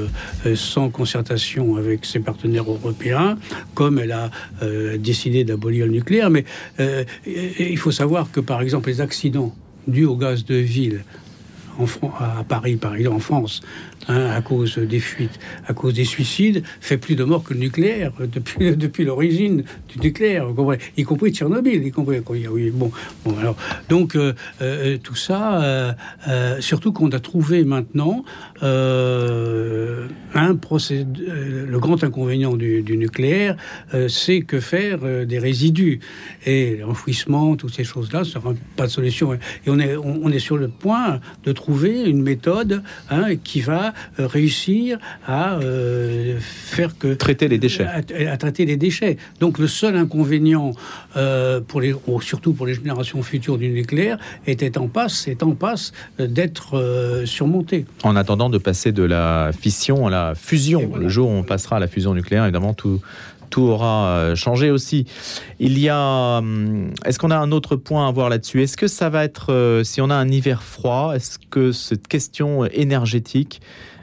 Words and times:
sans 0.55 0.91
concertation 0.91 1.77
avec 1.77 2.05
ses 2.05 2.21
partenaires 2.21 2.71
européens, 2.71 3.39
comme 3.75 3.99
elle 3.99 4.13
a 4.13 4.31
euh, 4.63 4.97
décidé 4.97 5.45
d'abolir 5.45 5.87
le 5.87 5.93
nucléaire. 5.93 6.31
Mais 6.31 6.45
euh, 6.81 7.05
il 7.27 7.79
faut 7.79 7.91
savoir 7.91 8.31
que, 8.31 8.41
par 8.41 8.63
exemple, 8.63 8.89
les 8.89 9.01
accidents 9.01 9.55
dus 9.87 10.05
au 10.05 10.17
gaz 10.17 10.45
de 10.45 10.55
ville 10.55 11.05
en, 11.79 11.87
à 12.19 12.45
Paris, 12.45 12.77
par 12.77 12.95
exemple, 12.95 13.17
en 13.17 13.21
France, 13.21 13.61
Hein, 14.07 14.27
à 14.35 14.43
cause 14.43 14.77
des 14.77 15.01
fuites, 15.01 15.39
à 15.67 15.73
cause 15.73 15.95
des 15.95 16.05
suicides, 16.05 16.63
fait 16.81 16.99
plus 16.99 17.17
de 17.17 17.25
morts 17.25 17.43
que 17.43 17.55
le 17.55 17.61
nucléaire 17.61 18.13
depuis, 18.21 18.77
depuis 18.77 19.05
l'origine 19.05 19.65
du 19.89 19.99
nucléaire, 19.99 20.47
y 20.97 21.05
compris 21.05 21.33
Tchernobyl, 21.33 21.87
y 21.87 21.91
compris 21.91 22.21
oui, 22.29 22.71
bon, 22.71 22.93
donc 23.89 24.15
euh, 24.17 24.35
euh, 24.61 24.99
tout 25.03 25.15
ça, 25.15 25.95
euh, 26.29 26.61
surtout 26.61 26.93
qu'on 26.93 27.11
a 27.13 27.21
trouvé 27.21 27.65
maintenant 27.65 28.25
un 28.61 30.57
procès, 30.57 31.07
le 31.17 31.79
grand 31.79 32.03
inconvénient 32.05 32.57
du, 32.57 32.97
nucléaire, 32.97 33.57
c'est 34.09 34.43
que 34.43 34.61
faire 34.61 35.27
des 35.27 35.39
résidus. 35.39 36.01
Et 36.47 36.79
l'enfouissement, 36.79 37.57
toutes 37.57 37.75
ces 37.75 37.85
choses-là, 37.85 38.25
ça 38.25 38.33
sera 38.33 38.55
pas 38.77 38.87
de 38.87 38.91
solution. 38.91 39.35
Et 39.35 39.39
on 39.69 39.79
est 39.79 39.97
on, 39.97 40.31
est 40.31 40.39
sur 40.39 40.57
le 40.57 40.69
point 40.69 41.21
de 41.45 41.53
trouver 41.53 42.03
une 42.03 42.23
méthode 42.23 42.83
hein, 43.11 43.37
qui 43.37 43.61
va 43.61 43.89
euh, 43.89 43.94
réussir 44.19 44.99
à 45.27 45.55
euh, 45.55 46.39
faire 46.41 46.97
que 46.99 47.15
traiter 47.15 47.49
les 47.49 47.59
déchets, 47.59 47.87
à, 47.87 48.37
traiter 48.37 48.65
les 48.65 48.77
déchets. 48.77 49.17
Donc 49.41 49.59
le 49.59 49.67
seul 49.67 49.97
inconvénient 49.97 50.73
euh, 51.17 51.61
pour 51.61 51.81
les, 51.81 51.95
surtout 52.21 52.53
pour 52.53 52.67
les 52.67 52.75
générations 52.75 53.23
futures 53.23 53.59
du 53.59 53.69
nucléaire, 53.69 54.19
était 54.47 54.79
en 54.79 54.89
passe, 54.89 55.29
est 55.29 55.43
en 55.43 55.53
passe 55.53 55.93
d'être 56.19 57.25
surmonté. 57.27 57.87
En 58.03 58.17
attendant 58.17 58.51
de 58.51 58.59
passer 58.59 58.93
de 58.93 59.03
la 59.03 59.51
fission 59.59 60.07
à 60.07 60.11
la 60.11 60.35
fusion, 60.35 60.93
le 60.97 61.09
jour 61.09 61.29
où 61.29 61.33
on 61.33 61.43
passera 61.43 61.77
à 61.77 61.81
la 61.81 61.89
fusion 61.89 62.15
nucléaire, 62.15 62.45
évidemment 62.45 62.75
tout 62.75 63.01
tout 63.55 63.63
aura 63.63 64.35
changé 64.35 64.73
aussi. 64.73 65.07
Il 65.61 65.79
y 65.79 65.89
a, 65.89 66.39
hum, 66.39 66.91
est-ce 67.05 67.21
qu'on 67.21 67.31
a 67.31 67.39
un 67.39 67.53
autre 67.53 67.77
point 67.77 68.09
à 68.09 68.11
voir 68.11 68.29
là-dessus? 68.29 68.65
Est-ce 68.65 68.77
que 68.77 68.89
ça 68.89 69.11
va 69.11 69.23
être, 69.23 69.83
si 69.85 70.01
on 70.01 70.11
a 70.11 70.17
un 70.17 70.29
hiver 70.29 70.65
froid, 70.65 71.13
est-ce 71.15 71.39
que 71.51 71.71
cette 71.71 72.09
question 72.09 72.65
énergétique 72.65 73.61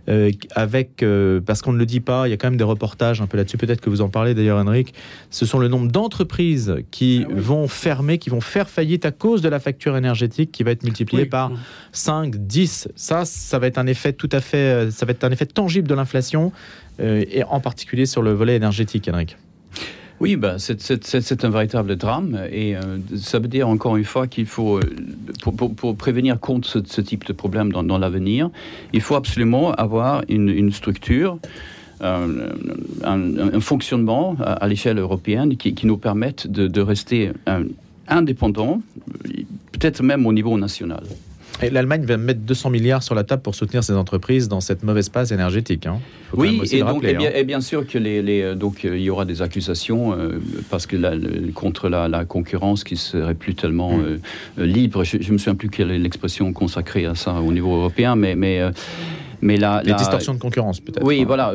euh, 0.09 0.31
avec, 0.55 1.03
euh, 1.03 1.41
parce 1.41 1.61
qu'on 1.61 1.73
ne 1.73 1.77
le 1.77 1.85
dit 1.85 1.99
pas, 1.99 2.27
il 2.27 2.31
y 2.31 2.33
a 2.33 2.37
quand 2.37 2.47
même 2.47 2.57
des 2.57 2.63
reportages 2.63 3.21
un 3.21 3.27
peu 3.27 3.37
là-dessus, 3.37 3.57
peut-être 3.57 3.81
que 3.81 3.89
vous 3.89 4.01
en 4.01 4.09
parlez 4.09 4.33
d'ailleurs 4.33 4.57
Henrik, 4.57 4.93
ce 5.29 5.45
sont 5.45 5.59
le 5.59 5.67
nombre 5.67 5.91
d'entreprises 5.91 6.77
qui 6.89 7.25
ah 7.27 7.33
vont 7.35 7.67
fermer, 7.67 8.17
qui 8.17 8.29
vont 8.29 8.41
faire 8.41 8.69
faillite 8.69 9.05
à 9.05 9.11
cause 9.11 9.41
de 9.41 9.49
la 9.49 9.59
facture 9.59 9.95
énergétique 9.95 10.51
qui 10.51 10.63
va 10.63 10.71
être 10.71 10.83
multipliée 10.83 11.25
par 11.25 11.51
5, 11.91 12.35
10. 12.35 12.89
Ça, 12.95 13.25
ça 13.25 13.59
va 13.59 13.67
être 13.67 13.77
un 13.77 13.87
effet 13.87 14.13
tout 14.13 14.29
à 14.31 14.41
fait, 14.41 14.57
euh, 14.57 14.91
ça 14.91 15.05
va 15.05 15.11
être 15.11 15.23
un 15.23 15.31
effet 15.31 15.45
tangible 15.45 15.87
de 15.87 15.95
l'inflation, 15.95 16.51
et 16.99 17.43
en 17.45 17.59
particulier 17.59 18.05
sur 18.05 18.21
le 18.21 18.31
volet 18.31 18.55
énergétique, 18.55 19.09
Henrik. 19.11 19.35
Oui, 20.21 20.35
bah, 20.35 20.57
c'est 20.59 21.43
un 21.45 21.49
véritable 21.49 21.95
drame 21.95 22.39
et 22.51 22.75
euh, 22.75 22.99
ça 23.17 23.39
veut 23.39 23.47
dire 23.47 23.67
encore 23.67 23.97
une 23.97 24.03
fois 24.03 24.27
qu'il 24.27 24.45
faut, 24.45 24.77
euh, 24.77 24.81
pour, 25.41 25.95
prévenir 25.95 26.39
contre 26.39 26.67
ce, 26.67 27.01
type 27.01 27.25
de 27.25 27.33
problème 27.33 27.71
dans, 27.71 27.97
l'avenir, 27.97 28.51
il 28.93 29.01
faut 29.01 29.15
absolument 29.15 29.71
avoir 29.71 30.21
une, 30.29 30.71
structure. 30.71 31.39
Euh, 32.03 32.51
un, 33.03 33.59
fonctionnement 33.61 34.35
à, 34.39 34.67
l'échelle 34.67 34.99
européenne 34.99 35.57
qui, 35.57 35.87
nous 35.87 35.97
permette 35.97 36.45
de, 36.45 36.81
rester 36.81 37.31
indépendant, 38.07 38.79
peut-être 39.71 40.03
même 40.03 40.27
au 40.27 40.33
niveau 40.33 40.55
national. 40.55 41.01
Et 41.61 41.69
l'Allemagne 41.69 42.05
va 42.05 42.17
mettre 42.17 42.41
200 42.41 42.69
milliards 42.69 43.03
sur 43.03 43.15
la 43.15 43.23
table 43.23 43.41
pour 43.41 43.55
soutenir 43.55 43.83
ces 43.83 43.93
entreprises 43.93 44.47
dans 44.47 44.61
cette 44.61 44.83
mauvaise 44.83 45.09
passe 45.09 45.31
énergétique. 45.31 45.85
Hein. 45.85 45.99
oui, 46.33 46.61
et, 46.71 46.79
donc, 46.79 47.03
et, 47.03 47.13
bien, 47.13 47.29
hein. 47.29 47.33
et, 47.35 47.43
bien, 47.43 47.61
sûr 47.61 47.85
que 47.85 47.97
les, 47.97 48.21
les 48.21 48.55
donc 48.55 48.83
il 48.83 48.99
y 48.99 49.09
aura 49.09 49.25
des 49.25 49.41
accusations 49.41 50.13
euh, 50.13 50.39
parce 50.69 50.87
que 50.87 50.95
la, 50.95 51.13
contre 51.53 51.89
la, 51.89 52.07
la, 52.07 52.25
concurrence 52.25 52.83
qui 52.83 52.97
serait 52.97 53.35
plus 53.35 53.53
tellement 53.53 53.97
mm. 53.97 54.19
euh, 54.59 54.65
libre. 54.65 55.03
Je, 55.03 55.17
je 55.21 55.31
me 55.31 55.37
souviens 55.37 55.55
plus 55.55 55.69
quelle 55.69 55.91
est 55.91 55.99
l'expression 55.99 56.51
consacrée 56.53 57.05
à 57.05 57.15
ça 57.15 57.33
au 57.33 57.51
niveau 57.51 57.75
européen, 57.75 58.15
mais 58.15 58.35
mais 58.35 58.59
euh, 58.59 58.71
mais 59.41 59.57
la, 59.57 59.81
les 59.83 59.93
distorsions 59.93 60.33
de 60.33 60.39
concurrence, 60.39 60.79
peut-être. 60.79 61.03
Oui, 61.03 61.23
voilà. 61.23 61.53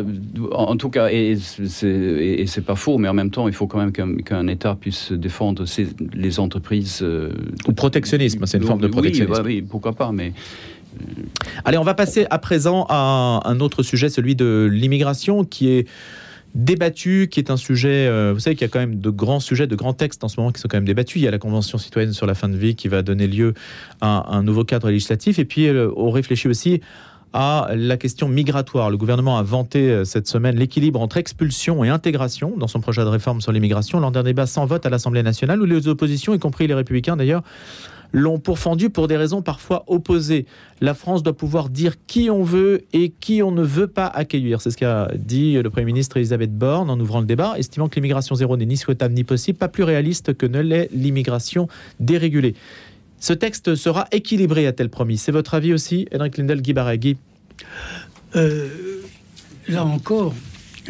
En 0.52 0.76
tout 0.76 0.90
cas, 0.90 1.08
et 1.10 1.36
c'est 1.36 2.64
pas 2.64 2.74
faux, 2.74 2.98
mais 2.98 3.08
en 3.08 3.14
même 3.14 3.30
temps, 3.30 3.48
il 3.48 3.54
faut 3.54 3.66
quand 3.66 3.78
même 3.78 3.92
qu'un 3.92 4.46
État 4.48 4.76
puisse 4.78 5.12
défendre 5.12 5.64
les 6.12 6.40
entreprises. 6.40 7.00
Euh, 7.02 7.30
Ou 7.68 7.72
protectionnisme, 7.72 8.44
c'est 8.46 8.58
une 8.58 8.64
forme 8.64 8.80
de 8.80 8.88
protectionnisme. 8.88 9.42
Oui, 9.44 9.56
oui, 9.56 9.62
pourquoi 9.62 9.92
pas, 9.92 10.12
mais. 10.12 10.32
Euh, 11.00 11.22
Allez, 11.64 11.78
on 11.78 11.84
va 11.84 11.94
passer 11.94 12.26
à 12.30 12.38
présent 12.38 12.86
à 12.88 13.42
un 13.44 13.60
autre 13.60 13.82
sujet, 13.82 14.08
celui 14.08 14.34
de 14.34 14.68
l'immigration, 14.70 15.44
qui 15.44 15.68
est 15.68 15.88
débattu, 16.54 17.28
qui 17.30 17.38
est 17.38 17.50
un 17.50 17.58
sujet, 17.58 18.06
euh, 18.08 18.32
vous 18.32 18.40
savez 18.40 18.56
qu'il 18.56 18.66
y 18.66 18.70
a 18.70 18.72
quand 18.72 18.78
même 18.78 18.98
de 18.98 19.10
grands 19.10 19.40
sujets, 19.40 19.66
de 19.66 19.76
grands 19.76 19.92
textes 19.92 20.24
en 20.24 20.28
ce 20.28 20.40
moment 20.40 20.52
qui 20.52 20.60
sont 20.60 20.68
quand 20.68 20.78
même 20.78 20.86
débattus. 20.86 21.20
Il 21.20 21.24
y 21.24 21.28
a 21.28 21.30
la 21.30 21.38
Convention 21.38 21.76
citoyenne 21.76 22.14
sur 22.14 22.24
la 22.26 22.34
fin 22.34 22.48
de 22.48 22.56
vie 22.56 22.74
qui 22.74 22.88
va 22.88 23.02
donner 23.02 23.26
lieu 23.26 23.52
à 24.00 24.34
un 24.34 24.42
nouveau 24.42 24.64
cadre 24.64 24.88
législatif. 24.88 25.38
Et 25.38 25.44
puis, 25.44 25.68
on 25.96 26.10
réfléchit 26.10 26.48
aussi 26.48 26.80
à 27.38 27.68
la 27.76 27.98
question 27.98 28.28
migratoire. 28.28 28.88
Le 28.88 28.96
gouvernement 28.96 29.36
a 29.36 29.42
vanté 29.42 29.90
euh, 29.90 30.04
cette 30.04 30.26
semaine 30.26 30.56
l'équilibre 30.56 31.02
entre 31.02 31.18
expulsion 31.18 31.84
et 31.84 31.90
intégration 31.90 32.56
dans 32.56 32.66
son 32.66 32.80
projet 32.80 33.02
de 33.02 33.08
réforme 33.08 33.42
sur 33.42 33.52
l'immigration 33.52 34.00
lors 34.00 34.10
d'un 34.10 34.22
débat 34.22 34.46
sans 34.46 34.64
vote 34.64 34.86
à 34.86 34.88
l'Assemblée 34.88 35.22
nationale 35.22 35.60
où 35.60 35.66
les 35.66 35.86
oppositions, 35.86 36.32
y 36.32 36.38
compris 36.38 36.66
les 36.66 36.72
républicains 36.72 37.14
d'ailleurs, 37.14 37.42
l'ont 38.14 38.38
pourfendu 38.38 38.88
pour 38.88 39.06
des 39.06 39.18
raisons 39.18 39.42
parfois 39.42 39.84
opposées. 39.86 40.46
La 40.80 40.94
France 40.94 41.22
doit 41.22 41.36
pouvoir 41.36 41.68
dire 41.68 41.96
qui 42.06 42.30
on 42.30 42.42
veut 42.42 42.84
et 42.94 43.10
qui 43.10 43.42
on 43.42 43.50
ne 43.50 43.62
veut 43.62 43.88
pas 43.88 44.06
accueillir. 44.06 44.62
C'est 44.62 44.70
ce 44.70 44.78
qu'a 44.78 45.10
dit 45.14 45.60
le 45.60 45.68
Premier 45.68 45.84
ministre 45.84 46.16
Elisabeth 46.16 46.56
Borne 46.56 46.88
en 46.88 46.98
ouvrant 46.98 47.20
le 47.20 47.26
débat, 47.26 47.58
estimant 47.58 47.90
que 47.90 47.96
l'immigration 47.96 48.34
zéro 48.34 48.56
n'est 48.56 48.64
ni 48.64 48.78
souhaitable 48.78 49.12
ni 49.12 49.24
possible, 49.24 49.58
pas 49.58 49.68
plus 49.68 49.82
réaliste 49.82 50.32
que 50.32 50.46
ne 50.46 50.60
l'est 50.60 50.88
l'immigration 50.90 51.68
dérégulée. 52.00 52.54
Ce 53.18 53.32
texte 53.32 53.74
sera 53.74 54.06
équilibré, 54.12 54.66
a-t-elle 54.66 54.90
promis 54.90 55.18
C'est 55.18 55.32
votre 55.32 55.54
avis 55.54 55.72
aussi, 55.72 56.06
Henrik 56.14 56.38
Lindel, 56.38 56.60
Guy 56.60 56.72
Baragui 56.72 57.16
euh, 58.34 58.68
Là 59.68 59.84
encore, 59.84 60.34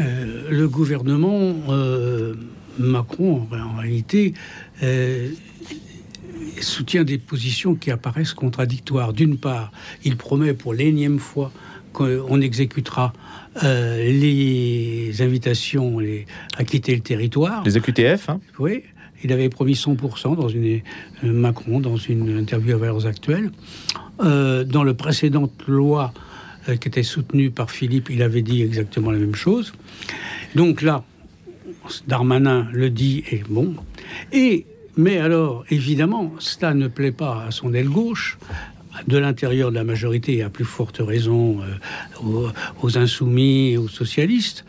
euh, 0.01 0.51
le 0.51 0.68
gouvernement 0.68 1.55
euh, 1.68 2.35
Macron, 2.79 3.47
en 3.53 3.77
réalité, 3.77 4.35
soutient 6.61 7.05
des 7.05 7.18
positions 7.18 7.74
qui 7.74 7.91
apparaissent 7.91 8.35
contradictoires. 8.35 9.12
D'une 9.12 9.39
part, 9.39 9.72
il 10.05 10.16
promet 10.16 10.53
pour 10.53 10.74
l'énième 10.74 11.18
fois 11.18 11.53
qu'on 11.93 12.41
exécutera 12.43 13.14
les 13.62 15.14
invitations 15.20 15.99
à 16.59 16.64
quitter 16.64 16.95
le 16.95 17.01
territoire. 17.01 17.64
Les 17.64 17.79
EQTF 17.79 18.29
hein 18.29 18.41
Oui. 18.59 18.83
Il 19.25 19.33
avait 19.33 19.49
promis 19.49 19.75
100% 19.75 20.37
dans 20.37 20.49
une 20.49 20.81
euh, 21.25 21.33
Macron 21.33 21.81
dans 21.81 21.97
une 21.97 22.39
interview 22.39 22.75
à 22.75 22.79
Valeurs 22.79 23.07
Actuelles. 23.07 23.51
Euh, 24.21 24.64
dans 24.64 24.85
le 24.85 24.95
précédente 24.95 25.53
loi 25.67 26.12
euh, 26.69 26.77
qui 26.77 26.89
était 26.89 27.03
soutenue 27.03 27.51
par 27.51 27.71
Philippe, 27.71 28.11
il 28.11 28.23
avait 28.23 28.43
dit 28.43 28.62
exactement 28.62 29.11
la 29.11 29.19
même 29.19 29.35
chose. 29.35 29.73
Donc 30.55 30.83
là, 30.83 31.05
Darmanin 32.07 32.69
le 32.73 32.91
dit 32.91 33.25
et 33.31 33.43
bon. 33.49 33.75
Et 34.33 34.67
mais 34.99 35.19
alors, 35.19 35.64
évidemment, 35.69 36.33
cela 36.39 36.73
ne 36.73 36.89
plaît 36.89 37.12
pas 37.12 37.45
à 37.47 37.51
son 37.51 37.75
aile 37.75 37.91
gauche, 37.91 38.39
de 39.07 39.19
l'intérieur 39.19 39.71
de 39.71 39.75
la 39.75 39.85
majorité, 39.85 40.39
et 40.39 40.43
à 40.43 40.49
plus 40.49 40.64
forte 40.64 41.03
raison 41.07 41.61
aux, 42.83 42.97
insoumis 42.97 43.77
aux 43.77 43.89
socialistes. 43.89 44.64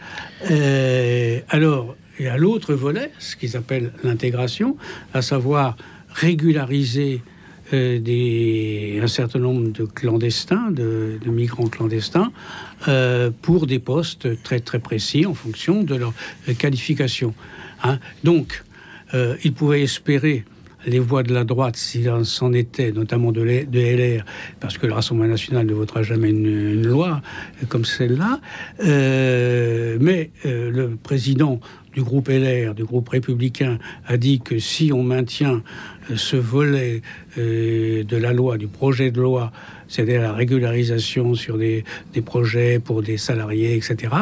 alors, 1.50 1.96
et 2.20 2.28
à 2.28 2.38
l'autre 2.38 2.74
volet, 2.74 3.12
ce 3.20 3.36
qu'ils 3.36 3.58
appellent 3.58 3.92
l'intégration, 4.04 4.78
à 5.14 5.22
savoir 5.22 5.78
régulariser 6.14 7.22
euh, 7.74 9.04
un 9.04 9.08
certain 9.08 9.40
nombre 9.40 9.72
de 9.72 9.84
clandestins, 9.84 10.72
de, 10.72 11.20
migrants 11.26 11.68
clandestins, 11.68 12.32
euh, 12.88 13.30
pour 13.42 13.68
des 13.68 13.80
postes 13.80 14.42
très 14.42 14.62
très 14.62 14.80
précis 14.80 15.26
en 15.26 15.34
fonction 15.34 15.84
de 15.84 15.96
leur 15.96 16.14
qualification. 16.58 17.34
Hein. 17.84 18.00
Donc, 18.24 18.64
euh, 19.14 19.36
ils 19.44 19.54
pouvaient 19.54 19.82
espérer 19.82 20.46
les 20.86 21.00
voix 21.00 21.24
de 21.24 21.34
la 21.34 21.44
droite, 21.44 21.76
s'il 21.76 22.10
s'en 22.24 22.54
était, 22.54 22.94
notamment 22.94 23.34
de, 23.34 23.42
LR, 23.44 24.24
parce 24.62 24.78
que 24.78 24.88
le 24.88 24.94
Rassemblement 24.94 25.28
national 25.28 25.66
ne 25.66 25.74
votera 25.74 26.02
jamais 26.04 26.30
une, 26.30 26.82
loi 26.82 27.22
comme 27.68 27.84
celle-là. 27.84 28.40
mais 28.80 30.32
le 30.46 30.96
président 31.04 31.60
du 31.98 32.04
groupe 32.04 32.28
LR, 32.28 32.76
du 32.76 32.84
groupe 32.84 33.10
républicain, 33.10 33.80
a 34.06 34.18
dit 34.18 34.40
que 34.40 34.60
si 34.60 34.94
on 34.94 35.02
maintient 35.02 35.64
euh, 36.12 36.16
ce 36.16 36.36
volet 36.36 37.02
euh, 37.40 38.04
de 38.04 38.18
la 38.18 38.34
loi, 38.34 38.60
du 38.60 38.68
projet 38.68 39.10
de 39.10 39.20
loi, 39.20 39.52
c'est-à-dire 39.88 40.22
la 40.22 40.32
régularisation 40.32 41.34
sur 41.34 41.58
des, 41.58 41.84
projets 42.24 42.78
pour 42.78 43.02
des 43.02 43.18
salariés, 43.18 43.76
etc., 43.76 44.14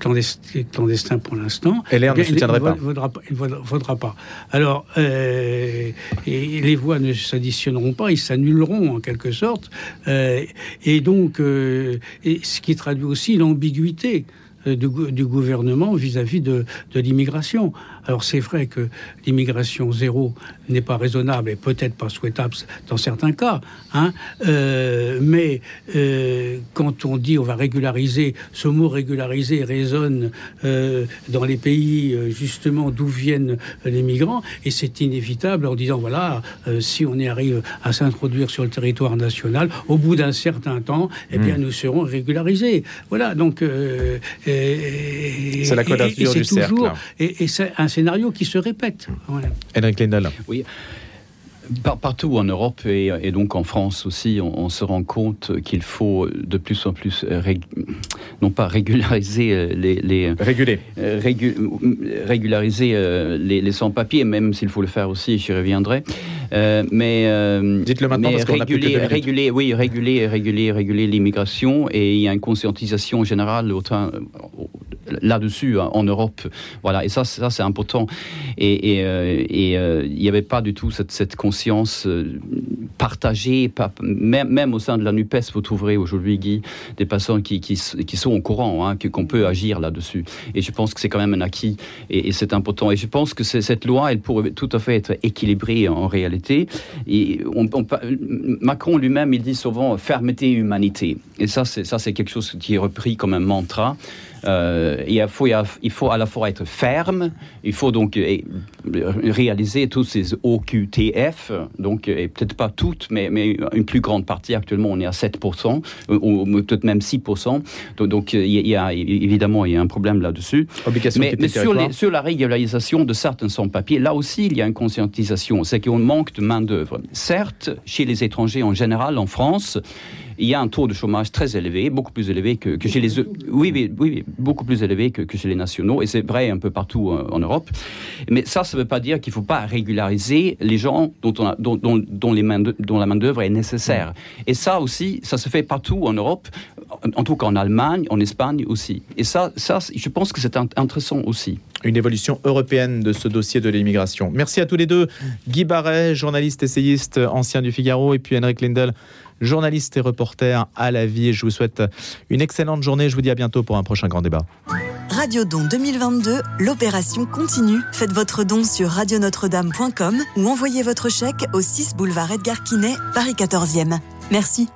clandestin, 0.00 1.18
pour 1.18 1.36
l'instant, 1.36 1.84
LR 1.92 2.16
ne 2.16 2.24
soutiendrait 2.24 2.58
pas. 2.58 2.74
Il 2.76 2.82
ne 2.82 3.54
vaudra, 3.62 3.94
pas. 3.94 4.16
Alors, 4.50 4.84
euh, 4.98 5.92
et 6.26 6.60
les 6.60 6.74
voix 6.74 6.98
ne 6.98 7.12
s'additionneront 7.12 7.92
pas, 7.92 8.10
ils 8.10 8.18
s'annuleront 8.18 8.96
en 8.96 9.00
quelque 9.00 9.30
sorte. 9.30 9.70
et 10.08 11.00
donc, 11.02 11.38
et 11.38 12.40
ce 12.42 12.60
qui 12.60 12.74
traduit 12.74 13.04
aussi 13.04 13.36
l'ambiguïté 13.36 14.24
du, 14.66 14.88
du, 15.12 15.26
gouvernement 15.26 15.94
vis-à-vis 15.94 16.40
de 16.40 16.64
l'immigration. 16.94 17.72
Alors 18.06 18.24
c'est 18.24 18.40
vrai 18.40 18.66
que 18.66 18.88
l'immigration 19.26 19.92
zéro 19.92 20.34
n'est 20.68 20.80
pas 20.80 20.96
raisonnable 20.96 21.50
et 21.50 21.56
peut-être 21.56 21.94
pas 21.94 22.08
souhaitable 22.08 22.54
dans 22.88 22.96
certains 22.96 23.32
cas, 23.32 23.60
hein, 23.94 24.12
euh, 24.46 25.18
mais 25.22 25.60
euh, 25.94 26.58
quand 26.74 27.04
on 27.04 27.16
dit 27.16 27.38
on 27.38 27.44
va 27.44 27.54
régulariser, 27.54 28.34
ce 28.52 28.68
mot 28.68 28.88
régulariser 28.88 29.62
résonne 29.62 30.30
euh, 30.64 31.04
dans 31.28 31.44
les 31.44 31.56
pays 31.56 32.16
justement 32.30 32.90
d'où 32.90 33.06
viennent 33.06 33.58
les 33.84 34.02
migrants 34.02 34.42
et 34.64 34.70
c'est 34.70 35.00
inévitable 35.00 35.66
en 35.66 35.74
disant 35.74 35.98
voilà 35.98 36.42
si 36.80 37.06
on 37.06 37.14
y 37.18 37.28
arrive 37.28 37.62
à 37.84 37.92
s'introduire 37.92 38.50
sur 38.50 38.64
le 38.64 38.70
territoire 38.70 39.16
national, 39.16 39.68
au 39.88 39.96
bout 39.96 40.16
d'un 40.16 40.32
certain 40.32 40.80
temps, 40.80 41.08
eh 41.30 41.38
bien 41.38 41.56
hmm. 41.56 41.62
nous 41.62 41.72
serons 41.72 42.02
régularisés. 42.02 42.84
Voilà 43.10 43.34
donc 43.34 43.62
c'est 44.44 45.74
la 45.74 45.84
quadrature 45.84 46.34
du 46.34 46.44
cercle. 46.44 46.92
Et, 47.18 47.46
c'est 47.46 47.72
un 47.76 47.88
scénario 47.92 48.32
qui 48.32 48.44
se 48.44 48.58
répète. 48.58 49.08
Voilà. 49.28 49.48
Henrik 49.76 50.00
Lindell. 50.00 50.30
Oui 50.48 50.64
partout 52.00 52.36
en 52.36 52.44
Europe 52.44 52.84
et, 52.86 53.30
donc 53.32 53.54
en 53.54 53.64
France 53.64 54.06
aussi, 54.06 54.40
on, 54.42 54.68
se 54.68 54.84
rend 54.84 55.02
compte 55.02 55.60
qu'il 55.62 55.82
faut 55.82 56.28
de 56.28 56.58
plus 56.58 56.86
en 56.86 56.92
plus, 56.92 57.24
non 58.40 58.50
pas 58.50 58.66
régulariser 58.66 59.52
euh, 59.52 59.72
les... 59.74 60.32
Réguler. 60.38 60.80
Euh, 60.98 61.20
régulariser 62.26 62.92
euh, 62.94 63.38
les, 63.38 63.72
sans-papiers, 63.72 64.24
même 64.24 64.52
s'il 64.52 64.68
faut 64.68 64.82
le 64.82 64.88
faire 64.88 65.08
aussi, 65.08 65.38
j'y 65.38 65.52
reviendrai. 65.52 66.02
mais 66.52 67.60
dites-le 67.84 68.08
maintenant 68.08 68.32
parce 68.32 68.44
qu'on 68.44 68.58
réguler, 68.58 68.98
réguler, 68.98 69.50
oui, 69.50 69.74
réguler, 69.74 70.26
réguler, 70.26 70.72
réguler 70.72 71.06
l'immigration 71.06 71.88
et 71.90 72.14
il 72.14 72.20
y 72.20 72.28
a 72.28 72.32
une 72.32 72.40
conscientisation 72.40 73.24
générale 73.24 73.72
là-dessus 75.20 75.80
hein, 75.80 75.90
en 75.92 76.04
Europe. 76.04 76.42
Voilà, 76.82 77.04
et 77.04 77.08
ça, 77.08 77.24
ça 77.24 77.50
c'est 77.50 77.62
important. 77.62 78.06
Et 78.58 78.98
il 79.00 80.14
n'y 80.14 80.28
avait 80.28 80.42
pas 80.42 80.60
du 80.60 80.74
tout 80.74 80.90
cette, 80.90 81.12
cette 81.12 81.36
conscience 81.36 81.51
conscience 81.52 82.06
euh, 82.06 82.40
partagée, 82.96 83.70
même, 84.00 84.72
au 84.72 84.78
sein 84.78 84.96
de 84.96 85.04
la 85.04 85.12
NUPES, 85.12 85.52
vous 85.52 85.60
trouverez 85.60 85.98
aujourd'hui, 85.98 86.38
Guy, 86.38 86.62
des 86.96 87.04
personnes 87.04 87.42
qui, 87.42 87.76
sont 87.76 88.32
au 88.32 88.40
courant, 88.40 88.88
hein, 88.88 88.96
qu'on 88.96 89.26
peut 89.26 89.46
agir 89.46 89.78
là-dessus. 89.78 90.24
Et 90.54 90.62
je 90.62 90.72
pense 90.72 90.94
que 90.94 91.00
c'est 91.00 91.10
quand 91.10 91.18
même 91.18 91.34
un 91.34 91.42
acquis 91.42 91.76
et, 92.08 92.32
c'est 92.32 92.54
important. 92.54 92.90
Et 92.90 92.96
je 92.96 93.06
pense 93.06 93.34
que 93.34 93.44
cette 93.44 93.84
loi, 93.84 94.12
elle 94.12 94.20
pourrait 94.20 94.52
tout 94.52 94.70
à 94.72 94.78
fait 94.78 94.96
être 94.96 95.12
équilibrée 95.22 95.88
en 95.88 96.06
réalité. 96.06 96.68
Et 97.06 97.40
on, 97.54 97.68
Macron 98.62 98.96
lui-même, 98.96 99.34
il 99.34 99.42
dit 99.42 99.54
souvent 99.54 99.98
fermeté 99.98 100.50
humanité. 100.50 101.18
Et 101.38 101.48
ça, 101.48 101.64
c'est 101.64 102.12
quelque 102.14 102.30
chose 102.30 102.56
qui 102.58 102.74
est 102.74 102.78
repris 102.78 103.16
comme 103.16 103.34
un 103.34 103.40
mantra. 103.40 103.98
Euh, 104.44 105.02
il, 105.06 105.24
faut, 105.28 105.46
il 105.82 105.90
faut 105.90 106.10
à 106.10 106.18
la 106.18 106.26
fois 106.26 106.48
être 106.48 106.64
ferme, 106.64 107.30
il 107.64 107.72
faut 107.72 107.92
donc 107.92 108.18
réaliser 108.84 109.88
tous 109.88 110.04
ces 110.04 110.34
OQTF, 110.42 111.52
donc 111.78 112.08
et 112.08 112.28
peut-être 112.28 112.54
pas 112.54 112.72
doute, 112.74 113.08
mais, 113.10 113.30
mais 113.30 113.56
une 113.72 113.84
plus 113.84 114.00
grande 114.00 114.26
partie, 114.26 114.54
actuellement, 114.54 114.90
on 114.90 115.00
est 115.00 115.06
à 115.06 115.10
7%, 115.10 115.82
ou, 116.08 116.62
peut-être 116.62 116.84
même 116.84 116.98
6%. 116.98 117.62
Donc, 117.96 118.08
donc 118.08 118.32
il 118.32 118.46
y 118.46 118.76
a, 118.76 118.92
évidemment, 118.92 119.64
il 119.64 119.72
y 119.72 119.76
a 119.76 119.80
un 119.80 119.86
problème 119.86 120.20
là-dessus. 120.20 120.66
Mais, 121.16 121.34
mais 121.38 121.48
sur, 121.48 121.74
les, 121.74 121.92
sur, 121.92 122.10
la 122.10 122.20
régularisation 122.20 123.04
de 123.04 123.12
certains 123.12 123.48
sans-papiers, 123.48 123.98
là 123.98 124.14
aussi, 124.14 124.46
il 124.46 124.56
y 124.56 124.62
a 124.62 124.66
une 124.66 124.74
conscientisation. 124.74 125.64
C'est 125.64 125.80
qu'on 125.80 125.98
manque 125.98 126.32
de 126.34 126.42
main-d'œuvre. 126.42 127.00
Certes, 127.12 127.70
chez 127.84 128.04
les 128.04 128.24
étrangers 128.24 128.62
en 128.62 128.74
général, 128.74 129.18
en 129.18 129.26
France, 129.26 129.78
il 130.42 130.48
y 130.48 130.54
a 130.54 130.60
un 130.60 130.66
taux 130.66 130.88
de 130.88 130.92
chômage 130.92 131.30
très 131.30 131.56
élevé, 131.56 131.88
beaucoup 131.88 132.10
plus 132.10 132.28
élevé 132.28 132.56
que, 132.56 132.76
chez 132.88 133.00
les 133.00 133.20
oui, 133.48 133.90
oui, 133.96 134.24
beaucoup 134.38 134.64
plus 134.64 134.82
élevé 134.82 135.12
que, 135.12 135.36
chez 135.36 135.48
les 135.48 135.54
nationaux, 135.54 136.02
et 136.02 136.06
c'est 136.06 136.26
vrai 136.26 136.50
un 136.50 136.58
peu 136.58 136.70
partout 136.70 137.10
euh, 137.10 137.28
en, 137.30 137.38
Europe. 137.38 137.70
Mais 138.28 138.44
ça, 138.44 138.64
ça 138.64 138.76
ne 138.76 138.82
veut 138.82 138.88
pas 138.88 138.98
dire 138.98 139.20
qu'il 139.20 139.30
ne 139.30 139.34
faut 139.34 139.42
pas 139.42 139.60
régulariser 139.60 140.56
les 140.60 140.78
gens 140.78 141.12
dont, 141.22 141.32
la 142.98 143.06
main 143.06 143.16
d'œuvre 143.16 143.42
est 143.42 143.50
nécessaire. 143.50 144.14
Et 144.48 144.54
ça 144.54 144.80
aussi, 144.80 145.20
ça 145.22 145.38
se 145.38 145.48
fait 145.48 145.62
partout 145.62 146.06
en 146.06 146.12
Europe, 146.12 146.48
en, 147.16 147.22
tout 147.22 147.36
cas 147.36 147.46
en 147.46 147.54
Allemagne, 147.54 148.06
en 148.10 148.18
Espagne 148.18 148.64
aussi. 148.66 149.02
Et 149.16 149.24
ça, 149.24 149.52
ça 149.56 149.78
je 149.94 150.08
pense 150.08 150.32
que 150.32 150.40
c'est 150.40 150.56
intéressant 150.56 151.20
aussi 151.24 151.60
une 151.84 151.96
évolution 151.96 152.40
européenne 152.44 153.00
de 153.00 153.12
ce 153.12 153.28
dossier 153.28 153.60
de 153.60 153.68
l'immigration. 153.68 154.30
Merci 154.32 154.60
à 154.60 154.66
tous 154.66 154.76
les 154.76 154.86
deux. 154.86 155.08
Guy 155.48 155.64
Barret, 155.64 156.14
journaliste 156.14 156.62
essayiste 156.62 157.18
ancien 157.18 157.60
du 157.60 157.72
Figaro, 157.72 158.14
et 158.14 158.20
puis 158.20 158.38
Henrik 158.38 158.60
Lindel, 158.60 158.94
journaliste 159.42 159.96
et 159.96 160.00
reporter 160.00 160.66
à 160.74 160.90
la 160.90 161.06
vie. 161.06 161.32
Je 161.32 161.44
vous 161.44 161.50
souhaite 161.50 161.82
une 162.30 162.40
excellente 162.40 162.82
journée. 162.82 163.10
Je 163.10 163.14
vous 163.14 163.22
dis 163.22 163.30
à 163.30 163.34
bientôt 163.34 163.62
pour 163.62 163.76
un 163.76 163.82
prochain 163.82 164.08
grand 164.08 164.22
débat. 164.22 164.46
Radio 165.10 165.44
Don 165.44 165.66
2022, 165.70 166.40
l'opération 166.58 167.26
continue. 167.26 167.78
Faites 167.92 168.12
votre 168.12 168.44
don 168.44 168.64
sur 168.64 168.88
radionotre-dame.com 168.88 170.16
ou 170.36 170.48
envoyez 170.48 170.82
votre 170.82 171.10
chèque 171.10 171.44
au 171.52 171.60
6 171.60 171.96
boulevard 171.96 172.32
Edgar 172.32 172.62
Quinet, 172.64 172.94
Paris 173.12 173.34
14e. 173.34 173.98
Merci. 174.30 174.68